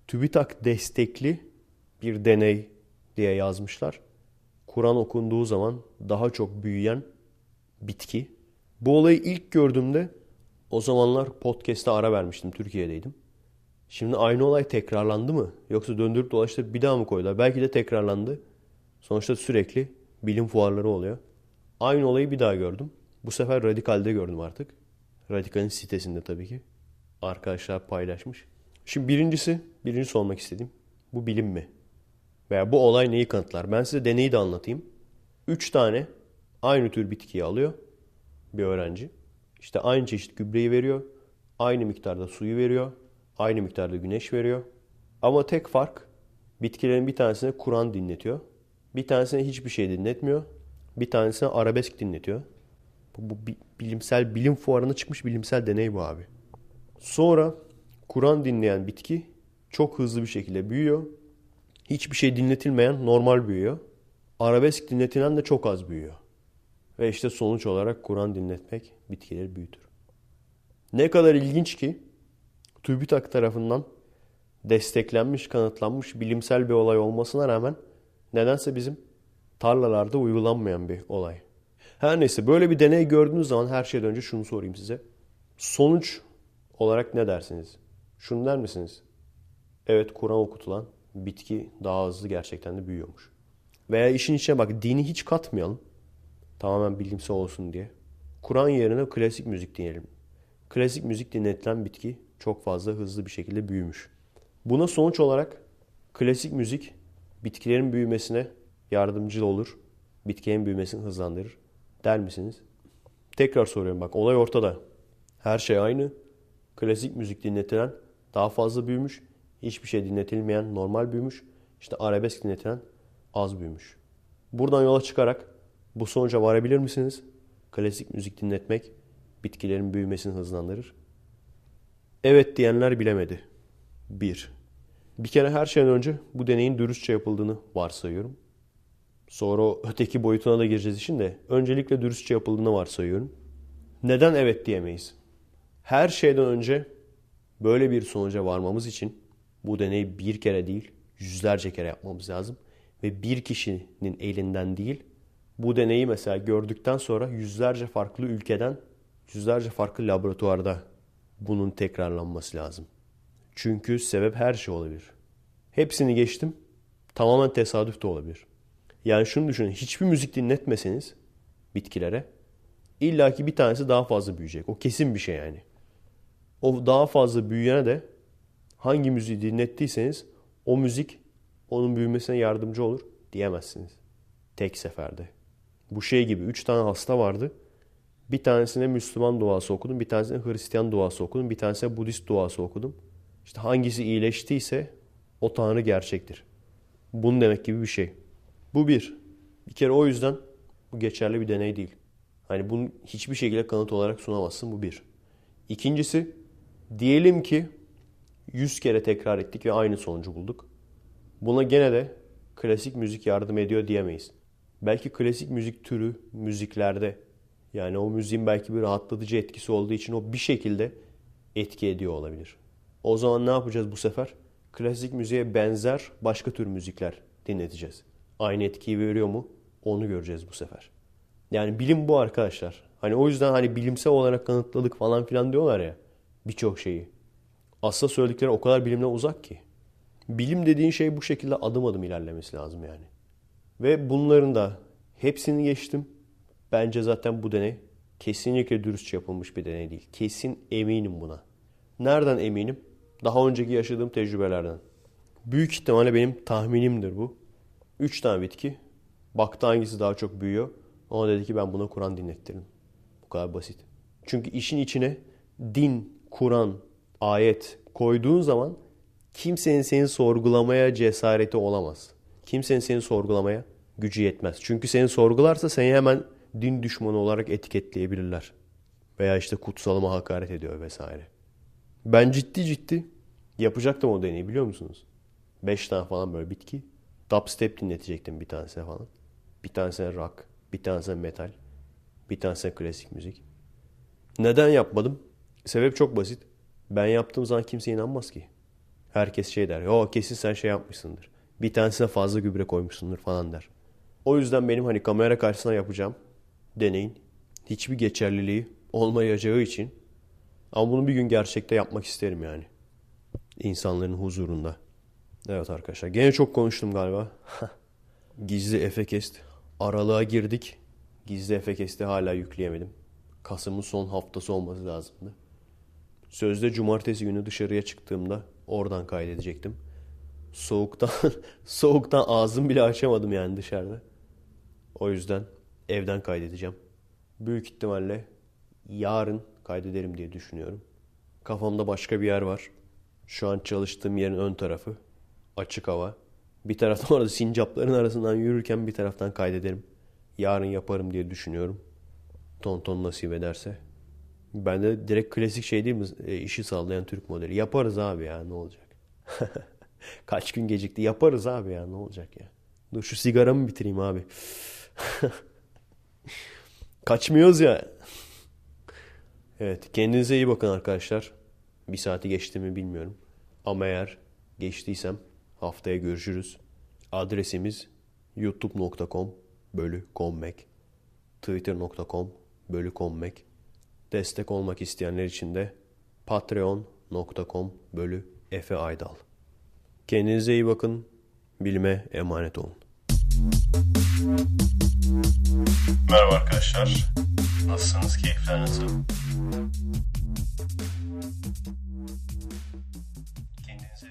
TÜBİTAK 0.08 0.66
destekli 0.66 1.40
bir 2.02 2.26
deney 2.26 2.70
diye 3.18 3.34
yazmışlar. 3.34 4.00
Kur'an 4.68 4.96
okunduğu 4.96 5.46
zaman 5.46 5.82
daha 6.10 6.30
çok 6.30 6.64
büyüyen 6.64 7.04
bitki. 7.82 8.39
Bu 8.82 8.98
olayı 8.98 9.18
ilk 9.18 9.52
gördüğümde 9.52 10.10
o 10.72 10.82
zamanlar 10.82 11.40
podcast'ta 11.40 11.94
ara 11.94 12.12
vermiştim. 12.12 12.52
Türkiye'deydim. 12.52 13.14
Şimdi 13.90 14.18
aynı 14.18 14.46
olay 14.46 14.68
tekrarlandı 14.68 15.34
mı? 15.34 15.54
Yoksa 15.70 15.98
döndürüp 15.98 16.32
dolaştırıp 16.32 16.74
bir 16.74 16.82
daha 16.82 16.98
mı 16.98 17.06
koydular? 17.06 17.38
Belki 17.38 17.62
de 17.62 17.72
tekrarlandı. 17.72 18.42
Sonuçta 19.02 19.36
sürekli 19.36 19.92
bilim 20.24 20.48
fuarları 20.48 20.88
oluyor. 20.88 21.18
Aynı 21.80 22.08
olayı 22.08 22.32
bir 22.32 22.40
daha 22.40 22.56
gördüm. 22.56 22.92
Bu 23.24 23.32
sefer 23.32 23.64
Radikal'de 23.64 24.12
gördüm 24.12 24.40
artık. 24.40 24.72
Radikal'in 25.32 25.68
sitesinde 25.68 26.22
tabii 26.22 26.48
ki. 26.48 26.62
Arkadaşlar 27.22 27.88
paylaşmış. 27.88 28.46
Şimdi 28.86 29.08
birincisi, 29.08 29.62
birincisi 29.86 30.18
olmak 30.18 30.40
istediğim. 30.40 30.72
Bu 31.14 31.28
bilim 31.28 31.48
mi? 31.48 31.70
Veya 32.52 32.72
bu 32.72 32.80
olay 32.80 33.12
neyi 33.12 33.28
kanıtlar? 33.28 33.72
Ben 33.72 33.84
size 33.84 34.06
deneyi 34.06 34.32
de 34.32 34.38
anlatayım. 34.38 34.86
Üç 35.48 35.72
tane 35.72 36.08
aynı 36.62 36.92
tür 36.92 37.12
bitkiyi 37.12 37.44
alıyor 37.44 37.74
bir 38.54 38.64
öğrenci. 38.64 39.10
İşte 39.60 39.80
aynı 39.80 40.06
çeşit 40.06 40.38
gübreyi 40.38 40.72
veriyor. 40.72 41.04
Aynı 41.60 41.86
miktarda 41.86 42.28
suyu 42.28 42.58
veriyor. 42.58 42.92
Aynı 43.38 43.62
miktarda 43.62 43.96
güneş 43.96 44.34
veriyor. 44.34 44.64
Ama 45.22 45.46
tek 45.46 45.68
fark 45.68 46.08
bitkilerin 46.62 47.08
bir 47.08 47.16
tanesine 47.16 47.52
Kur'an 47.52 47.94
dinletiyor. 47.94 48.40
Bir 48.96 49.08
tanesine 49.08 49.48
hiçbir 49.48 49.70
şey 49.70 49.90
dinletmiyor. 49.90 50.44
Bir 50.98 51.12
tanesine 51.12 51.50
arabesk 51.50 52.00
dinletiyor. 52.00 52.42
Bu, 53.18 53.30
bu 53.30 53.52
bilimsel 53.80 54.36
bilim 54.36 54.56
fuarına 54.56 54.94
çıkmış 54.94 55.26
bilimsel 55.26 55.68
deney 55.68 55.94
bu 55.94 56.02
abi. 56.02 56.26
Sonra 57.00 57.56
Kur'an 58.08 58.46
dinleyen 58.46 58.88
bitki 58.88 59.26
çok 59.70 60.00
hızlı 60.00 60.22
bir 60.22 60.28
şekilde 60.28 60.70
büyüyor. 60.70 61.06
Hiçbir 61.90 62.16
şey 62.16 62.36
dinletilmeyen 62.36 63.06
normal 63.06 63.48
büyüyor. 63.48 63.80
Arabesk 64.40 64.90
dinletilen 64.90 65.38
de 65.38 65.44
çok 65.44 65.66
az 65.66 65.90
büyüyor. 65.90 66.14
Ve 67.00 67.10
işte 67.10 67.30
sonuç 67.30 67.66
olarak 67.66 68.04
Kur'an 68.04 68.36
dinletmek 68.36 68.94
bitkileri 69.12 69.56
büyütür. 69.56 69.82
Ne 70.94 71.10
kadar 71.10 71.36
ilginç 71.36 71.76
ki 71.76 72.04
TÜBİTAK 72.84 73.32
tarafından 73.32 73.86
desteklenmiş, 74.64 75.48
kanıtlanmış 75.48 76.20
bilimsel 76.20 76.70
bir 76.70 76.74
olay 76.74 76.98
olmasına 76.98 77.48
rağmen 77.48 77.76
nedense 78.34 78.76
bizim 78.76 78.98
tarlalarda 79.60 80.18
uygulanmayan 80.18 80.90
bir 80.90 81.02
olay. 81.10 81.42
Her 82.00 82.20
neyse 82.20 82.48
böyle 82.48 82.70
bir 82.70 82.80
deney 82.80 83.08
gördüğünüz 83.08 83.48
zaman 83.48 83.68
her 83.68 83.84
şeyden 83.84 84.10
önce 84.10 84.22
şunu 84.22 84.46
sorayım 84.46 84.76
size. 84.76 85.02
Sonuç 85.58 86.22
olarak 86.80 87.14
ne 87.14 87.28
dersiniz? 87.28 87.78
Şunu 88.18 88.46
der 88.46 88.58
misiniz? 88.58 89.04
Evet 89.88 90.14
Kur'an 90.14 90.38
okutulan 90.38 90.86
bitki 91.16 91.70
daha 91.84 92.08
hızlı 92.08 92.28
gerçekten 92.28 92.78
de 92.78 92.88
büyüyormuş. 92.88 93.32
Veya 93.90 94.10
işin 94.10 94.34
içine 94.34 94.58
bak 94.58 94.82
dini 94.82 95.04
hiç 95.04 95.26
katmayalım. 95.26 95.82
Tamamen 96.60 97.00
bilimsel 97.00 97.36
olsun 97.36 97.74
diye. 97.74 97.90
Kur'an 98.42 98.70
yerine 98.70 99.10
klasik 99.10 99.46
müzik 99.46 99.78
dinleyelim. 99.78 100.08
Klasik 100.70 101.04
müzik 101.04 101.34
dinletilen 101.34 101.86
bitki 101.86 102.20
çok 102.40 102.64
fazla 102.64 102.92
hızlı 102.92 103.26
bir 103.26 103.32
şekilde 103.32 103.70
büyümüş. 103.70 104.10
Buna 104.66 104.88
sonuç 104.88 105.20
olarak 105.20 105.62
klasik 106.14 106.54
müzik 106.54 106.94
bitkilerin 107.44 107.94
büyümesine 107.94 108.48
yardımcı 108.92 109.46
olur. 109.46 109.78
Bitkilerin 110.26 110.66
büyümesini 110.66 111.02
hızlandırır. 111.02 111.58
Der 112.04 112.20
misiniz? 112.20 112.62
Tekrar 113.38 113.66
soruyorum 113.66 114.02
bak 114.02 114.16
olay 114.16 114.36
ortada. 114.36 114.78
Her 115.40 115.60
şey 115.60 115.80
aynı. 115.80 116.14
Klasik 116.76 117.16
müzik 117.16 117.44
dinletilen 117.44 117.92
daha 118.34 118.50
fazla 118.50 118.88
büyümüş. 118.88 119.24
Hiçbir 119.62 119.88
şey 119.88 120.06
dinletilmeyen 120.06 120.76
normal 120.76 121.12
büyümüş. 121.12 121.44
İşte 121.82 121.96
arabesk 121.96 122.44
dinletilen 122.44 122.80
az 123.34 123.60
büyümüş. 123.60 123.98
Buradan 124.54 124.84
yola 124.84 125.02
çıkarak 125.02 125.59
bu 125.96 126.06
sonuca 126.06 126.42
varabilir 126.42 126.78
misiniz? 126.78 127.24
Klasik 127.72 128.14
müzik 128.14 128.42
dinletmek 128.42 128.92
bitkilerin 129.44 129.94
büyümesini 129.94 130.34
hızlandırır. 130.34 130.94
Evet 132.24 132.58
diyenler 132.58 133.00
bilemedi. 133.00 133.42
1. 134.10 134.52
Bir 135.18 135.30
kere 135.30 135.50
her 135.50 135.66
şeyden 135.66 135.90
önce 135.90 136.16
bu 136.34 136.48
deneyin 136.48 136.78
dürüstçe 136.78 137.14
yapıldığını 137.14 137.58
varsayıyorum. 137.76 138.38
Sonra 139.28 139.90
öteki 139.90 140.24
boyutuna 140.24 140.60
da 140.60 140.66
gireceğiz 140.66 140.98
için 140.98 141.20
de 141.20 141.38
öncelikle 141.50 142.02
dürüstçe 142.02 142.34
yapıldığını 142.34 142.74
varsayıyorum. 142.74 143.36
Neden 144.04 144.36
evet 144.36 144.66
diyemeyiz? 144.66 145.16
Her 145.84 146.10
şeyden 146.10 146.46
önce 146.46 146.86
böyle 147.60 147.92
bir 147.92 148.02
sonuca 148.02 148.46
varmamız 148.46 148.88
için 148.88 149.22
bu 149.64 149.80
deneyi 149.80 150.20
bir 150.20 150.42
kere 150.42 150.68
değil 150.68 150.92
yüzlerce 151.20 151.72
kere 151.72 151.88
yapmamız 151.88 152.30
lazım. 152.30 152.58
Ve 153.04 153.24
bir 153.24 153.42
kişinin 153.42 154.18
elinden 154.20 154.78
değil 154.78 155.04
bu 155.60 155.76
deneyi 155.76 156.06
mesela 156.06 156.38
gördükten 156.38 156.98
sonra 156.98 157.28
yüzlerce 157.28 157.88
farklı 157.88 158.26
ülkeden 158.26 158.78
yüzlerce 159.34 159.70
farklı 159.70 160.08
laboratuvarda 160.08 160.84
bunun 161.40 161.70
tekrarlanması 161.70 162.58
lazım. 162.58 162.86
Çünkü 163.56 164.00
sebep 164.00 164.36
her 164.36 164.54
şey 164.54 164.74
olabilir. 164.74 165.04
Hepsini 165.72 166.16
geçtim. 166.16 166.56
Tamamen 167.16 167.54
tesadüf 167.54 168.02
de 168.02 168.08
olabilir. 168.08 168.46
Yani 169.06 169.26
şunu 169.26 169.48
düşünün. 169.48 169.72
Hiçbir 169.72 170.06
müzik 170.06 170.36
dinletmeseniz 170.36 171.16
bitkilere 171.76 172.26
illaki 173.00 173.48
bir 173.48 173.56
tanesi 173.56 173.90
daha 173.90 174.04
fazla 174.04 174.38
büyüyecek. 174.38 174.70
O 174.70 174.78
kesin 174.78 175.16
bir 175.16 175.20
şey 175.20 175.36
yani. 175.36 175.62
O 176.62 176.86
daha 176.86 177.06
fazla 177.08 177.50
büyüyene 177.50 177.86
de 177.86 178.04
hangi 178.78 179.12
müziği 179.12 179.42
dinlettiyseniz 179.42 180.26
o 180.66 180.78
müzik 180.78 181.20
onun 181.70 181.96
büyümesine 181.96 182.38
yardımcı 182.38 182.84
olur 182.84 183.02
diyemezsiniz. 183.34 183.92
Tek 184.56 184.78
seferde. 184.78 185.39
Bu 185.92 186.02
şey 186.02 186.26
gibi 186.26 186.44
3 186.44 186.64
tane 186.64 186.84
hasta 186.84 187.20
vardı. 187.20 187.52
Bir 188.32 188.44
tanesine 188.44 188.88
Müslüman 188.88 189.40
duası 189.42 189.74
okudum, 189.74 190.00
bir 190.00 190.10
tanesine 190.10 190.38
Hristiyan 190.38 190.92
duası 190.92 191.24
okudum, 191.24 191.50
bir 191.50 191.58
tanesine 191.58 191.98
Budist 191.98 192.28
duası 192.28 192.64
okudum. 192.64 192.96
İşte 193.46 193.62
hangisi 193.62 194.04
iyileştiyse 194.04 194.94
o 195.42 195.54
Tanrı 195.54 195.82
gerçektir. 195.82 196.44
Bunun 197.14 197.42
demek 197.42 197.66
gibi 197.66 197.82
bir 197.82 197.88
şey. 197.88 198.14
Bu 198.74 198.88
bir. 198.88 199.18
Bir 199.68 199.74
kere 199.74 199.92
o 199.92 200.06
yüzden 200.08 200.36
bu 200.92 201.00
geçerli 201.00 201.42
bir 201.42 201.48
deney 201.48 201.76
değil. 201.76 201.96
Hani 202.48 202.70
bunu 202.70 202.90
hiçbir 203.06 203.36
şekilde 203.36 203.68
kanıt 203.68 203.94
olarak 203.94 204.20
sunamazsın. 204.20 204.72
Bu 204.72 204.82
bir. 204.82 205.04
İkincisi 205.70 206.36
diyelim 207.00 207.44
ki 207.44 207.66
100 208.54 208.80
kere 208.80 209.04
tekrar 209.04 209.38
ettik 209.38 209.66
ve 209.66 209.74
aynı 209.74 209.98
sonucu 209.98 210.36
bulduk. 210.36 210.66
Buna 211.42 211.64
gene 211.64 211.92
de 211.92 212.12
klasik 212.56 212.96
müzik 212.96 213.26
yardım 213.26 213.58
ediyor 213.58 213.88
diyemeyiz. 213.88 214.32
Belki 214.82 215.10
klasik 215.10 215.50
müzik 215.50 215.84
türü 215.84 216.16
müziklerde 216.34 217.20
yani 217.74 217.98
o 217.98 218.10
müziğin 218.10 218.48
belki 218.48 218.76
bir 218.76 218.82
rahatlatıcı 218.82 219.38
etkisi 219.38 219.72
olduğu 219.72 219.94
için 219.94 220.14
o 220.14 220.34
bir 220.34 220.38
şekilde 220.38 220.92
etki 221.56 221.88
ediyor 221.88 222.14
olabilir. 222.14 222.56
O 223.04 223.18
zaman 223.18 223.46
ne 223.46 223.50
yapacağız 223.50 223.92
bu 223.92 223.96
sefer? 223.96 224.34
Klasik 224.72 225.14
müziğe 225.14 225.54
benzer 225.54 226.12
başka 226.22 226.52
tür 226.52 226.66
müzikler 226.66 227.14
dinleteceğiz. 227.46 228.04
Aynı 228.40 228.64
etkiyi 228.64 229.00
veriyor 229.00 229.28
mu? 229.28 229.48
Onu 229.84 230.08
göreceğiz 230.08 230.50
bu 230.50 230.54
sefer. 230.54 230.90
Yani 231.52 231.80
bilim 231.80 232.08
bu 232.08 232.18
arkadaşlar. 232.18 232.84
Hani 233.02 233.16
o 233.16 233.28
yüzden 233.28 233.52
hani 233.52 233.76
bilimsel 233.76 234.14
olarak 234.14 234.48
kanıtladık 234.48 234.98
falan 234.98 235.26
filan 235.26 235.52
diyorlar 235.52 235.80
ya 235.80 235.96
birçok 236.48 236.80
şeyi. 236.80 237.10
Aslında 237.82 238.14
söyledikleri 238.14 238.50
o 238.50 238.62
kadar 238.62 238.86
bilimle 238.86 239.06
uzak 239.06 239.44
ki. 239.44 239.62
Bilim 240.30 240.66
dediğin 240.66 240.92
şey 240.92 241.18
bu 241.18 241.22
şekilde 241.22 241.56
adım 241.56 241.86
adım 241.86 242.04
ilerlemesi 242.04 242.56
lazım 242.56 242.84
yani. 242.84 243.06
Ve 243.82 244.10
bunların 244.10 244.56
da 244.56 244.80
hepsini 245.18 245.64
geçtim. 245.64 246.08
Bence 246.72 247.02
zaten 247.02 247.44
bu 247.44 247.52
deney 247.52 247.76
kesinlikle 248.20 248.84
dürüstçe 248.84 249.18
yapılmış 249.18 249.58
bir 249.58 249.66
deney 249.66 249.90
değil. 249.90 250.08
Kesin 250.14 250.60
eminim 250.72 251.22
buna. 251.22 251.44
Nereden 252.00 252.38
eminim? 252.38 252.80
Daha 253.24 253.48
önceki 253.48 253.74
yaşadığım 253.74 254.10
tecrübelerden. 254.10 254.78
Büyük 255.46 255.74
ihtimalle 255.74 256.14
benim 256.14 256.46
tahminimdir 256.46 257.18
bu. 257.18 257.38
Üç 258.00 258.22
tane 258.22 258.42
bitki. 258.42 258.78
Baktı 259.36 259.68
hangisi 259.68 260.00
daha 260.00 260.14
çok 260.14 260.42
büyüyor. 260.42 260.70
Ona 261.10 261.28
dedi 261.30 261.46
ki 261.46 261.56
ben 261.56 261.74
buna 261.74 261.88
Kur'an 261.88 262.18
dinlettiririm. 262.18 262.66
Bu 263.24 263.30
kadar 263.30 263.54
basit. 263.54 263.78
Çünkü 264.26 264.50
işin 264.50 264.78
içine 264.78 265.18
din, 265.74 266.20
Kur'an, 266.32 266.78
ayet 267.22 267.80
koyduğun 267.94 268.42
zaman 268.42 268.78
kimsenin 269.34 269.82
seni 269.82 270.08
sorgulamaya 270.08 270.94
cesareti 270.94 271.58
olamaz. 271.58 272.14
Kimsenin 272.46 272.80
seni 272.80 273.02
sorgulamaya 273.02 273.64
gücü 274.02 274.22
yetmez. 274.22 274.58
Çünkü 274.62 274.88
seni 274.88 275.10
sorgularsa 275.10 275.70
seni 275.70 275.94
hemen 275.94 276.24
din 276.62 276.84
düşmanı 276.84 277.18
olarak 277.18 277.50
etiketleyebilirler. 277.50 278.52
Veya 279.20 279.38
işte 279.38 279.56
kutsalıma 279.56 280.12
hakaret 280.12 280.52
ediyor 280.52 280.82
vesaire. 280.82 281.28
Ben 282.06 282.32
ciddi 282.32 282.66
ciddi 282.66 283.06
yapacaktım 283.58 284.10
o 284.10 284.24
deneyi 284.24 284.48
biliyor 284.48 284.66
musunuz? 284.66 285.06
Beş 285.64 285.88
tane 285.88 286.08
falan 286.08 286.34
böyle 286.34 286.50
bitki. 286.50 286.84
Dubstep 287.32 287.82
dinletecektim 287.82 288.40
bir 288.40 288.46
tanesine 288.46 288.86
falan. 288.86 289.08
Bir 289.64 289.70
tanesine 289.70 290.14
rock, 290.14 290.46
bir 290.74 290.84
tanesine 290.84 291.16
metal, 291.16 291.52
bir 292.30 292.40
tanesine 292.40 292.76
klasik 292.76 293.12
müzik. 293.12 293.42
Neden 294.40 294.70
yapmadım? 294.70 295.20
Sebep 295.66 295.96
çok 295.96 296.16
basit. 296.16 296.40
Ben 296.90 297.06
yaptığım 297.06 297.46
zaman 297.46 297.64
kimse 297.64 297.92
inanmaz 297.92 298.32
ki. 298.32 298.44
Herkes 299.14 299.48
şey 299.48 299.70
der. 299.70 299.86
O 299.86 300.12
kesin 300.12 300.36
sen 300.36 300.54
şey 300.54 300.70
yapmışsındır. 300.70 301.30
Bir 301.62 301.74
tanesine 301.74 302.08
fazla 302.08 302.40
gübre 302.40 302.68
koymuşsundur 302.68 303.18
falan 303.18 303.54
der. 303.54 303.70
O 304.26 304.38
yüzden 304.38 304.70
benim 304.70 304.86
hani 304.86 305.04
kamera 305.04 305.38
karşısına 305.38 305.74
yapacağım 305.74 306.16
deneyin 306.76 307.14
hiçbir 307.66 307.98
geçerliliği 307.98 308.68
olmayacağı 308.94 309.60
için 309.60 309.92
ama 310.72 310.92
bunu 310.92 311.08
bir 311.08 311.14
gün 311.14 311.28
gerçekte 311.28 311.76
yapmak 311.76 312.06
isterim 312.06 312.44
yani. 312.44 312.64
İnsanların 313.60 314.14
huzurunda. 314.14 314.76
Evet 315.50 315.70
arkadaşlar. 315.70 316.08
Gene 316.08 316.32
çok 316.32 316.56
konuştum 316.56 316.92
galiba. 316.94 317.32
Gizli 318.48 318.78
Efekest. 318.78 319.42
Aralığa 319.80 320.24
girdik. 320.24 320.78
Gizli 321.26 321.56
Efekest'i 321.56 322.06
hala 322.06 322.34
yükleyemedim. 322.34 322.90
Kasım'ın 323.44 323.82
son 323.82 324.08
haftası 324.08 324.54
olması 324.54 324.86
lazımdı. 324.86 325.34
Sözde 326.30 326.72
cumartesi 326.72 327.26
günü 327.26 327.46
dışarıya 327.46 327.82
çıktığımda 327.82 328.44
oradan 328.68 329.08
kaydedecektim. 329.08 329.78
Soğuktan 330.54 331.10
soğuktan 331.66 332.24
ağzım 332.28 332.70
bile 332.70 332.82
açamadım 332.82 333.32
yani 333.32 333.58
dışarıda. 333.58 334.02
O 335.00 335.10
yüzden 335.12 335.44
evden 335.90 336.22
kaydedeceğim. 336.24 336.76
Büyük 337.40 337.66
ihtimalle 337.66 338.26
yarın 338.90 339.42
kaydederim 339.64 340.18
diye 340.18 340.32
düşünüyorum. 340.32 340.82
Kafamda 341.44 341.88
başka 341.88 342.22
bir 342.22 342.26
yer 342.26 342.42
var. 342.42 342.72
Şu 343.28 343.48
an 343.48 343.60
çalıştığım 343.60 344.18
yerin 344.18 344.38
ön 344.38 344.54
tarafı. 344.54 344.98
Açık 345.58 345.88
hava. 345.88 346.16
Bir 346.66 346.78
taraftan 346.78 347.18
orada 347.18 347.30
sincapların 347.30 347.94
arasından 347.94 348.36
yürürken 348.36 348.88
bir 348.88 348.94
taraftan 348.94 349.34
kaydederim. 349.34 349.84
Yarın 350.38 350.66
yaparım 350.66 351.14
diye 351.14 351.32
düşünüyorum. 351.32 351.82
Tonton 352.62 353.04
nasip 353.04 353.34
ederse. 353.34 353.78
Ben 354.54 354.84
de 354.84 355.08
direkt 355.08 355.36
klasik 355.36 355.64
şey 355.64 355.86
değil 355.86 355.96
mi? 355.96 356.06
E, 356.26 356.38
işi 356.38 356.64
sallayan 356.64 357.06
Türk 357.06 357.30
modeli. 357.30 357.56
Yaparız 357.56 357.98
abi 357.98 358.24
ya 358.24 358.44
ne 358.44 358.54
olacak? 358.54 358.88
Kaç 360.26 360.52
gün 360.52 360.68
gecikti. 360.68 361.02
Yaparız 361.02 361.48
abi 361.48 361.72
ya 361.72 361.86
ne 361.88 361.96
olacak 361.96 362.38
ya? 362.40 362.48
Dur 362.94 363.04
şu 363.04 363.16
sigaramı 363.16 363.68
bitireyim 363.68 364.00
abi. 364.00 364.24
Kaçmıyoruz 367.06 367.60
ya. 367.60 367.86
Evet 369.60 369.92
kendinize 369.94 370.36
iyi 370.36 370.48
bakın 370.48 370.68
arkadaşlar. 370.68 371.32
Bir 371.88 371.98
saati 371.98 372.30
geçti 372.30 372.60
mi 372.60 372.76
bilmiyorum. 372.76 373.18
Ama 373.66 373.86
eğer 373.86 374.18
geçtiysem 374.60 375.18
haftaya 375.60 375.98
görüşürüz. 375.98 376.58
Adresimiz 377.12 377.88
youtube.com 378.36 379.36
bölü 379.74 380.06
kommek 380.14 380.68
twitter.com 381.42 382.32
bölü 382.70 382.94
kommek 382.94 383.46
Destek 384.12 384.52
olmak 384.52 384.82
isteyenler 384.82 385.26
için 385.26 385.56
de 385.56 385.74
patreon.com 386.26 387.74
bölü 387.94 388.26
Efe 388.52 388.76
Aydal. 388.76 389.16
Kendinize 390.08 390.54
iyi 390.54 390.66
bakın. 390.66 391.06
Bilime 391.62 392.06
emanet 392.12 392.58
olun. 392.58 392.76
Merhaba 396.10 396.36
arkadaşlar. 396.36 397.06
Nasılsınız? 397.68 398.18
Keyifler 398.18 398.62
nasıl? 398.62 398.88
Kendinize 403.68 404.08